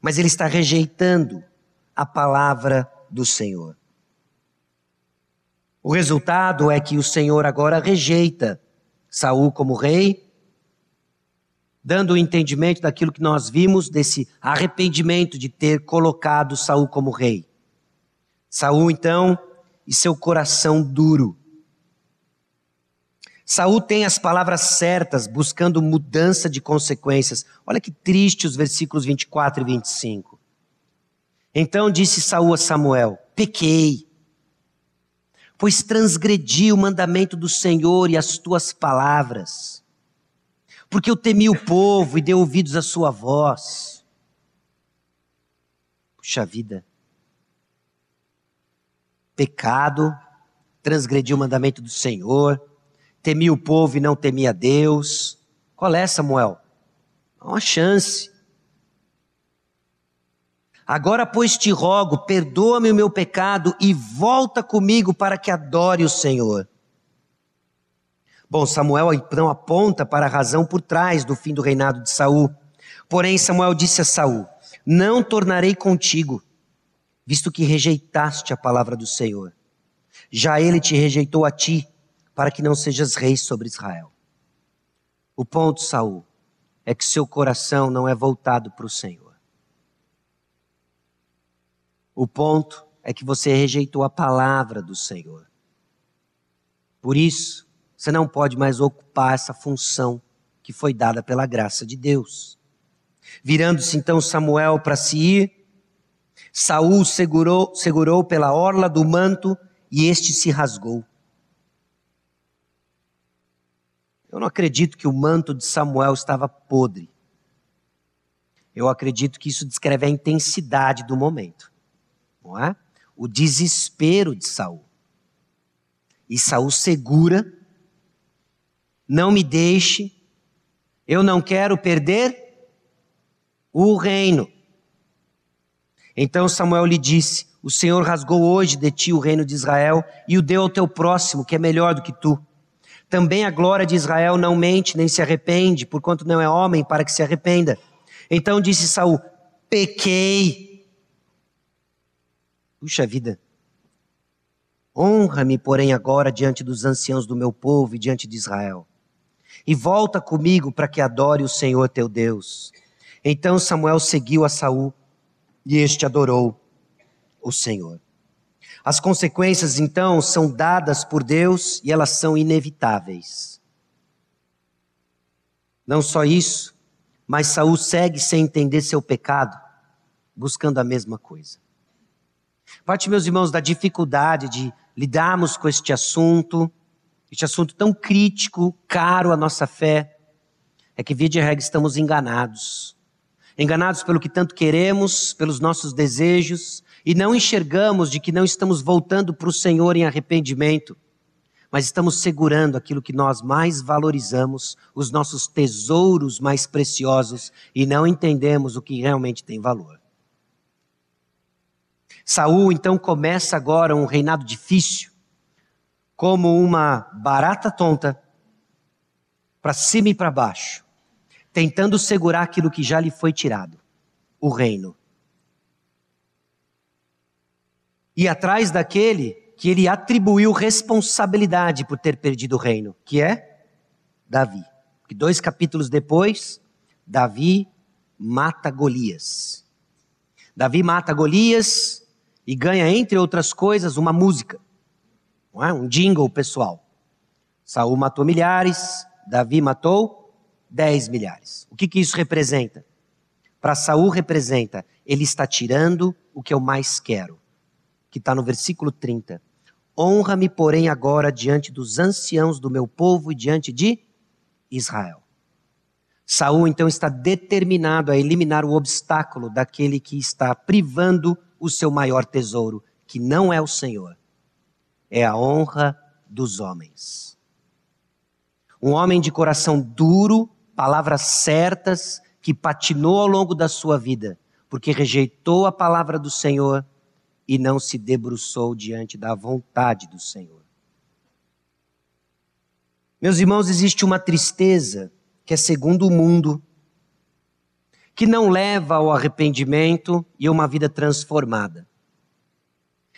mas 0.00 0.16
ele 0.16 0.28
está 0.28 0.46
rejeitando 0.46 1.42
a 1.94 2.06
palavra 2.06 2.90
do 3.10 3.26
Senhor. 3.26 3.76
O 5.82 5.92
resultado 5.92 6.70
é 6.70 6.78
que 6.78 6.96
o 6.96 7.02
Senhor 7.02 7.44
agora 7.44 7.80
rejeita 7.80 8.60
Saul 9.10 9.50
como 9.50 9.74
rei, 9.74 10.24
dando 11.82 12.12
o 12.12 12.16
entendimento 12.16 12.82
daquilo 12.82 13.12
que 13.12 13.22
nós 13.22 13.48
vimos 13.48 13.88
desse 13.88 14.28
arrependimento 14.40 15.38
de 15.38 15.48
ter 15.48 15.84
colocado 15.84 16.56
Saul 16.56 16.86
como 16.86 17.10
rei. 17.10 17.48
Saul 18.50 18.90
então 18.90 19.38
e 19.88 19.92
seu 19.92 20.14
coração 20.14 20.80
duro 20.80 21.36
Saul 23.50 23.80
tem 23.80 24.04
as 24.04 24.18
palavras 24.18 24.60
certas, 24.60 25.26
buscando 25.26 25.80
mudança 25.80 26.50
de 26.50 26.60
consequências. 26.60 27.46
Olha 27.66 27.80
que 27.80 27.90
triste 27.90 28.46
os 28.46 28.54
versículos 28.54 29.06
24 29.06 29.62
e 29.62 29.64
25. 29.64 30.38
Então 31.54 31.90
disse 31.90 32.20
Saul 32.20 32.52
a 32.52 32.58
Samuel: 32.58 33.18
Pequei, 33.34 34.06
pois 35.56 35.82
transgredi 35.82 36.70
o 36.70 36.76
mandamento 36.76 37.38
do 37.38 37.48
Senhor 37.48 38.10
e 38.10 38.18
as 38.18 38.36
tuas 38.36 38.74
palavras, 38.74 39.82
porque 40.90 41.10
eu 41.10 41.16
temi 41.16 41.48
o 41.48 41.58
povo 41.58 42.18
e 42.18 42.22
dei 42.22 42.34
ouvidos 42.34 42.76
à 42.76 42.82
sua 42.82 43.10
voz. 43.10 44.04
Puxa 46.18 46.44
vida. 46.44 46.84
Pecado, 49.38 50.12
transgredi 50.82 51.32
o 51.32 51.38
mandamento 51.38 51.80
do 51.80 51.88
Senhor, 51.88 52.60
temia 53.22 53.52
o 53.52 53.56
povo 53.56 53.96
e 53.96 54.00
não 54.00 54.16
temia 54.16 54.52
Deus. 54.52 55.38
Qual 55.76 55.94
é, 55.94 56.04
Samuel? 56.08 56.58
Uma 57.40 57.60
chance. 57.60 58.32
Agora, 60.84 61.24
pois, 61.24 61.56
te 61.56 61.70
rogo, 61.70 62.26
perdoa-me 62.26 62.90
o 62.90 62.94
meu 62.96 63.08
pecado 63.08 63.76
e 63.80 63.94
volta 63.94 64.60
comigo 64.60 65.14
para 65.14 65.38
que 65.38 65.52
adore 65.52 66.02
o 66.02 66.08
Senhor. 66.08 66.68
Bom, 68.50 68.66
Samuel 68.66 69.14
então 69.14 69.48
aponta 69.48 70.04
para 70.04 70.26
a 70.26 70.28
razão 70.28 70.66
por 70.66 70.80
trás 70.80 71.24
do 71.24 71.36
fim 71.36 71.54
do 71.54 71.62
reinado 71.62 72.02
de 72.02 72.10
Saul. 72.10 72.50
Porém, 73.08 73.38
Samuel 73.38 73.72
disse 73.72 74.00
a 74.00 74.04
Saul: 74.04 74.48
Não 74.84 75.22
tornarei 75.22 75.76
contigo, 75.76 76.42
visto 77.28 77.52
que 77.52 77.62
rejeitaste 77.62 78.54
a 78.54 78.56
palavra 78.56 78.96
do 78.96 79.06
Senhor. 79.06 79.54
Já 80.30 80.62
ele 80.62 80.80
te 80.80 80.96
rejeitou 80.96 81.44
a 81.44 81.50
ti 81.50 81.86
para 82.34 82.50
que 82.50 82.62
não 82.62 82.74
sejas 82.74 83.16
rei 83.16 83.36
sobre 83.36 83.68
Israel. 83.68 84.10
O 85.36 85.44
ponto, 85.44 85.82
Saul, 85.82 86.24
é 86.86 86.94
que 86.94 87.04
seu 87.04 87.26
coração 87.26 87.90
não 87.90 88.08
é 88.08 88.14
voltado 88.14 88.70
para 88.70 88.86
o 88.86 88.88
Senhor. 88.88 89.36
O 92.14 92.26
ponto 92.26 92.82
é 93.02 93.12
que 93.12 93.26
você 93.26 93.52
rejeitou 93.52 94.04
a 94.04 94.08
palavra 94.08 94.80
do 94.80 94.96
Senhor. 94.96 95.46
Por 96.98 97.14
isso, 97.14 97.68
você 97.94 98.10
não 98.10 98.26
pode 98.26 98.56
mais 98.56 98.80
ocupar 98.80 99.34
essa 99.34 99.52
função 99.52 100.22
que 100.62 100.72
foi 100.72 100.94
dada 100.94 101.22
pela 101.22 101.44
graça 101.44 101.84
de 101.84 101.94
Deus. 101.94 102.58
Virando-se 103.44 103.98
então 103.98 104.18
Samuel 104.18 104.80
para 104.80 104.96
se 104.96 105.18
ir, 105.18 105.57
Saul 106.60 107.04
segurou, 107.04 107.72
segurou 107.72 108.24
pela 108.24 108.52
orla 108.52 108.88
do 108.88 109.04
manto 109.04 109.56
e 109.88 110.06
este 110.06 110.32
se 110.32 110.50
rasgou. 110.50 111.04
Eu 114.28 114.40
não 114.40 114.48
acredito 114.48 114.98
que 114.98 115.06
o 115.06 115.12
manto 115.12 115.54
de 115.54 115.64
Samuel 115.64 116.12
estava 116.14 116.48
podre. 116.48 117.08
Eu 118.74 118.88
acredito 118.88 119.38
que 119.38 119.48
isso 119.48 119.64
descreve 119.64 120.04
a 120.06 120.08
intensidade 120.08 121.06
do 121.06 121.16
momento, 121.16 121.72
não 122.42 122.58
é? 122.58 122.74
O 123.14 123.28
desespero 123.28 124.34
de 124.34 124.44
Saul. 124.44 124.84
E 126.28 126.36
Saul 126.36 126.72
segura, 126.72 127.56
não 129.06 129.30
me 129.30 129.44
deixe, 129.44 130.12
eu 131.06 131.22
não 131.22 131.40
quero 131.40 131.78
perder 131.78 132.68
o 133.72 133.96
reino. 133.96 134.57
Então 136.20 136.48
Samuel 136.48 136.84
lhe 136.84 136.98
disse: 136.98 137.46
O 137.62 137.70
Senhor 137.70 138.02
rasgou 138.02 138.42
hoje 138.42 138.76
de 138.76 138.90
ti 138.90 139.12
o 139.12 139.20
reino 139.20 139.44
de 139.44 139.54
Israel 139.54 140.02
e 140.26 140.36
o 140.36 140.42
deu 140.42 140.62
ao 140.62 140.68
teu 140.68 140.88
próximo, 140.88 141.44
que 141.44 141.54
é 141.54 141.58
melhor 141.60 141.94
do 141.94 142.02
que 142.02 142.12
tu. 142.12 142.36
Também 143.08 143.44
a 143.44 143.52
glória 143.52 143.86
de 143.86 143.94
Israel 143.94 144.36
não 144.36 144.56
mente 144.56 144.96
nem 144.96 145.06
se 145.06 145.22
arrepende, 145.22 145.86
porquanto 145.86 146.26
não 146.26 146.40
é 146.40 146.48
homem 146.48 146.82
para 146.82 147.04
que 147.04 147.12
se 147.12 147.22
arrependa. 147.22 147.78
Então 148.28 148.60
disse 148.60 148.88
Saul: 148.88 149.20
Pequei. 149.70 150.84
Puxa 152.80 153.06
vida. 153.06 153.38
Honra-me, 154.96 155.56
porém, 155.56 155.92
agora 155.92 156.32
diante 156.32 156.64
dos 156.64 156.84
anciãos 156.84 157.28
do 157.28 157.36
meu 157.36 157.52
povo 157.52 157.94
e 157.94 157.98
diante 157.98 158.26
de 158.26 158.36
Israel. 158.36 158.88
E 159.64 159.72
volta 159.72 160.20
comigo 160.20 160.72
para 160.72 160.88
que 160.88 161.00
adore 161.00 161.44
o 161.44 161.48
Senhor 161.48 161.88
teu 161.88 162.08
Deus. 162.08 162.72
Então 163.24 163.56
Samuel 163.56 164.00
seguiu 164.00 164.44
a 164.44 164.48
Saul 164.48 164.92
e 165.68 165.76
este 165.76 166.06
adorou 166.06 166.58
o 167.42 167.52
Senhor. 167.52 168.00
As 168.82 168.98
consequências, 168.98 169.78
então, 169.78 170.22
são 170.22 170.50
dadas 170.50 171.04
por 171.04 171.22
Deus 171.22 171.78
e 171.84 171.92
elas 171.92 172.08
são 172.08 172.38
inevitáveis. 172.38 173.60
Não 175.86 176.00
só 176.00 176.24
isso, 176.24 176.74
mas 177.26 177.48
Saul 177.48 177.76
segue 177.76 178.18
sem 178.18 178.44
entender 178.44 178.80
seu 178.80 179.02
pecado, 179.02 179.60
buscando 180.34 180.78
a 180.78 180.84
mesma 180.84 181.18
coisa. 181.18 181.58
Parte, 182.86 183.10
meus 183.10 183.26
irmãos, 183.26 183.50
da 183.50 183.60
dificuldade 183.60 184.48
de 184.48 184.72
lidarmos 184.96 185.58
com 185.58 185.68
este 185.68 185.92
assunto, 185.92 186.72
este 187.30 187.44
assunto 187.44 187.74
tão 187.74 187.92
crítico, 187.92 188.74
caro 188.88 189.32
à 189.32 189.36
nossa 189.36 189.66
fé, 189.66 190.16
é 190.96 191.04
que, 191.04 191.14
via 191.14 191.28
de 191.28 191.40
regra, 191.40 191.62
estamos 191.62 191.98
enganados. 191.98 192.97
Enganados 193.58 194.04
pelo 194.04 194.20
que 194.20 194.28
tanto 194.28 194.54
queremos, 194.54 195.34
pelos 195.34 195.58
nossos 195.58 195.92
desejos, 195.92 196.82
e 197.04 197.14
não 197.14 197.34
enxergamos 197.34 198.10
de 198.10 198.20
que 198.20 198.30
não 198.30 198.44
estamos 198.44 198.80
voltando 198.80 199.34
para 199.34 199.48
o 199.48 199.52
Senhor 199.52 199.96
em 199.96 200.06
arrependimento, 200.06 200.96
mas 201.70 201.84
estamos 201.84 202.20
segurando 202.20 202.76
aquilo 202.76 203.02
que 203.02 203.12
nós 203.12 203.42
mais 203.42 203.82
valorizamos, 203.82 204.76
os 204.94 205.10
nossos 205.10 205.46
tesouros 205.46 206.38
mais 206.40 206.66
preciosos, 206.66 207.52
e 207.74 207.84
não 207.84 208.06
entendemos 208.06 208.76
o 208.76 208.82
que 208.82 209.00
realmente 209.00 209.44
tem 209.44 209.60
valor. 209.60 210.00
Saul 212.24 212.72
então 212.72 212.96
começa 212.96 213.56
agora 213.56 213.96
um 213.96 214.06
reinado 214.06 214.44
difícil, 214.44 215.10
como 216.14 216.60
uma 216.60 217.10
barata 217.14 217.70
tonta, 217.70 218.20
para 219.60 219.72
cima 219.72 220.10
e 220.10 220.14
para 220.14 220.30
baixo, 220.30 220.84
tentando 221.52 221.98
segurar 221.98 222.42
aquilo 222.42 222.70
que 222.70 222.82
já 222.82 223.00
lhe 223.00 223.10
foi 223.10 223.32
tirado, 223.32 223.78
o 224.40 224.48
reino. 224.48 224.98
e 228.18 228.26
atrás 228.26 228.72
daquele 228.72 229.34
que 229.56 229.70
ele 229.70 229.86
atribuiu 229.86 230.50
responsabilidade 230.50 231.84
por 231.86 231.96
ter 231.96 232.16
perdido 232.16 232.56
o 232.56 232.58
reino, 232.58 232.96
que 233.04 233.22
é 233.22 233.62
Davi. 234.28 234.64
Que 235.06 235.14
dois 235.14 235.40
capítulos 235.40 235.88
depois, 235.88 236.60
Davi 237.06 237.68
mata 238.18 238.72
Golias. 238.72 239.64
Davi 240.56 240.82
mata 240.82 241.14
Golias 241.14 242.02
e 242.44 242.56
ganha, 242.56 242.90
entre 242.90 243.16
outras 243.16 243.52
coisas, 243.52 243.96
uma 243.96 244.12
música, 244.12 244.58
é? 245.54 245.72
um 245.72 245.86
jingle 245.86 246.28
pessoal. 246.28 246.84
Saul 247.64 247.96
matou 247.96 248.24
milhares, 248.24 249.06
Davi 249.28 249.60
matou 249.60 250.17
dez 250.70 251.08
milhares. 251.08 251.66
O 251.70 251.76
que, 251.76 251.88
que 251.88 252.00
isso 252.00 252.16
representa? 252.16 252.84
Para 253.60 253.74
Saul 253.74 254.08
representa, 254.08 254.84
ele 255.04 255.24
está 255.24 255.46
tirando 255.46 256.14
o 256.32 256.42
que 256.42 256.54
eu 256.54 256.60
mais 256.60 257.00
quero, 257.00 257.38
que 258.10 258.18
está 258.18 258.34
no 258.34 258.42
versículo 258.42 258.92
30. 258.92 259.42
Honra-me, 259.98 260.48
porém, 260.48 260.88
agora 260.88 261.32
diante 261.32 261.72
dos 261.72 261.98
anciãos 261.98 262.60
do 262.60 262.70
meu 262.70 262.86
povo 262.86 263.32
e 263.32 263.34
diante 263.34 263.72
de 263.72 263.98
Israel. 264.70 265.22
Saul 266.24 266.68
então 266.68 266.86
está 266.86 267.08
determinado 267.08 268.12
a 268.12 268.16
eliminar 268.16 268.64
o 268.64 268.72
obstáculo 268.72 269.48
daquele 269.48 269.98
que 269.98 270.18
está 270.18 270.54
privando 270.54 271.36
o 271.58 271.68
seu 271.70 271.90
maior 271.90 272.24
tesouro, 272.24 272.84
que 273.06 273.18
não 273.18 273.52
é 273.52 273.60
o 273.60 273.66
Senhor, 273.66 274.16
é 275.10 275.24
a 275.24 275.34
honra 275.34 275.98
dos 276.28 276.60
homens. 276.60 277.38
Um 278.80 278.92
homem 278.92 279.20
de 279.20 279.32
coração 279.32 279.80
duro, 279.80 280.48
palavras 280.78 281.22
certas, 281.22 282.22
que 282.40 282.54
patinou 282.54 283.18
ao 283.18 283.26
longo 283.26 283.52
da 283.52 283.68
sua 283.68 283.98
vida, 283.98 284.38
porque 284.70 284.92
rejeitou 284.92 285.66
a 285.66 285.72
palavra 285.72 286.20
do 286.20 286.30
Senhor 286.30 286.86
e 287.48 287.58
não 287.58 287.80
se 287.80 287.98
debruçou 287.98 288.76
diante 288.76 289.18
da 289.18 289.34
vontade 289.34 290.06
do 290.06 290.20
Senhor. 290.20 290.62
Meus 293.20 293.40
irmãos, 293.40 293.68
existe 293.68 294.04
uma 294.04 294.20
tristeza 294.20 295.10
que 295.44 295.52
é 295.52 295.56
segundo 295.56 296.06
o 296.06 296.12
mundo, 296.12 296.62
que 298.14 298.24
não 298.24 298.48
leva 298.48 298.94
ao 298.94 299.10
arrependimento 299.10 300.24
e 300.38 300.46
a 300.46 300.52
uma 300.52 300.68
vida 300.68 300.88
transformada. 300.88 301.88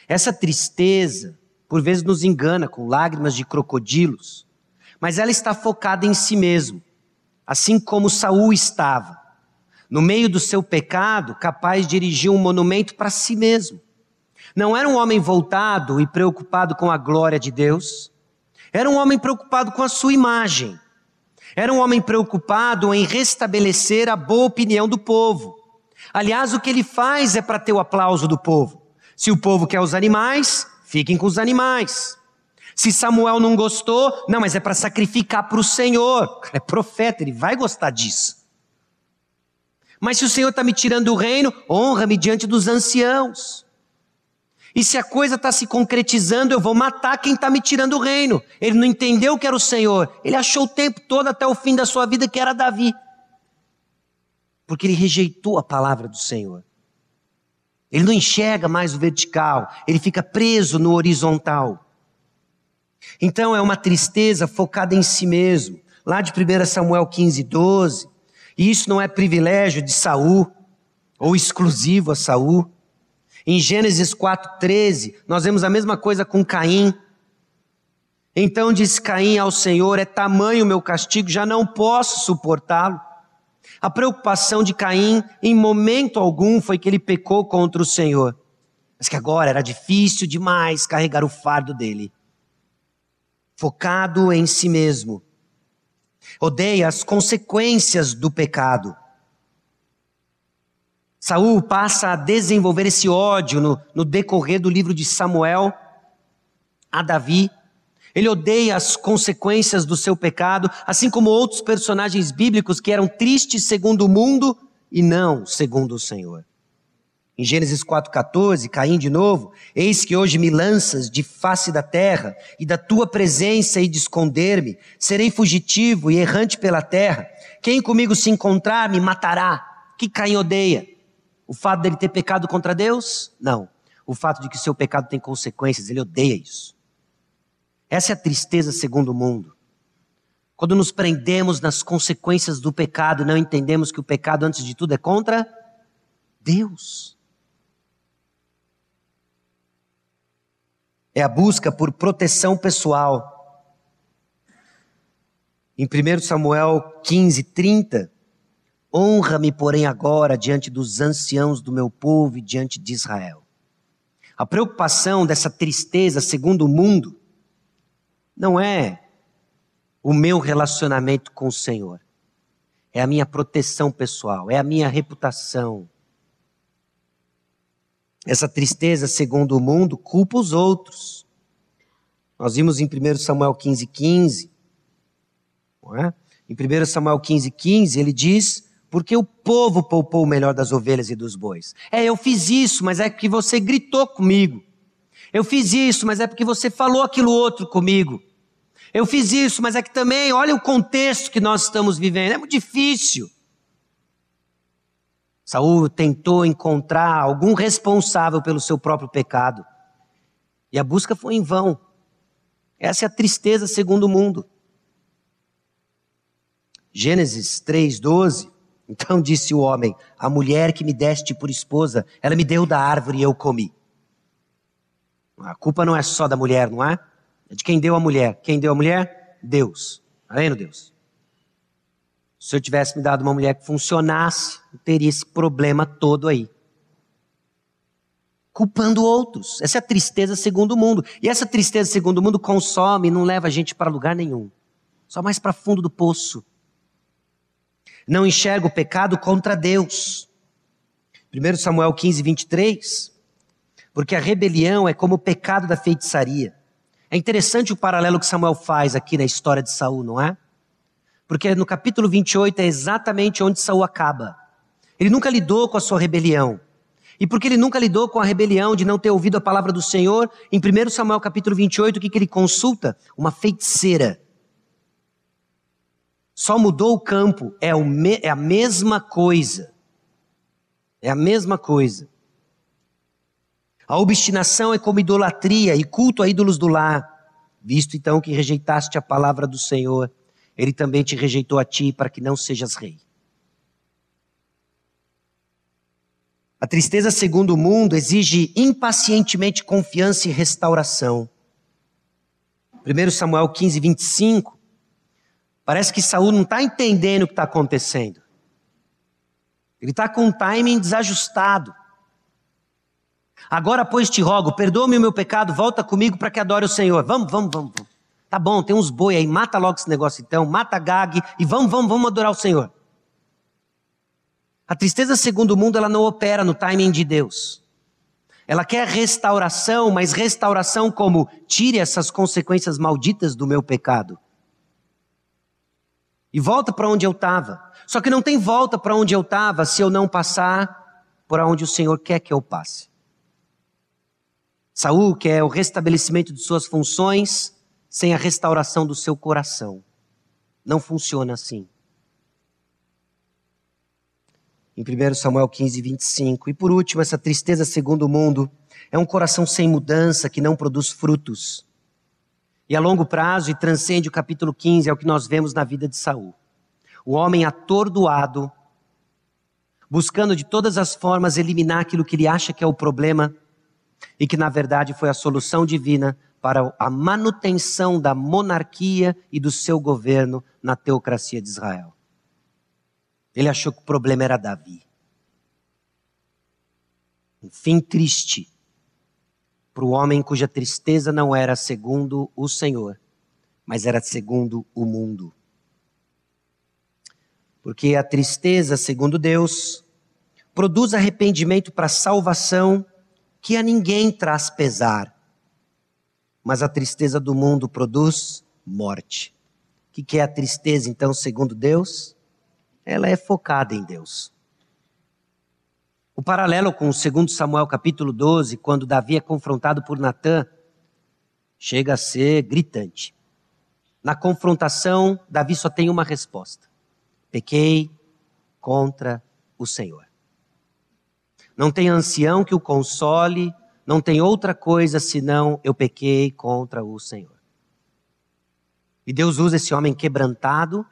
Essa 0.08 0.32
tristeza, 0.32 1.38
por 1.68 1.82
vezes, 1.82 2.02
nos 2.02 2.24
engana 2.24 2.66
com 2.66 2.88
lágrimas 2.88 3.34
de 3.34 3.44
crocodilos, 3.44 4.46
mas 4.98 5.18
ela 5.18 5.30
está 5.30 5.52
focada 5.52 6.06
em 6.06 6.14
si 6.14 6.34
mesmo, 6.36 6.82
assim 7.50 7.80
como 7.80 8.08
Saul 8.08 8.52
estava, 8.52 9.18
no 9.90 10.00
meio 10.00 10.28
do 10.28 10.38
seu 10.38 10.62
pecado, 10.62 11.34
capaz 11.34 11.86
de 11.86 11.96
erigir 11.96 12.30
um 12.30 12.38
monumento 12.38 12.94
para 12.94 13.10
si 13.10 13.34
mesmo. 13.34 13.80
Não 14.54 14.76
era 14.76 14.88
um 14.88 14.96
homem 14.96 15.18
voltado 15.18 16.00
e 16.00 16.06
preocupado 16.06 16.76
com 16.76 16.90
a 16.90 16.96
glória 16.96 17.40
de 17.40 17.50
Deus, 17.50 18.12
era 18.72 18.88
um 18.88 18.96
homem 18.96 19.18
preocupado 19.18 19.72
com 19.72 19.82
a 19.82 19.88
sua 19.88 20.12
imagem 20.12 20.78
era 21.56 21.72
um 21.72 21.80
homem 21.80 22.00
preocupado 22.00 22.94
em 22.94 23.04
restabelecer 23.04 24.08
a 24.08 24.16
boa 24.16 24.46
opinião 24.46 24.88
do 24.88 24.98
povo. 24.98 25.56
Aliás, 26.12 26.54
o 26.54 26.60
que 26.60 26.70
ele 26.70 26.82
faz 26.82 27.36
é 27.36 27.42
para 27.42 27.58
ter 27.58 27.72
o 27.72 27.80
aplauso 27.80 28.28
do 28.28 28.38
povo. 28.38 28.80
Se 29.16 29.30
o 29.30 29.36
povo 29.36 29.66
quer 29.66 29.80
os 29.80 29.94
animais, 29.94 30.66
fiquem 30.84 31.16
com 31.16 31.26
os 31.26 31.38
animais. 31.38 32.16
Se 32.80 32.90
Samuel 32.90 33.38
não 33.38 33.54
gostou, 33.54 34.24
não, 34.26 34.40
mas 34.40 34.54
é 34.54 34.58
para 34.58 34.72
sacrificar 34.72 35.46
para 35.46 35.60
o 35.60 35.62
Senhor. 35.62 36.40
É 36.50 36.58
profeta, 36.58 37.22
ele 37.22 37.30
vai 37.30 37.54
gostar 37.54 37.90
disso. 37.90 38.42
Mas 40.00 40.16
se 40.16 40.24
o 40.24 40.30
Senhor 40.30 40.48
está 40.48 40.64
me 40.64 40.72
tirando 40.72 41.08
o 41.08 41.14
reino, 41.14 41.52
honra-me 41.68 42.16
diante 42.16 42.46
dos 42.46 42.68
anciãos. 42.68 43.66
E 44.74 44.82
se 44.82 44.96
a 44.96 45.04
coisa 45.04 45.34
está 45.34 45.52
se 45.52 45.66
concretizando, 45.66 46.54
eu 46.54 46.58
vou 46.58 46.74
matar 46.74 47.18
quem 47.18 47.34
está 47.34 47.50
me 47.50 47.60
tirando 47.60 47.98
o 47.98 48.00
reino. 48.00 48.42
Ele 48.58 48.78
não 48.78 48.86
entendeu 48.86 49.36
que 49.36 49.46
era 49.46 49.54
o 49.54 49.60
Senhor. 49.60 50.10
Ele 50.24 50.36
achou 50.36 50.62
o 50.62 50.68
tempo 50.68 51.02
todo 51.02 51.28
até 51.28 51.46
o 51.46 51.54
fim 51.54 51.76
da 51.76 51.84
sua 51.84 52.06
vida 52.06 52.26
que 52.26 52.40
era 52.40 52.54
Davi. 52.54 52.94
Porque 54.66 54.86
ele 54.86 54.94
rejeitou 54.94 55.58
a 55.58 55.62
palavra 55.62 56.08
do 56.08 56.16
Senhor. 56.16 56.64
Ele 57.92 58.04
não 58.04 58.12
enxerga 58.14 58.68
mais 58.68 58.94
o 58.94 58.98
vertical, 58.98 59.70
ele 59.86 59.98
fica 59.98 60.22
preso 60.22 60.78
no 60.78 60.94
horizontal. 60.94 61.89
Então 63.20 63.54
é 63.54 63.60
uma 63.60 63.76
tristeza 63.76 64.46
focada 64.46 64.94
em 64.94 65.02
si 65.02 65.26
mesmo. 65.26 65.80
Lá 66.04 66.20
de 66.20 66.32
1 66.32 66.64
Samuel 66.66 67.06
15, 67.06 67.42
12. 67.44 68.08
E 68.56 68.70
isso 68.70 68.88
não 68.88 69.00
é 69.00 69.08
privilégio 69.08 69.82
de 69.82 69.92
Saul, 69.92 70.50
ou 71.18 71.36
exclusivo 71.36 72.12
a 72.12 72.16
Saul. 72.16 72.70
Em 73.46 73.58
Gênesis 73.58 74.14
4,13, 74.14 75.14
nós 75.26 75.44
vemos 75.44 75.64
a 75.64 75.70
mesma 75.70 75.96
coisa 75.96 76.24
com 76.24 76.44
Caim. 76.44 76.92
Então 78.34 78.72
disse 78.72 79.00
Caim 79.00 79.38
ao 79.38 79.50
Senhor: 79.50 79.98
É 79.98 80.04
tamanho 80.04 80.64
o 80.64 80.66
meu 80.66 80.80
castigo, 80.80 81.28
já 81.28 81.46
não 81.46 81.66
posso 81.66 82.24
suportá-lo. 82.24 83.00
A 83.80 83.88
preocupação 83.88 84.62
de 84.62 84.74
Caim, 84.74 85.22
em 85.42 85.54
momento 85.54 86.18
algum, 86.18 86.60
foi 86.60 86.78
que 86.78 86.88
ele 86.88 86.98
pecou 86.98 87.44
contra 87.46 87.80
o 87.80 87.86
Senhor, 87.86 88.38
mas 88.98 89.08
que 89.08 89.16
agora 89.16 89.50
era 89.50 89.62
difícil 89.62 90.26
demais 90.26 90.86
carregar 90.86 91.24
o 91.24 91.28
fardo 91.28 91.72
dele. 91.72 92.12
Focado 93.60 94.32
em 94.32 94.46
si 94.46 94.70
mesmo, 94.70 95.22
odeia 96.40 96.88
as 96.88 97.04
consequências 97.04 98.14
do 98.14 98.30
pecado. 98.30 98.96
Saul 101.20 101.60
passa 101.60 102.08
a 102.08 102.16
desenvolver 102.16 102.86
esse 102.86 103.06
ódio 103.06 103.60
no, 103.60 103.78
no 103.94 104.02
decorrer 104.02 104.58
do 104.58 104.70
livro 104.70 104.94
de 104.94 105.04
Samuel 105.04 105.74
a 106.90 107.02
Davi. 107.02 107.50
Ele 108.14 108.30
odeia 108.30 108.76
as 108.76 108.96
consequências 108.96 109.84
do 109.84 109.94
seu 109.94 110.16
pecado, 110.16 110.70
assim 110.86 111.10
como 111.10 111.28
outros 111.28 111.60
personagens 111.60 112.32
bíblicos 112.32 112.80
que 112.80 112.90
eram 112.90 113.06
tristes 113.06 113.64
segundo 113.64 114.06
o 114.06 114.08
mundo 114.08 114.56
e 114.90 115.02
não 115.02 115.44
segundo 115.44 115.96
o 115.96 116.00
Senhor. 116.00 116.46
Em 117.40 117.44
Gênesis 117.44 117.82
4,14, 117.82 118.68
Caim 118.68 118.98
de 118.98 119.08
novo, 119.08 119.54
eis 119.74 120.04
que 120.04 120.14
hoje 120.14 120.36
me 120.36 120.50
lanças 120.50 121.10
de 121.10 121.22
face 121.22 121.72
da 121.72 121.82
terra, 121.82 122.36
e 122.58 122.66
da 122.66 122.76
tua 122.76 123.06
presença 123.06 123.80
e 123.80 123.88
de 123.88 123.96
esconder-me, 123.96 124.76
serei 124.98 125.30
fugitivo 125.30 126.10
e 126.10 126.18
errante 126.18 126.58
pela 126.58 126.82
terra. 126.82 127.26
Quem 127.62 127.80
comigo 127.80 128.14
se 128.14 128.28
encontrar 128.28 128.90
me 128.90 129.00
matará. 129.00 129.64
Que 129.96 130.06
Caim 130.06 130.36
odeia. 130.36 130.86
O 131.46 131.54
fato 131.54 131.80
dele 131.80 131.96
ter 131.96 132.10
pecado 132.10 132.46
contra 132.46 132.74
Deus? 132.74 133.32
Não. 133.40 133.70
O 134.06 134.14
fato 134.14 134.42
de 134.42 134.48
que 134.50 134.58
seu 134.58 134.74
pecado 134.74 135.08
tem 135.08 135.18
consequências, 135.18 135.88
ele 135.88 136.02
odeia 136.02 136.34
isso. 136.34 136.76
Essa 137.88 138.12
é 138.12 138.14
a 138.14 138.18
tristeza 138.18 138.70
segundo 138.70 139.12
o 139.12 139.14
mundo. 139.14 139.56
Quando 140.56 140.74
nos 140.74 140.92
prendemos 140.92 141.58
nas 141.58 141.82
consequências 141.82 142.60
do 142.60 142.70
pecado 142.70 143.24
não 143.24 143.38
entendemos 143.38 143.90
que 143.90 143.98
o 143.98 144.04
pecado, 144.04 144.44
antes 144.44 144.62
de 144.62 144.74
tudo, 144.74 144.92
é 144.92 144.98
contra 144.98 145.48
Deus. 146.38 147.18
É 151.14 151.22
a 151.22 151.28
busca 151.28 151.72
por 151.72 151.92
proteção 151.92 152.56
pessoal. 152.56 153.36
Em 155.76 155.86
1 155.86 156.20
Samuel 156.20 157.00
15, 157.02 157.42
30, 157.42 158.10
Honra-me, 158.92 159.52
porém, 159.52 159.86
agora 159.86 160.36
diante 160.36 160.68
dos 160.68 161.00
anciãos 161.00 161.60
do 161.60 161.70
meu 161.70 161.88
povo 161.88 162.36
e 162.38 162.42
diante 162.42 162.80
de 162.80 162.92
Israel. 162.92 163.42
A 164.36 164.44
preocupação 164.44 165.24
dessa 165.24 165.48
tristeza, 165.48 166.20
segundo 166.20 166.64
o 166.64 166.68
mundo, 166.68 167.16
não 168.36 168.58
é 168.58 169.04
o 170.02 170.12
meu 170.12 170.38
relacionamento 170.38 171.30
com 171.30 171.46
o 171.46 171.52
Senhor, 171.52 172.00
é 172.92 173.00
a 173.00 173.06
minha 173.06 173.24
proteção 173.24 173.92
pessoal, 173.92 174.50
é 174.50 174.58
a 174.58 174.62
minha 174.64 174.88
reputação. 174.88 175.88
Essa 178.30 178.48
tristeza, 178.48 179.08
segundo 179.08 179.56
o 179.56 179.60
mundo, 179.60 179.98
culpa 179.98 180.38
os 180.38 180.52
outros. 180.52 181.26
Nós 182.38 182.54
vimos 182.54 182.78
em 182.78 182.84
1 182.84 183.16
Samuel 183.16 183.52
15, 183.52 183.88
15. 183.88 184.50
Não 185.82 185.96
é? 185.96 186.14
Em 186.48 186.54
1 186.54 186.86
Samuel 186.86 187.18
15, 187.18 187.50
15, 187.50 187.98
ele 187.98 188.12
diz 188.12 188.70
porque 188.88 189.16
o 189.16 189.24
povo 189.24 189.82
poupou 189.82 190.22
o 190.22 190.26
melhor 190.28 190.54
das 190.54 190.70
ovelhas 190.70 191.10
e 191.10 191.16
dos 191.16 191.34
bois. 191.34 191.74
É, 191.90 192.04
eu 192.04 192.16
fiz 192.16 192.48
isso, 192.48 192.84
mas 192.84 193.00
é 193.00 193.10
porque 193.10 193.28
você 193.28 193.58
gritou 193.58 194.06
comigo. 194.06 194.62
Eu 195.32 195.42
fiz 195.42 195.72
isso, 195.72 196.06
mas 196.06 196.20
é 196.20 196.28
porque 196.28 196.44
você 196.44 196.70
falou 196.70 197.02
aquilo 197.02 197.32
outro 197.32 197.66
comigo. 197.66 198.22
Eu 198.94 199.06
fiz 199.06 199.32
isso, 199.32 199.60
mas 199.60 199.74
é 199.74 199.82
que 199.82 199.92
também, 199.92 200.32
olha 200.32 200.54
o 200.54 200.60
contexto 200.60 201.32
que 201.32 201.40
nós 201.40 201.64
estamos 201.64 201.98
vivendo. 201.98 202.30
É 202.30 202.38
muito 202.38 202.52
difícil. 202.52 203.28
Saul 205.50 205.88
tentou 205.88 206.46
encontrar 206.46 207.20
algum 207.20 207.54
responsável 207.54 208.40
pelo 208.40 208.60
seu 208.60 208.78
próprio 208.78 209.08
pecado. 209.08 209.66
E 210.70 210.78
a 210.78 210.84
busca 210.84 211.16
foi 211.16 211.34
em 211.34 211.42
vão. 211.42 211.76
Essa 212.78 213.04
é 213.04 213.06
a 213.06 213.10
tristeza 213.10 213.66
segundo 213.66 214.04
o 214.04 214.08
mundo. 214.08 214.48
Gênesis 216.92 217.60
3:12 217.60 218.48
então 218.88 219.20
disse 219.20 219.52
o 219.52 219.58
homem: 219.58 219.92
A 220.16 220.30
mulher 220.30 220.72
que 220.72 220.84
me 220.84 220.92
deste 220.92 221.34
por 221.34 221.50
esposa, 221.50 222.06
ela 222.22 222.36
me 222.36 222.44
deu 222.44 222.64
da 222.64 222.78
árvore 222.78 223.18
e 223.18 223.22
eu 223.22 223.34
comi. 223.34 223.74
A 225.36 225.56
culpa 225.56 225.84
não 225.84 225.96
é 225.96 226.02
só 226.02 226.28
da 226.28 226.36
mulher, 226.36 226.70
não 226.70 226.84
é? 226.84 226.96
É 227.48 227.56
de 227.56 227.64
quem 227.64 227.80
deu 227.80 227.96
a 227.96 228.00
mulher. 228.00 228.38
Quem 228.40 228.60
deu 228.60 228.70
a 228.70 228.74
mulher? 228.76 229.36
Deus. 229.42 230.00
Está 230.22 230.36
vendo, 230.36 230.54
Deus? 230.54 230.94
Se 232.40 232.56
eu 232.56 232.60
tivesse 232.60 232.96
me 232.96 233.04
dado 233.04 233.20
uma 233.20 233.34
mulher 233.34 233.54
que 233.54 233.66
funcionasse, 233.66 234.58
não 234.72 234.80
teria 234.82 235.10
esse 235.10 235.26
problema 235.26 235.84
todo 235.84 236.26
aí. 236.26 236.48
culpando 238.52 239.04
outros. 239.04 239.60
Essa 239.60 239.78
é 239.78 239.80
a 239.80 239.82
tristeza 239.82 240.34
segundo 240.34 240.72
o 240.72 240.76
mundo. 240.76 241.04
E 241.22 241.28
essa 241.28 241.46
tristeza 241.46 241.90
segundo 241.90 242.18
o 242.18 242.22
mundo 242.22 242.38
consome 242.38 243.08
e 243.08 243.10
não 243.10 243.24
leva 243.24 243.46
a 243.46 243.50
gente 243.50 243.74
para 243.74 243.90
lugar 243.90 244.16
nenhum. 244.16 244.50
Só 245.06 245.22
mais 245.22 245.38
para 245.38 245.52
fundo 245.52 245.80
do 245.80 245.88
poço. 245.88 246.44
Não 248.08 248.26
enxerga 248.26 248.66
o 248.66 248.70
pecado 248.70 249.18
contra 249.18 249.54
Deus. 249.54 250.28
1 251.32 251.56
Samuel 251.56 251.92
15, 251.92 252.22
23. 252.22 253.12
Porque 253.94 254.16
a 254.16 254.20
rebelião 254.20 254.88
é 254.88 254.94
como 254.94 255.14
o 255.14 255.18
pecado 255.18 255.66
da 255.66 255.76
feitiçaria. 255.76 256.54
É 257.10 257.16
interessante 257.16 257.72
o 257.72 257.76
paralelo 257.76 258.18
que 258.18 258.26
Samuel 258.26 258.54
faz 258.54 258.96
aqui 258.96 259.16
na 259.16 259.24
história 259.24 259.62
de 259.62 259.70
Saul, 259.70 260.02
não 260.02 260.20
é? 260.20 260.36
Porque 261.30 261.54
no 261.54 261.64
capítulo 261.64 262.08
28 262.08 262.58
é 262.58 262.66
exatamente 262.66 263.40
onde 263.40 263.60
Saul 263.60 263.84
acaba. 263.84 264.36
Ele 264.98 265.08
nunca 265.08 265.30
lidou 265.30 265.68
com 265.68 265.76
a 265.76 265.80
sua 265.80 265.96
rebelião. 265.96 266.58
E 267.20 267.24
porque 267.24 267.46
ele 267.46 267.56
nunca 267.56 267.78
lidou 267.78 268.08
com 268.08 268.18
a 268.18 268.24
rebelião 268.24 268.74
de 268.74 268.84
não 268.84 268.98
ter 268.98 269.12
ouvido 269.12 269.36
a 269.36 269.40
palavra 269.40 269.72
do 269.72 269.80
Senhor, 269.80 270.28
em 270.50 270.58
1 270.58 270.90
Samuel 270.90 271.20
capítulo 271.20 271.54
28, 271.54 271.98
o 271.98 272.00
que, 272.00 272.10
que 272.10 272.18
ele 272.18 272.26
consulta? 272.26 272.98
Uma 273.16 273.30
feiticeira. 273.30 274.20
Só 276.34 276.58
mudou 276.58 276.94
o 276.94 277.00
campo, 277.00 277.54
é, 277.60 277.72
o 277.76 277.84
me, 277.84 278.18
é 278.24 278.28
a 278.28 278.34
mesma 278.34 279.00
coisa. 279.00 279.72
É 281.00 281.10
a 281.10 281.14
mesma 281.14 281.56
coisa. 281.56 282.08
A 283.86 283.96
obstinação 283.96 284.74
é 284.74 284.80
como 284.80 284.98
idolatria 284.98 285.76
e 285.76 285.84
culto 285.84 286.24
a 286.24 286.28
ídolos 286.28 286.58
do 286.58 286.66
lar. 286.66 287.08
Visto 287.62 287.96
então 287.96 288.20
que 288.20 288.32
rejeitaste 288.32 288.98
a 288.98 289.02
palavra 289.02 289.46
do 289.46 289.58
Senhor, 289.58 290.10
ele 290.60 290.74
também 290.74 291.02
te 291.02 291.16
rejeitou 291.16 291.58
a 291.58 291.64
ti 291.64 291.90
para 291.90 292.10
que 292.10 292.20
não 292.20 292.36
sejas 292.36 292.74
rei. 292.74 292.98
A 296.60 296.66
tristeza 296.66 297.10
segundo 297.10 297.54
o 297.54 297.56
mundo 297.56 297.96
exige 297.96 298.52
impacientemente 298.54 299.64
confiança 299.64 300.28
e 300.28 300.30
restauração. 300.30 301.26
1 302.84 303.10
Samuel 303.10 303.48
15, 303.48 303.80
25. 303.80 304.58
Parece 305.64 305.94
que 305.94 306.02
Saul 306.02 306.30
não 306.30 306.42
está 306.42 306.62
entendendo 306.62 307.22
o 307.22 307.26
que 307.26 307.32
está 307.32 307.44
acontecendo. 307.44 308.20
Ele 309.80 309.92
está 309.92 310.10
com 310.10 310.26
um 310.26 310.32
timing 310.32 310.78
desajustado. 310.78 311.74
Agora, 313.48 313.82
pois, 313.82 314.10
te 314.10 314.20
rogo, 314.20 314.54
perdoa-me 314.54 314.98
o 314.98 315.00
meu 315.00 315.12
pecado, 315.12 315.54
volta 315.54 315.82
comigo 315.82 316.18
para 316.18 316.30
que 316.30 316.38
adore 316.38 316.66
o 316.66 316.68
Senhor. 316.68 317.02
Vamos, 317.02 317.32
vamos, 317.32 317.50
vamos, 317.50 317.72
vamos. 317.74 317.99
Tá 318.30 318.38
bom, 318.38 318.62
tem 318.62 318.76
uns 318.76 318.90
boi 318.90 319.16
aí, 319.16 319.26
mata 319.26 319.58
logo 319.58 319.76
esse 319.76 319.88
negócio 319.88 320.22
então, 320.22 320.46
mata 320.46 320.78
Gag 320.78 321.20
e 321.36 321.44
vamos, 321.44 321.68
vamos, 321.68 321.88
vamos 321.88 322.06
adorar 322.06 322.30
o 322.30 322.34
Senhor. 322.34 322.72
A 324.68 324.76
tristeza 324.76 325.16
segundo 325.16 325.50
o 325.50 325.56
mundo, 325.56 325.76
ela 325.76 325.88
não 325.88 326.02
opera 326.02 326.44
no 326.44 326.54
timing 326.54 326.92
de 326.92 327.04
Deus. 327.04 327.60
Ela 328.46 328.64
quer 328.64 328.86
restauração, 328.86 329.90
mas 329.90 330.12
restauração 330.12 330.92
como 330.92 331.28
tire 331.48 331.78
essas 331.78 332.08
consequências 332.08 332.78
malditas 332.78 333.34
do 333.34 333.48
meu 333.48 333.64
pecado. 333.64 334.16
E 336.32 336.38
volta 336.38 336.72
para 336.72 336.88
onde 336.88 337.04
eu 337.04 337.10
estava. 337.10 337.60
Só 337.84 338.00
que 338.00 338.10
não 338.10 338.22
tem 338.22 338.38
volta 338.38 338.78
para 338.78 338.94
onde 338.94 339.12
eu 339.12 339.22
estava 339.22 339.64
se 339.64 339.82
eu 339.82 339.90
não 339.90 340.06
passar 340.06 341.04
por 341.26 341.40
onde 341.40 341.64
o 341.64 341.66
Senhor 341.66 341.98
quer 341.98 342.20
que 342.20 342.32
eu 342.32 342.40
passe. 342.40 342.88
Saul 344.72 345.16
quer 345.16 345.42
o 345.42 345.48
restabelecimento 345.48 346.32
de 346.32 346.40
suas 346.40 346.64
funções 346.64 347.59
sem 347.90 348.14
a 348.14 348.16
restauração 348.16 348.86
do 348.86 348.94
seu 348.94 349.16
coração. 349.16 349.82
Não 350.64 350.78
funciona 350.78 351.32
assim. 351.32 351.68
Em 354.76 354.84
1 354.84 355.14
Samuel 355.14 355.48
15, 355.48 355.82
25. 355.82 356.48
E 356.50 356.54
por 356.54 356.70
último, 356.70 357.02
essa 357.02 357.18
tristeza 357.18 357.64
segundo 357.64 358.02
o 358.02 358.08
mundo 358.08 358.48
é 358.92 358.96
um 358.96 359.04
coração 359.04 359.44
sem 359.44 359.68
mudança 359.68 360.30
que 360.30 360.40
não 360.40 360.54
produz 360.54 360.88
frutos. 360.88 361.66
E 362.68 362.76
a 362.76 362.80
longo 362.80 363.04
prazo, 363.04 363.50
e 363.50 363.54
transcende 363.54 364.08
o 364.08 364.12
capítulo 364.12 364.54
15, 364.54 364.88
é 364.88 364.92
o 364.92 364.96
que 364.96 365.06
nós 365.06 365.26
vemos 365.26 365.52
na 365.52 365.64
vida 365.64 365.88
de 365.88 365.96
Saul. 365.96 366.32
O 367.04 367.14
homem 367.14 367.44
atordoado, 367.44 368.50
buscando 369.90 370.36
de 370.36 370.44
todas 370.44 370.78
as 370.78 370.94
formas 370.94 371.36
eliminar 371.36 371.80
aquilo 371.80 372.04
que 372.04 372.14
ele 372.14 372.28
acha 372.28 372.52
que 372.52 372.62
é 372.62 372.66
o 372.66 372.72
problema, 372.72 373.34
e 374.18 374.26
que 374.26 374.36
na 374.36 374.48
verdade 374.48 374.94
foi 374.94 375.08
a 375.08 375.14
solução 375.14 375.66
divina 375.66 376.16
para 376.40 376.74
a 376.78 376.88
manutenção 376.88 378.00
da 378.00 378.14
monarquia 378.14 379.16
e 379.30 379.38
do 379.38 379.50
seu 379.50 379.78
governo 379.78 380.42
na 380.62 380.74
teocracia 380.74 381.40
de 381.40 381.48
Israel. 381.48 381.94
Ele 383.34 383.48
achou 383.48 383.72
que 383.72 383.80
o 383.80 383.84
problema 383.84 384.24
era 384.24 384.36
Davi. 384.36 384.82
Um 387.42 387.50
fim 387.50 387.80
triste 387.80 388.48
para 389.72 389.84
o 389.84 389.90
homem 389.90 390.22
cuja 390.22 390.48
tristeza 390.48 391.12
não 391.12 391.34
era 391.34 391.54
segundo 391.54 392.30
o 392.34 392.48
Senhor, 392.48 393.00
mas 393.64 393.86
era 393.86 394.00
segundo 394.00 394.66
o 394.74 394.84
mundo. 394.84 395.32
Porque 397.62 397.94
a 397.94 398.02
tristeza, 398.02 398.76
segundo 398.76 399.18
Deus, 399.18 399.84
produz 400.54 400.92
arrependimento 400.92 401.70
para 401.70 401.88
salvação 401.88 402.84
que 403.40 403.56
a 403.56 403.62
ninguém 403.62 404.10
traz 404.10 404.50
pesar, 404.50 405.14
mas 406.42 406.62
a 406.62 406.68
tristeza 406.68 407.20
do 407.20 407.34
mundo 407.34 407.68
produz 407.68 408.44
morte. 408.64 409.34
O 409.88 410.02
que 410.02 410.18
é 410.18 410.22
a 410.22 410.28
tristeza, 410.28 410.88
então, 410.88 411.12
segundo 411.12 411.54
Deus? 411.54 412.16
Ela 412.84 413.08
é 413.08 413.16
focada 413.16 413.74
em 413.74 413.84
Deus. 413.84 414.32
O 416.14 416.22
paralelo 416.22 416.72
com 416.72 416.88
o 416.88 416.92
2 416.92 417.32
Samuel 417.32 417.66
capítulo 417.66 418.12
12, 418.12 418.56
quando 418.56 418.86
Davi 418.86 419.16
é 419.16 419.20
confrontado 419.20 419.82
por 419.82 419.98
Natã, 419.98 420.46
chega 421.58 421.94
a 421.94 421.96
ser 421.96 422.42
gritante. 422.42 423.14
Na 424.02 424.14
confrontação, 424.14 425.18
Davi 425.28 425.54
só 425.54 425.68
tem 425.68 425.90
uma 425.90 426.04
resposta: 426.04 426.68
pequei 427.30 427.90
contra 428.60 429.22
o 429.58 429.66
Senhor. 429.66 430.06
Não 431.56 431.70
tem 431.70 431.88
ancião 431.88 432.44
que 432.44 432.54
o 432.54 432.60
console, 432.60 433.52
não 433.90 434.00
tem 434.00 434.20
outra 434.20 434.54
coisa 434.54 435.00
senão 435.00 435.58
eu 435.64 435.74
pequei 435.74 436.30
contra 436.30 436.84
o 436.84 436.96
Senhor. 437.00 437.34
E 439.04 439.12
Deus 439.12 439.38
usa 439.38 439.56
esse 439.56 439.74
homem 439.74 439.92
quebrantado 439.92 440.86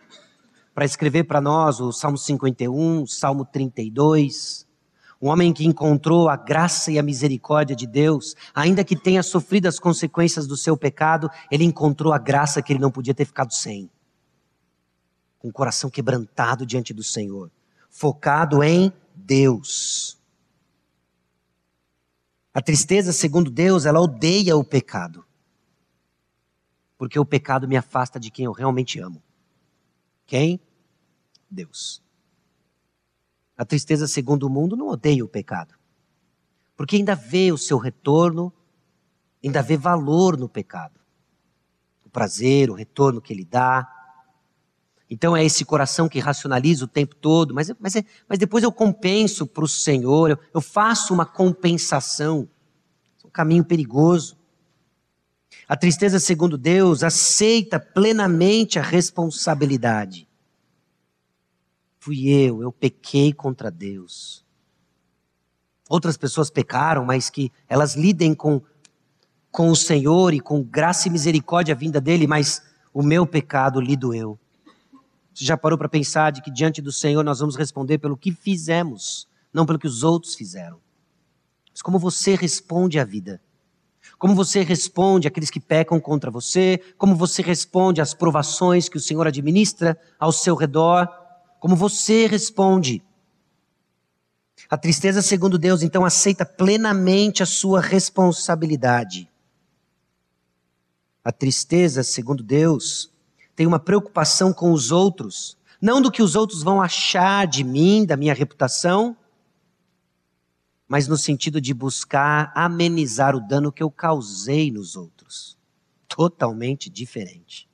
para 0.74 0.84
escrever 0.84 1.22
para 1.22 1.40
nós 1.40 1.78
o 1.78 1.92
Salmo 1.92 2.18
51, 2.18 3.02
o 3.02 3.06
Salmo 3.06 3.44
32. 3.44 4.66
Um 5.22 5.28
homem 5.28 5.52
que 5.52 5.64
encontrou 5.64 6.28
a 6.28 6.34
graça 6.34 6.90
e 6.90 6.98
a 6.98 7.02
misericórdia 7.04 7.76
de 7.76 7.86
Deus, 7.86 8.34
ainda 8.52 8.82
que 8.82 8.96
tenha 8.96 9.22
sofrido 9.22 9.68
as 9.68 9.78
consequências 9.78 10.48
do 10.48 10.56
seu 10.56 10.76
pecado, 10.76 11.30
ele 11.52 11.62
encontrou 11.62 12.12
a 12.12 12.18
graça 12.18 12.60
que 12.60 12.72
ele 12.72 12.80
não 12.80 12.90
podia 12.90 13.14
ter 13.14 13.26
ficado 13.26 13.54
sem. 13.54 13.88
Com 15.38 15.50
o 15.50 15.52
coração 15.52 15.88
quebrantado 15.88 16.66
diante 16.66 16.92
do 16.92 17.04
Senhor, 17.04 17.48
focado 17.88 18.60
em 18.60 18.92
Deus. 19.14 20.17
A 22.58 22.60
tristeza, 22.60 23.12
segundo 23.12 23.52
Deus, 23.52 23.86
ela 23.86 24.00
odeia 24.00 24.56
o 24.56 24.64
pecado. 24.64 25.24
Porque 26.96 27.16
o 27.16 27.24
pecado 27.24 27.68
me 27.68 27.76
afasta 27.76 28.18
de 28.18 28.32
quem 28.32 28.46
eu 28.46 28.50
realmente 28.50 28.98
amo. 28.98 29.22
Quem? 30.26 30.60
Deus. 31.48 32.02
A 33.56 33.64
tristeza, 33.64 34.08
segundo 34.08 34.42
o 34.42 34.50
mundo, 34.50 34.76
não 34.76 34.88
odeia 34.88 35.24
o 35.24 35.28
pecado. 35.28 35.72
Porque 36.76 36.96
ainda 36.96 37.14
vê 37.14 37.52
o 37.52 37.56
seu 37.56 37.78
retorno, 37.78 38.52
ainda 39.40 39.62
vê 39.62 39.76
valor 39.76 40.36
no 40.36 40.48
pecado. 40.48 40.98
O 42.04 42.10
prazer, 42.10 42.70
o 42.70 42.74
retorno 42.74 43.22
que 43.22 43.32
ele 43.32 43.44
dá. 43.44 43.86
Então 45.10 45.36
é 45.36 45.44
esse 45.44 45.64
coração 45.64 46.08
que 46.08 46.18
racionaliza 46.18 46.84
o 46.84 46.88
tempo 46.88 47.14
todo, 47.14 47.54
mas, 47.54 47.72
mas, 47.80 47.96
é, 47.96 48.04
mas 48.28 48.38
depois 48.38 48.62
eu 48.62 48.70
compenso 48.70 49.46
para 49.46 49.64
o 49.64 49.68
Senhor, 49.68 50.30
eu, 50.30 50.38
eu 50.52 50.60
faço 50.60 51.14
uma 51.14 51.24
compensação. 51.24 52.48
É 53.24 53.26
um 53.26 53.30
caminho 53.30 53.64
perigoso. 53.64 54.36
A 55.66 55.76
tristeza, 55.76 56.18
segundo 56.18 56.58
Deus, 56.58 57.02
aceita 57.02 57.80
plenamente 57.80 58.78
a 58.78 58.82
responsabilidade. 58.82 60.28
Fui 61.98 62.28
eu, 62.28 62.62
eu 62.62 62.72
pequei 62.72 63.32
contra 63.32 63.70
Deus. 63.70 64.44
Outras 65.88 66.18
pessoas 66.18 66.50
pecaram, 66.50 67.04
mas 67.04 67.30
que 67.30 67.50
elas 67.66 67.94
lidem 67.96 68.34
com, 68.34 68.60
com 69.50 69.70
o 69.70 69.76
Senhor 69.76 70.34
e 70.34 70.40
com 70.40 70.62
graça 70.62 71.08
e 71.08 71.10
misericórdia 71.10 71.74
vinda 71.74 71.98
dele, 72.00 72.26
mas 72.26 72.62
o 72.92 73.02
meu 73.02 73.26
pecado 73.26 73.80
lido 73.80 74.14
eu. 74.14 74.38
Você 75.38 75.44
já 75.44 75.56
parou 75.56 75.78
para 75.78 75.88
pensar 75.88 76.32
de 76.32 76.42
que 76.42 76.50
diante 76.50 76.82
do 76.82 76.90
Senhor 76.90 77.22
nós 77.22 77.38
vamos 77.38 77.54
responder 77.54 77.98
pelo 77.98 78.16
que 78.16 78.32
fizemos, 78.32 79.28
não 79.52 79.64
pelo 79.64 79.78
que 79.78 79.86
os 79.86 80.02
outros 80.02 80.34
fizeram? 80.34 80.80
Mas 81.70 81.80
como 81.80 81.96
você 81.96 82.34
responde 82.34 82.98
à 82.98 83.04
vida? 83.04 83.40
Como 84.18 84.34
você 84.34 84.64
responde 84.64 85.28
àqueles 85.28 85.48
que 85.48 85.60
pecam 85.60 86.00
contra 86.00 86.28
você? 86.28 86.82
Como 86.98 87.14
você 87.14 87.40
responde 87.40 88.00
às 88.00 88.14
provações 88.14 88.88
que 88.88 88.96
o 88.96 89.00
Senhor 89.00 89.28
administra 89.28 89.96
ao 90.18 90.32
seu 90.32 90.56
redor? 90.56 91.08
Como 91.60 91.76
você 91.76 92.26
responde? 92.26 93.00
A 94.68 94.76
tristeza, 94.76 95.22
segundo 95.22 95.56
Deus, 95.56 95.84
então 95.84 96.04
aceita 96.04 96.44
plenamente 96.44 97.44
a 97.44 97.46
sua 97.46 97.80
responsabilidade. 97.80 99.30
A 101.22 101.30
tristeza, 101.30 102.02
segundo 102.02 102.42
Deus, 102.42 103.16
tem 103.58 103.66
uma 103.66 103.80
preocupação 103.80 104.52
com 104.52 104.70
os 104.70 104.92
outros, 104.92 105.58
não 105.82 106.00
do 106.00 106.12
que 106.12 106.22
os 106.22 106.36
outros 106.36 106.62
vão 106.62 106.80
achar 106.80 107.44
de 107.44 107.64
mim, 107.64 108.06
da 108.06 108.16
minha 108.16 108.32
reputação, 108.32 109.16
mas 110.86 111.08
no 111.08 111.16
sentido 111.16 111.60
de 111.60 111.74
buscar 111.74 112.52
amenizar 112.54 113.34
o 113.34 113.40
dano 113.40 113.72
que 113.72 113.82
eu 113.82 113.90
causei 113.90 114.70
nos 114.70 114.94
outros. 114.94 115.58
Totalmente 116.06 116.88
diferente. 116.88 117.68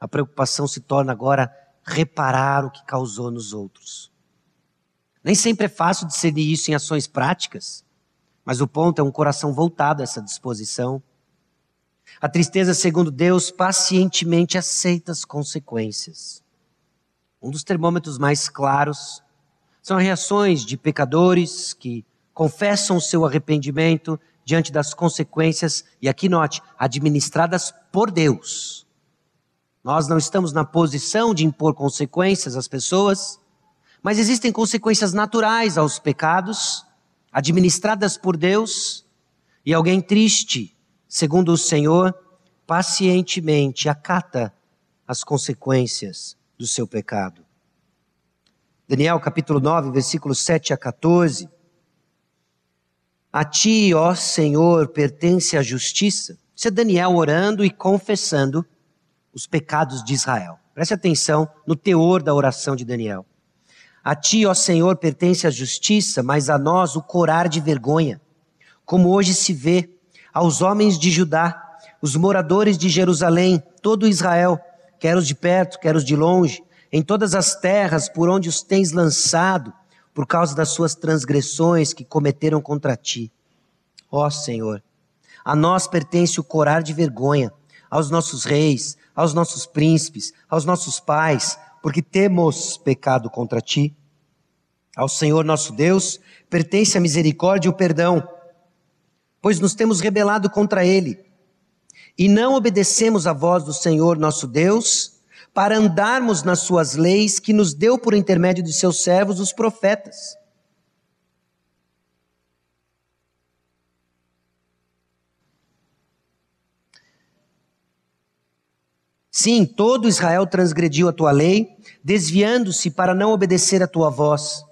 A 0.00 0.08
preocupação 0.08 0.66
se 0.66 0.80
torna 0.80 1.12
agora 1.12 1.54
reparar 1.84 2.64
o 2.64 2.70
que 2.70 2.82
causou 2.86 3.30
nos 3.30 3.52
outros. 3.52 4.10
Nem 5.22 5.34
sempre 5.34 5.66
é 5.66 5.68
fácil 5.68 6.06
discernir 6.06 6.50
isso 6.50 6.70
em 6.70 6.74
ações 6.74 7.06
práticas, 7.06 7.84
mas 8.42 8.62
o 8.62 8.66
ponto 8.66 8.98
é 8.98 9.04
um 9.04 9.12
coração 9.12 9.52
voltado 9.52 10.00
a 10.00 10.04
essa 10.04 10.22
disposição. 10.22 11.02
A 12.20 12.28
tristeza, 12.28 12.74
segundo 12.74 13.10
Deus, 13.10 13.50
pacientemente 13.50 14.56
aceita 14.56 15.12
as 15.12 15.24
consequências. 15.24 16.42
Um 17.42 17.50
dos 17.50 17.64
termômetros 17.64 18.18
mais 18.18 18.48
claros 18.48 19.22
são 19.82 19.98
reações 19.98 20.64
de 20.64 20.76
pecadores 20.76 21.74
que 21.74 22.04
confessam 22.32 22.96
o 22.96 23.00
seu 23.00 23.24
arrependimento 23.24 24.18
diante 24.44 24.72
das 24.72 24.92
consequências, 24.92 25.84
e 26.00 26.08
aqui 26.08 26.28
note, 26.28 26.62
administradas 26.78 27.72
por 27.90 28.10
Deus. 28.10 28.86
Nós 29.82 30.08
não 30.08 30.18
estamos 30.18 30.52
na 30.52 30.64
posição 30.64 31.34
de 31.34 31.44
impor 31.44 31.74
consequências 31.74 32.56
às 32.56 32.68
pessoas, 32.68 33.38
mas 34.02 34.18
existem 34.18 34.52
consequências 34.52 35.12
naturais 35.12 35.78
aos 35.78 35.98
pecados, 35.98 36.86
administradas 37.32 38.16
por 38.16 38.36
Deus, 38.36 39.04
e 39.64 39.72
alguém 39.72 40.00
triste, 40.00 40.73
segundo 41.14 41.52
o 41.52 41.56
Senhor, 41.56 42.12
pacientemente 42.66 43.88
acata 43.88 44.52
as 45.06 45.22
consequências 45.22 46.36
do 46.58 46.66
seu 46.66 46.88
pecado. 46.88 47.46
Daniel 48.88 49.20
capítulo 49.20 49.60
9, 49.60 49.92
versículos 49.92 50.40
7 50.40 50.72
a 50.72 50.76
14. 50.76 51.48
A 53.32 53.44
ti, 53.44 53.94
ó 53.94 54.12
Senhor, 54.12 54.88
pertence 54.88 55.56
a 55.56 55.62
justiça. 55.62 56.36
Isso 56.52 56.66
é 56.66 56.70
Daniel 56.72 57.14
orando 57.14 57.64
e 57.64 57.70
confessando 57.70 58.66
os 59.32 59.46
pecados 59.46 60.02
de 60.02 60.14
Israel. 60.14 60.58
Preste 60.74 60.94
atenção 60.94 61.48
no 61.64 61.76
teor 61.76 62.24
da 62.24 62.34
oração 62.34 62.74
de 62.74 62.84
Daniel. 62.84 63.24
A 64.02 64.16
ti, 64.16 64.44
ó 64.46 64.52
Senhor, 64.52 64.96
pertence 64.96 65.46
a 65.46 65.50
justiça, 65.50 66.24
mas 66.24 66.50
a 66.50 66.58
nós 66.58 66.96
o 66.96 67.02
corar 67.02 67.48
de 67.48 67.60
vergonha. 67.60 68.20
Como 68.84 69.10
hoje 69.10 69.32
se 69.32 69.52
vê 69.52 69.93
aos 70.34 70.60
homens 70.60 70.98
de 70.98 71.12
Judá, 71.12 71.78
os 72.02 72.16
moradores 72.16 72.76
de 72.76 72.88
Jerusalém, 72.88 73.62
todo 73.80 74.08
Israel, 74.08 74.60
quer 74.98 75.16
os 75.16 75.28
de 75.28 75.34
perto, 75.34 75.78
quer 75.78 75.94
os 75.94 76.04
de 76.04 76.16
longe, 76.16 76.60
em 76.92 77.00
todas 77.02 77.34
as 77.36 77.54
terras 77.54 78.08
por 78.08 78.28
onde 78.28 78.48
os 78.48 78.60
tens 78.60 78.90
lançado, 78.90 79.72
por 80.12 80.26
causa 80.26 80.54
das 80.54 80.70
suas 80.70 80.94
transgressões 80.96 81.92
que 81.92 82.04
cometeram 82.04 82.60
contra 82.60 82.96
ti. 82.96 83.32
Ó 84.10 84.28
Senhor, 84.28 84.82
a 85.44 85.54
nós 85.54 85.86
pertence 85.86 86.40
o 86.40 86.44
corar 86.44 86.82
de 86.82 86.92
vergonha, 86.92 87.52
aos 87.88 88.10
nossos 88.10 88.44
reis, 88.44 88.96
aos 89.14 89.32
nossos 89.32 89.66
príncipes, 89.66 90.32
aos 90.48 90.64
nossos 90.64 90.98
pais, 90.98 91.56
porque 91.80 92.02
temos 92.02 92.76
pecado 92.76 93.30
contra 93.30 93.60
ti. 93.60 93.94
Ao 94.96 95.08
Senhor 95.08 95.44
nosso 95.44 95.72
Deus 95.72 96.18
pertence 96.50 96.98
a 96.98 97.00
misericórdia 97.00 97.68
e 97.68 97.70
o 97.70 97.74
perdão, 97.74 98.26
pois 99.44 99.60
nos 99.60 99.74
temos 99.74 100.00
rebelado 100.00 100.48
contra 100.48 100.86
ele 100.86 101.22
e 102.16 102.30
não 102.30 102.54
obedecemos 102.54 103.26
à 103.26 103.34
voz 103.34 103.62
do 103.62 103.74
Senhor 103.74 104.16
nosso 104.16 104.46
Deus 104.46 105.20
para 105.52 105.76
andarmos 105.76 106.42
nas 106.42 106.60
suas 106.60 106.94
leis 106.94 107.38
que 107.38 107.52
nos 107.52 107.74
deu 107.74 107.98
por 107.98 108.14
intermédio 108.14 108.64
de 108.64 108.72
seus 108.72 109.02
servos, 109.02 109.40
os 109.40 109.52
profetas. 109.52 110.34
Sim, 119.30 119.66
todo 119.66 120.08
Israel 120.08 120.46
transgrediu 120.46 121.06
a 121.06 121.12
tua 121.12 121.32
lei, 121.32 121.68
desviando-se 122.02 122.90
para 122.90 123.14
não 123.14 123.30
obedecer 123.30 123.82
a 123.82 123.86
tua 123.86 124.08
voz. 124.08 124.64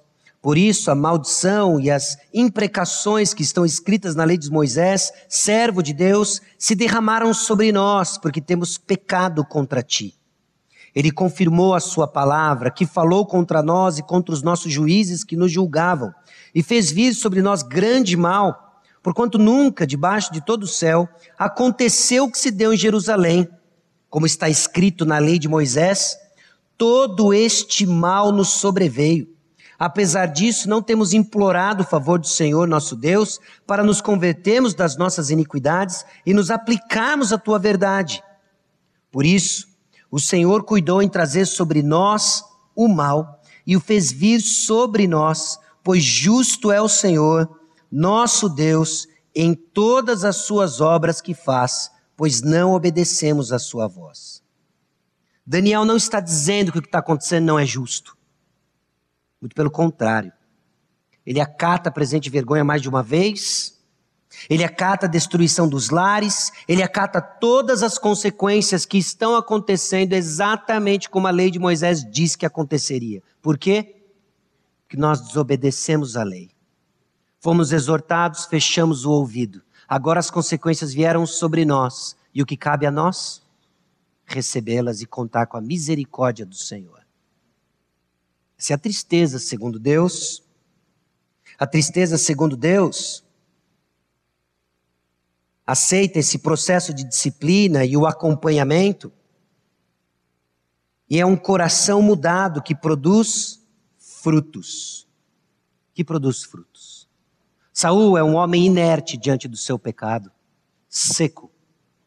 Por 0.42 0.58
isso, 0.58 0.90
a 0.90 0.94
maldição 0.96 1.78
e 1.78 1.88
as 1.88 2.18
imprecações 2.34 3.32
que 3.32 3.44
estão 3.44 3.64
escritas 3.64 4.16
na 4.16 4.24
lei 4.24 4.36
de 4.36 4.50
Moisés, 4.50 5.12
servo 5.28 5.80
de 5.80 5.92
Deus, 5.92 6.42
se 6.58 6.74
derramaram 6.74 7.32
sobre 7.32 7.70
nós, 7.70 8.18
porque 8.18 8.40
temos 8.40 8.76
pecado 8.76 9.44
contra 9.44 9.84
ti. 9.84 10.16
Ele 10.92 11.12
confirmou 11.12 11.76
a 11.76 11.80
sua 11.80 12.08
palavra, 12.08 12.72
que 12.72 12.84
falou 12.84 13.24
contra 13.24 13.62
nós 13.62 13.98
e 13.98 14.02
contra 14.02 14.34
os 14.34 14.42
nossos 14.42 14.72
juízes 14.72 15.22
que 15.22 15.36
nos 15.36 15.52
julgavam, 15.52 16.12
e 16.52 16.60
fez 16.60 16.90
vir 16.90 17.14
sobre 17.14 17.40
nós 17.40 17.62
grande 17.62 18.16
mal, 18.16 18.80
porquanto 19.00 19.38
nunca, 19.38 19.86
debaixo 19.86 20.32
de 20.32 20.44
todo 20.44 20.64
o 20.64 20.68
céu, 20.68 21.08
aconteceu 21.38 22.24
o 22.24 22.30
que 22.30 22.38
se 22.38 22.50
deu 22.50 22.74
em 22.74 22.76
Jerusalém, 22.76 23.48
como 24.10 24.26
está 24.26 24.48
escrito 24.48 25.06
na 25.06 25.18
lei 25.18 25.38
de 25.38 25.48
Moisés, 25.48 26.18
todo 26.76 27.32
este 27.32 27.86
mal 27.86 28.32
nos 28.32 28.48
sobreveio. 28.48 29.32
Apesar 29.84 30.26
disso, 30.26 30.68
não 30.68 30.80
temos 30.80 31.12
implorado 31.12 31.82
o 31.82 31.84
favor 31.84 32.16
do 32.16 32.28
Senhor 32.28 32.68
nosso 32.68 32.94
Deus 32.94 33.40
para 33.66 33.82
nos 33.82 34.00
convertermos 34.00 34.74
das 34.74 34.96
nossas 34.96 35.28
iniquidades 35.28 36.04
e 36.24 36.32
nos 36.32 36.52
aplicarmos 36.52 37.32
à 37.32 37.36
tua 37.36 37.58
verdade. 37.58 38.22
Por 39.10 39.26
isso, 39.26 39.66
o 40.08 40.20
Senhor 40.20 40.62
cuidou 40.62 41.02
em 41.02 41.08
trazer 41.08 41.46
sobre 41.46 41.82
nós 41.82 42.44
o 42.76 42.86
mal 42.86 43.42
e 43.66 43.76
o 43.76 43.80
fez 43.80 44.12
vir 44.12 44.40
sobre 44.40 45.08
nós, 45.08 45.58
pois 45.82 46.04
justo 46.04 46.70
é 46.70 46.80
o 46.80 46.88
Senhor, 46.88 47.50
nosso 47.90 48.48
Deus, 48.48 49.08
em 49.34 49.52
todas 49.52 50.24
as 50.24 50.36
suas 50.36 50.80
obras 50.80 51.20
que 51.20 51.34
faz, 51.34 51.90
pois 52.16 52.40
não 52.40 52.72
obedecemos 52.74 53.52
a 53.52 53.58
sua 53.58 53.88
voz. 53.88 54.44
Daniel 55.44 55.84
não 55.84 55.96
está 55.96 56.20
dizendo 56.20 56.70
que 56.70 56.78
o 56.78 56.82
que 56.82 56.86
está 56.86 57.00
acontecendo 57.00 57.46
não 57.46 57.58
é 57.58 57.66
justo. 57.66 58.16
Muito 59.42 59.56
pelo 59.56 59.70
contrário. 59.70 60.32
Ele 61.26 61.40
acata 61.40 61.88
a 61.88 61.92
presente 61.92 62.30
vergonha 62.30 62.62
mais 62.62 62.80
de 62.80 62.88
uma 62.88 63.02
vez, 63.02 63.78
ele 64.48 64.64
acata 64.64 65.06
a 65.06 65.08
destruição 65.08 65.68
dos 65.68 65.90
lares, 65.90 66.52
ele 66.66 66.82
acata 66.82 67.20
todas 67.20 67.82
as 67.82 67.98
consequências 67.98 68.86
que 68.86 68.98
estão 68.98 69.36
acontecendo 69.36 70.12
exatamente 70.12 71.10
como 71.10 71.26
a 71.26 71.30
lei 71.30 71.50
de 71.50 71.58
Moisés 71.58 72.08
diz 72.08 72.36
que 72.36 72.46
aconteceria. 72.46 73.22
Por 73.42 73.58
quê? 73.58 73.96
Porque 74.82 74.96
nós 74.96 75.20
desobedecemos 75.20 76.16
a 76.16 76.22
lei. 76.22 76.50
Fomos 77.40 77.72
exortados, 77.72 78.46
fechamos 78.46 79.04
o 79.04 79.10
ouvido. 79.10 79.62
Agora 79.88 80.20
as 80.20 80.30
consequências 80.30 80.94
vieram 80.94 81.26
sobre 81.26 81.64
nós. 81.64 82.16
E 82.32 82.40
o 82.40 82.46
que 82.46 82.56
cabe 82.56 82.86
a 82.86 82.90
nós? 82.90 83.42
Recebê-las 84.24 85.02
e 85.02 85.06
contar 85.06 85.46
com 85.46 85.56
a 85.56 85.60
misericórdia 85.60 86.46
do 86.46 86.54
Senhor. 86.54 87.01
É 88.70 88.74
a 88.74 88.78
tristeza, 88.78 89.38
segundo 89.38 89.78
Deus. 89.78 90.42
A 91.58 91.66
tristeza, 91.66 92.16
segundo 92.16 92.56
Deus, 92.56 93.24
aceita 95.66 96.18
esse 96.18 96.38
processo 96.38 96.92
de 96.92 97.04
disciplina 97.04 97.84
e 97.84 97.96
o 97.96 98.06
acompanhamento, 98.06 99.12
e 101.08 101.20
é 101.20 101.26
um 101.26 101.36
coração 101.36 102.00
mudado 102.00 102.62
que 102.62 102.74
produz 102.74 103.60
frutos. 103.98 105.06
Que 105.92 106.02
produz 106.02 106.42
frutos. 106.42 107.06
Saul 107.70 108.16
é 108.16 108.24
um 108.24 108.34
homem 108.34 108.64
inerte 108.64 109.16
diante 109.16 109.46
do 109.46 109.56
seu 109.56 109.78
pecado, 109.78 110.32
seco, 110.88 111.50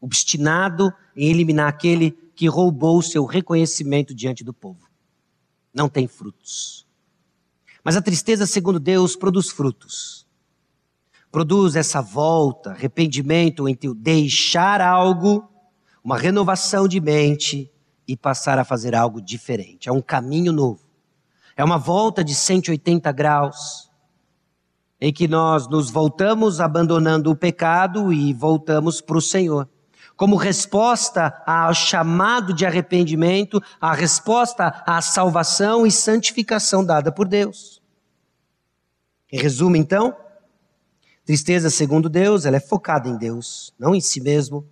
obstinado 0.02 0.92
em 1.16 1.30
eliminar 1.30 1.68
aquele 1.68 2.12
que 2.36 2.48
roubou 2.48 3.02
seu 3.02 3.26
reconhecimento 3.26 4.14
diante 4.14 4.44
do 4.44 4.54
povo. 4.54 4.85
Não 5.76 5.90
tem 5.90 6.08
frutos. 6.08 6.88
Mas 7.84 7.96
a 7.96 8.02
tristeza, 8.02 8.48
segundo 8.48 8.80
Deus, 8.80 9.16
produz 9.16 9.50
frutos 9.50 10.26
produz 11.36 11.76
essa 11.76 12.02
volta, 12.02 12.70
arrependimento 12.70 13.68
entre 13.68 13.90
o 13.90 13.94
deixar 13.94 14.80
algo, 14.80 15.46
uma 16.02 16.18
renovação 16.18 16.88
de 16.88 17.02
mente 17.02 17.70
e 18.08 18.16
passar 18.16 18.58
a 18.58 18.64
fazer 18.64 18.96
algo 18.96 19.20
diferente. 19.20 19.90
É 19.90 19.92
um 19.92 20.02
caminho 20.02 20.54
novo. 20.54 20.88
É 21.58 21.62
uma 21.62 21.78
volta 21.78 22.24
de 22.24 22.34
180 22.34 23.12
graus, 23.12 23.92
em 25.02 25.12
que 25.12 25.28
nós 25.28 25.68
nos 25.68 25.92
voltamos 25.92 26.62
abandonando 26.62 27.30
o 27.30 27.36
pecado 27.36 28.14
e 28.14 28.34
voltamos 28.34 29.02
para 29.02 29.18
o 29.18 29.22
Senhor. 29.22 29.68
Como 30.16 30.38
resposta 30.38 31.44
ao 31.46 31.74
chamado 31.74 32.54
de 32.54 32.66
arrependimento, 32.66 33.62
a 33.82 33.94
resposta 33.94 34.84
à 34.86 35.02
salvação 35.02 35.86
e 35.86 35.92
santificação 35.92 36.86
dada 36.86 37.12
por 37.12 37.28
Deus. 37.28 37.82
Em 39.32 39.38
resumo, 39.38 39.76
então, 39.76 40.16
tristeza 41.26 41.70
segundo 41.70 42.08
Deus, 42.08 42.46
ela 42.46 42.56
é 42.56 42.62
focada 42.62 43.10
em 43.10 43.18
Deus, 43.18 43.74
não 43.78 43.94
em 43.94 44.00
si 44.00 44.22
mesmo. 44.22 44.66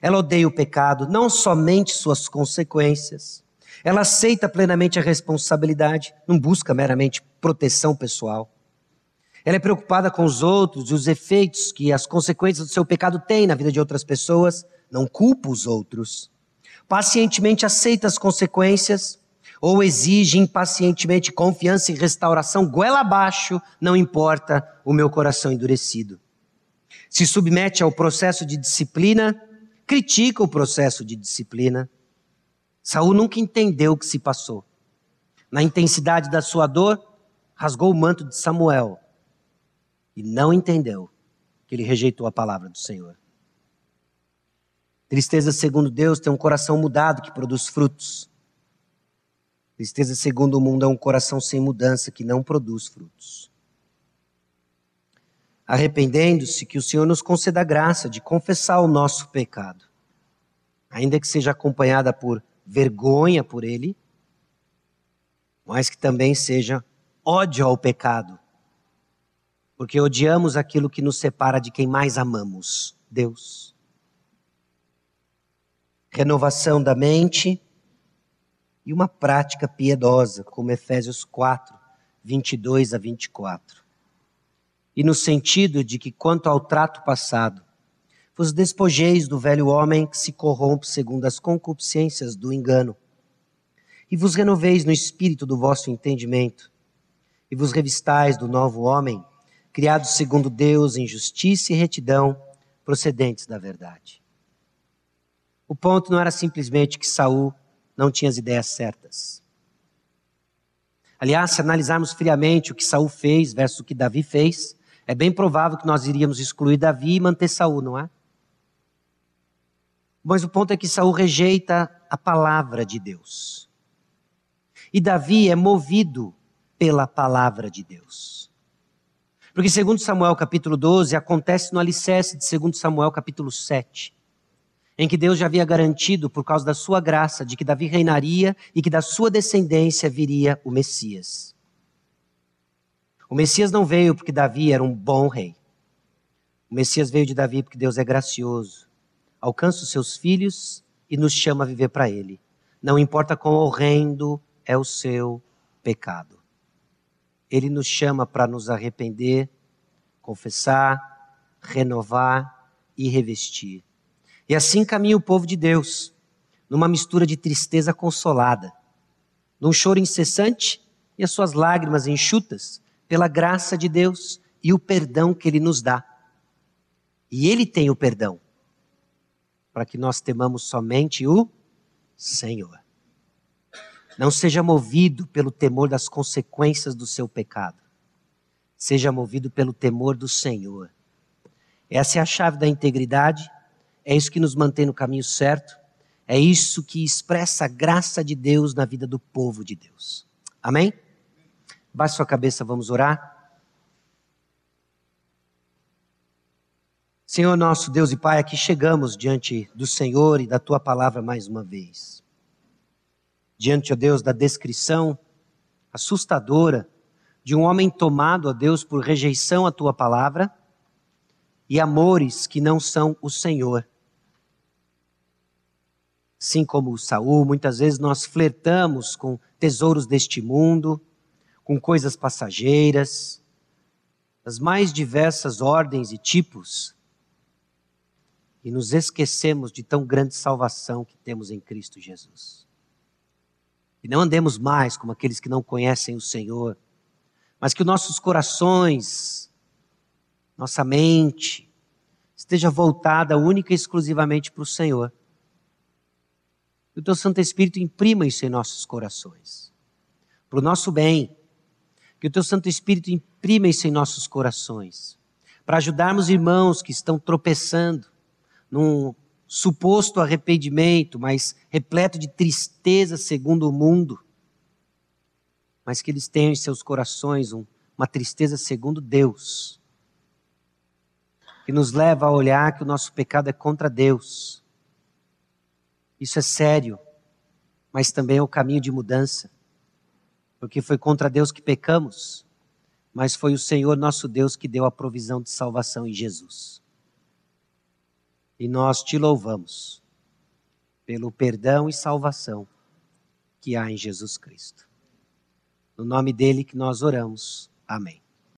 Ela 0.00 0.18
odeia 0.18 0.46
o 0.46 0.54
pecado, 0.54 1.08
não 1.08 1.28
somente 1.28 1.92
suas 1.92 2.28
consequências. 2.28 3.42
Ela 3.82 4.02
aceita 4.02 4.48
plenamente 4.48 4.98
a 4.98 5.02
responsabilidade, 5.02 6.14
não 6.26 6.38
busca 6.38 6.72
meramente 6.72 7.22
proteção 7.40 7.96
pessoal. 7.96 8.50
Ela 9.44 9.56
é 9.56 9.60
preocupada 9.60 10.10
com 10.10 10.24
os 10.24 10.42
outros 10.42 10.90
e 10.90 10.94
os 10.94 11.06
efeitos 11.06 11.72
que 11.72 11.92
as 11.92 12.06
consequências 12.06 12.68
do 12.68 12.72
seu 12.72 12.84
pecado 12.84 13.18
têm 13.18 13.46
na 13.46 13.54
vida 13.54 13.70
de 13.70 13.78
outras 13.78 14.04
pessoas, 14.04 14.64
não 14.90 15.06
culpa 15.06 15.48
os 15.48 15.66
outros. 15.66 16.30
Pacientemente 16.88 17.64
aceita 17.64 18.06
as 18.06 18.18
consequências 18.18 19.18
ou 19.60 19.82
exige 19.82 20.38
impacientemente 20.38 21.32
confiança 21.32 21.90
e 21.90 21.94
restauração, 21.94 22.68
goela 22.68 23.00
abaixo, 23.00 23.60
não 23.80 23.96
importa 23.96 24.62
o 24.84 24.92
meu 24.92 25.08
coração 25.08 25.50
endurecido. 25.50 26.20
Se 27.08 27.26
submete 27.26 27.82
ao 27.82 27.90
processo 27.90 28.44
de 28.44 28.56
disciplina, 28.56 29.40
critica 29.86 30.42
o 30.42 30.48
processo 30.48 31.04
de 31.04 31.16
disciplina. 31.16 31.88
Saul 32.82 33.14
nunca 33.14 33.40
entendeu 33.40 33.92
o 33.92 33.96
que 33.96 34.04
se 34.04 34.18
passou. 34.18 34.64
Na 35.50 35.62
intensidade 35.62 36.30
da 36.30 36.42
sua 36.42 36.66
dor, 36.66 37.02
rasgou 37.54 37.90
o 37.90 37.94
manto 37.94 38.24
de 38.24 38.36
Samuel 38.36 38.98
e 40.16 40.22
não 40.22 40.52
entendeu 40.52 41.08
que 41.66 41.74
ele 41.74 41.84
rejeitou 41.84 42.26
a 42.26 42.32
palavra 42.32 42.68
do 42.68 42.76
Senhor. 42.76 43.16
Tristeza, 45.14 45.52
segundo 45.52 45.92
Deus, 45.92 46.18
tem 46.18 46.32
um 46.32 46.36
coração 46.36 46.76
mudado 46.76 47.22
que 47.22 47.30
produz 47.30 47.68
frutos. 47.68 48.28
Tristeza, 49.76 50.12
segundo 50.12 50.56
o 50.56 50.60
mundo, 50.60 50.84
é 50.84 50.88
um 50.88 50.96
coração 50.96 51.40
sem 51.40 51.60
mudança 51.60 52.10
que 52.10 52.24
não 52.24 52.42
produz 52.42 52.88
frutos. 52.88 53.48
Arrependendo-se, 55.64 56.66
que 56.66 56.76
o 56.76 56.82
Senhor 56.82 57.06
nos 57.06 57.22
conceda 57.22 57.60
a 57.60 57.64
graça 57.64 58.10
de 58.10 58.20
confessar 58.20 58.80
o 58.80 58.88
nosso 58.88 59.28
pecado, 59.28 59.84
ainda 60.90 61.20
que 61.20 61.28
seja 61.28 61.52
acompanhada 61.52 62.12
por 62.12 62.42
vergonha 62.66 63.44
por 63.44 63.62
ele, 63.62 63.96
mas 65.64 65.88
que 65.88 65.96
também 65.96 66.34
seja 66.34 66.84
ódio 67.24 67.64
ao 67.64 67.78
pecado, 67.78 68.36
porque 69.76 70.00
odiamos 70.00 70.56
aquilo 70.56 70.90
que 70.90 71.00
nos 71.00 71.20
separa 71.20 71.60
de 71.60 71.70
quem 71.70 71.86
mais 71.86 72.18
amamos, 72.18 72.98
Deus. 73.08 73.73
Renovação 76.16 76.80
da 76.80 76.94
mente 76.94 77.60
e 78.86 78.92
uma 78.92 79.08
prática 79.08 79.66
piedosa, 79.66 80.44
como 80.44 80.70
Efésios 80.70 81.24
4, 81.24 81.74
22 82.22 82.94
a 82.94 82.98
24. 82.98 83.82
E 84.94 85.02
no 85.02 85.12
sentido 85.12 85.82
de 85.82 85.98
que, 85.98 86.12
quanto 86.12 86.48
ao 86.48 86.60
trato 86.60 87.02
passado, 87.02 87.64
vos 88.36 88.52
despojeis 88.52 89.26
do 89.26 89.40
velho 89.40 89.66
homem 89.66 90.06
que 90.06 90.16
se 90.16 90.32
corrompe 90.32 90.86
segundo 90.86 91.24
as 91.24 91.40
concupiscências 91.40 92.36
do 92.36 92.52
engano, 92.52 92.96
e 94.08 94.16
vos 94.16 94.36
renoveis 94.36 94.84
no 94.84 94.92
espírito 94.92 95.44
do 95.44 95.56
vosso 95.56 95.90
entendimento, 95.90 96.70
e 97.50 97.56
vos 97.56 97.72
revistais 97.72 98.38
do 98.38 98.46
novo 98.46 98.82
homem, 98.82 99.20
criado 99.72 100.04
segundo 100.04 100.48
Deus 100.48 100.96
em 100.96 101.08
justiça 101.08 101.72
e 101.72 101.76
retidão, 101.76 102.40
procedentes 102.84 103.46
da 103.46 103.58
verdade. 103.58 104.23
O 105.66 105.74
ponto 105.74 106.10
não 106.10 106.20
era 106.20 106.30
simplesmente 106.30 106.98
que 106.98 107.06
Saul 107.06 107.54
não 107.96 108.10
tinha 108.10 108.28
as 108.28 108.36
ideias 108.36 108.66
certas. 108.66 109.42
Aliás, 111.18 111.52
se 111.52 111.60
analisarmos 111.60 112.12
friamente 112.12 112.72
o 112.72 112.74
que 112.74 112.84
Saul 112.84 113.08
fez 113.08 113.52
versus 113.54 113.80
o 113.80 113.84
que 113.84 113.94
Davi 113.94 114.22
fez, 114.22 114.76
é 115.06 115.14
bem 115.14 115.32
provável 115.32 115.78
que 115.78 115.86
nós 115.86 116.06
iríamos 116.06 116.38
excluir 116.38 116.76
Davi 116.76 117.14
e 117.14 117.20
manter 117.20 117.48
Saul, 117.48 117.80
não 117.80 117.98
é? 117.98 118.10
Mas 120.22 120.42
o 120.42 120.48
ponto 120.48 120.72
é 120.72 120.76
que 120.76 120.88
Saul 120.88 121.12
rejeita 121.12 121.90
a 122.10 122.16
palavra 122.16 122.84
de 122.84 122.98
Deus. 122.98 123.68
E 124.92 125.00
Davi 125.00 125.50
é 125.50 125.56
movido 125.56 126.34
pela 126.78 127.06
palavra 127.06 127.70
de 127.70 127.84
Deus. 127.84 128.50
Porque 129.52 129.68
segundo 129.68 130.00
Samuel 130.00 130.34
capítulo 130.34 130.76
12, 130.76 131.14
acontece 131.14 131.72
no 131.72 131.78
alicerce 131.78 132.36
de 132.36 132.44
segundo 132.44 132.76
Samuel 132.76 133.12
capítulo 133.12 133.50
7, 133.50 134.14
em 134.96 135.08
que 135.08 135.16
Deus 135.16 135.38
já 135.38 135.46
havia 135.46 135.64
garantido, 135.64 136.30
por 136.30 136.44
causa 136.44 136.64
da 136.64 136.74
sua 136.74 137.00
graça, 137.00 137.44
de 137.44 137.56
que 137.56 137.64
Davi 137.64 137.86
reinaria 137.86 138.56
e 138.74 138.80
que 138.80 138.90
da 138.90 139.02
sua 139.02 139.30
descendência 139.30 140.08
viria 140.08 140.60
o 140.64 140.70
Messias. 140.70 141.54
O 143.28 143.34
Messias 143.34 143.72
não 143.72 143.84
veio 143.84 144.14
porque 144.14 144.30
Davi 144.30 144.72
era 144.72 144.82
um 144.82 144.94
bom 144.94 145.26
rei. 145.26 145.56
O 146.70 146.74
Messias 146.74 147.10
veio 147.10 147.26
de 147.26 147.34
Davi 147.34 147.62
porque 147.62 147.78
Deus 147.78 147.98
é 147.98 148.04
gracioso, 148.04 148.88
alcança 149.40 149.82
os 149.82 149.90
seus 149.90 150.16
filhos 150.16 150.84
e 151.10 151.16
nos 151.16 151.32
chama 151.32 151.64
a 151.64 151.66
viver 151.66 151.88
para 151.88 152.08
Ele. 152.08 152.40
Não 152.80 152.98
importa 152.98 153.36
quão 153.36 153.54
horrendo 153.54 154.40
é 154.64 154.76
o 154.76 154.84
seu 154.84 155.42
pecado. 155.82 156.38
Ele 157.50 157.68
nos 157.68 157.86
chama 157.86 158.26
para 158.26 158.46
nos 158.46 158.70
arrepender, 158.70 159.48
confessar, 160.20 161.00
renovar 161.60 162.72
e 162.96 163.08
revestir. 163.08 163.84
E 164.48 164.54
assim 164.54 164.84
caminha 164.84 165.16
o 165.16 165.20
povo 165.20 165.46
de 165.46 165.56
Deus, 165.56 166.14
numa 166.68 166.88
mistura 166.88 167.26
de 167.26 167.36
tristeza 167.36 167.94
consolada, 167.94 168.72
num 169.60 169.72
choro 169.72 169.98
incessante 169.98 170.82
e 171.16 171.24
as 171.24 171.30
suas 171.30 171.52
lágrimas 171.52 172.06
enxutas 172.06 172.82
pela 173.08 173.28
graça 173.28 173.78
de 173.78 173.88
Deus 173.88 174.40
e 174.62 174.72
o 174.72 174.78
perdão 174.78 175.32
que 175.32 175.48
Ele 175.48 175.60
nos 175.60 175.80
dá. 175.80 176.04
E 177.30 177.48
Ele 177.48 177.64
tem 177.64 177.90
o 177.90 177.96
perdão, 177.96 178.40
para 179.72 179.86
que 179.86 179.96
nós 179.96 180.20
temamos 180.20 180.64
somente 180.64 181.26
o 181.26 181.48
Senhor. 182.16 182.78
Não 184.18 184.30
seja 184.30 184.62
movido 184.62 185.26
pelo 185.26 185.50
temor 185.50 185.88
das 185.88 186.08
consequências 186.08 186.94
do 186.94 187.06
seu 187.06 187.28
pecado. 187.28 187.82
Seja 188.76 189.10
movido 189.10 189.50
pelo 189.50 189.72
temor 189.72 190.16
do 190.16 190.28
Senhor. 190.28 190.90
Essa 191.90 192.18
é 192.18 192.22
a 192.22 192.26
chave 192.26 192.58
da 192.58 192.66
integridade, 192.66 193.50
é 194.04 194.14
isso 194.14 194.30
que 194.30 194.40
nos 194.40 194.54
mantém 194.54 194.86
no 194.86 194.94
caminho 194.94 195.24
certo, 195.24 195.78
é 196.26 196.38
isso 196.38 196.82
que 196.82 197.04
expressa 197.04 197.66
a 197.66 197.68
graça 197.68 198.24
de 198.24 198.34
Deus 198.34 198.74
na 198.74 198.84
vida 198.84 199.06
do 199.06 199.18
povo 199.18 199.64
de 199.64 199.74
Deus. 199.74 200.26
Amém? 200.62 200.92
Baixe 201.92 202.16
sua 202.16 202.26
cabeça, 202.26 202.64
vamos 202.64 202.90
orar. 202.90 203.32
Senhor 207.26 207.56
nosso 207.56 207.90
Deus 207.90 208.12
e 208.12 208.16
Pai, 208.16 208.38
aqui 208.38 208.56
chegamos 208.56 209.16
diante 209.16 209.68
do 209.74 209.86
Senhor 209.86 210.40
e 210.40 210.46
da 210.46 210.58
tua 210.58 210.78
palavra 210.78 211.20
mais 211.20 211.48
uma 211.48 211.64
vez 211.64 212.24
diante, 213.56 213.92
ó 213.92 213.96
Deus, 213.96 214.22
da 214.22 214.32
descrição 214.32 215.18
assustadora 215.92 216.88
de 217.42 217.54
um 217.54 217.62
homem 217.62 217.88
tomado, 217.88 218.48
ó 218.48 218.52
Deus, 218.52 218.84
por 218.84 219.02
rejeição 219.02 219.66
à 219.66 219.72
tua 219.72 219.92
palavra 219.92 220.52
e 221.68 221.80
amores 221.80 222.46
que 222.46 222.60
não 222.60 222.78
são 222.78 223.16
o 223.22 223.30
Senhor. 223.30 223.86
Assim 226.44 226.62
como 226.62 226.98
Saul, 226.98 227.46
muitas 227.46 227.78
vezes 227.78 227.98
nós 227.98 228.26
flertamos 228.26 229.16
com 229.16 229.40
tesouros 229.58 230.06
deste 230.06 230.42
mundo, 230.42 231.00
com 231.64 231.80
coisas 231.80 232.16
passageiras, 232.16 233.42
das 234.44 234.58
mais 234.58 234.92
diversas 234.92 235.62
ordens 235.62 236.12
e 236.12 236.18
tipos, 236.18 236.94
e 238.62 238.70
nos 238.70 238.92
esquecemos 238.92 239.72
de 239.72 239.82
tão 239.82 240.04
grande 240.04 240.34
salvação 240.34 241.02
que 241.02 241.16
temos 241.16 241.50
em 241.50 241.58
Cristo 241.58 241.98
Jesus. 241.98 242.66
E 244.02 244.06
não 244.06 244.20
andemos 244.20 244.58
mais 244.58 244.98
como 244.98 245.12
aqueles 245.12 245.40
que 245.40 245.48
não 245.48 245.62
conhecem 245.62 246.14
o 246.14 246.20
Senhor, 246.20 246.76
mas 247.58 247.72
que 247.72 247.80
os 247.80 247.86
nossos 247.86 248.18
corações, 248.18 249.50
nossa 250.58 250.84
mente, 250.84 251.72
esteja 252.36 252.68
voltada 252.68 253.38
única 253.38 253.72
e 253.72 253.76
exclusivamente 253.76 254.52
para 254.52 254.62
o 254.62 254.66
Senhor. 254.66 255.10
Que 256.94 257.00
o 257.00 257.02
teu 257.02 257.14
Santo 257.16 257.40
Espírito 257.40 257.80
imprima 257.80 258.24
isso 258.24 258.46
em 258.46 258.48
nossos 258.48 258.86
corações, 258.86 259.72
para 260.48 260.60
o 260.60 260.62
nosso 260.62 260.92
bem. 260.92 261.36
Que 262.20 262.28
o 262.28 262.30
teu 262.30 262.42
Santo 262.42 262.68
Espírito 262.68 263.10
imprima 263.10 263.68
isso 263.68 263.86
em 263.86 263.90
nossos 263.90 264.26
corações, 264.26 265.18
para 265.66 265.76
ajudarmos 265.76 266.30
irmãos 266.30 266.80
que 266.80 266.92
estão 266.92 267.18
tropeçando 267.18 268.06
num 268.70 269.14
suposto 269.46 270.20
arrependimento, 270.20 271.18
mas 271.18 271.54
repleto 271.68 272.18
de 272.18 272.28
tristeza 272.28 273.16
segundo 273.16 273.68
o 273.68 273.72
mundo, 273.72 274.18
mas 275.84 276.00
que 276.00 276.10
eles 276.10 276.28
tenham 276.28 276.52
em 276.52 276.56
seus 276.56 276.82
corações 276.82 277.52
um, 277.52 277.66
uma 277.98 278.06
tristeza 278.06 278.56
segundo 278.56 279.00
Deus, 279.00 279.80
que 281.66 281.72
nos 281.72 281.92
leva 281.92 282.26
a 282.26 282.30
olhar 282.30 282.76
que 282.76 282.82
o 282.82 282.86
nosso 282.86 283.12
pecado 283.12 283.48
é 283.48 283.52
contra 283.52 283.90
Deus. 283.90 284.63
Isso 286.20 286.38
é 286.38 286.42
sério, 286.42 286.98
mas 287.92 288.10
também 288.10 288.38
é 288.38 288.42
o 288.42 288.48
caminho 288.48 288.80
de 288.80 288.90
mudança, 288.90 289.50
porque 290.58 290.80
foi 290.80 290.96
contra 290.98 291.28
Deus 291.28 291.52
que 291.52 291.62
pecamos, 291.62 292.44
mas 293.12 293.34
foi 293.34 293.52
o 293.52 293.58
Senhor 293.58 293.96
nosso 293.96 294.26
Deus 294.26 294.56
que 294.56 294.66
deu 294.66 294.84
a 294.84 294.90
provisão 294.90 295.40
de 295.40 295.50
salvação 295.50 296.06
em 296.06 296.12
Jesus. 296.12 296.82
E 298.58 298.68
nós 298.68 299.02
te 299.02 299.18
louvamos 299.18 300.02
pelo 301.04 301.30
perdão 301.30 301.88
e 301.88 301.92
salvação 301.92 302.66
que 303.60 303.76
há 303.76 303.90
em 303.90 303.96
Jesus 303.96 304.36
Cristo. 304.36 304.88
No 305.96 306.04
nome 306.04 306.32
dele 306.32 306.64
que 306.64 306.76
nós 306.76 307.02
oramos. 307.02 307.70
Amém. 307.86 308.23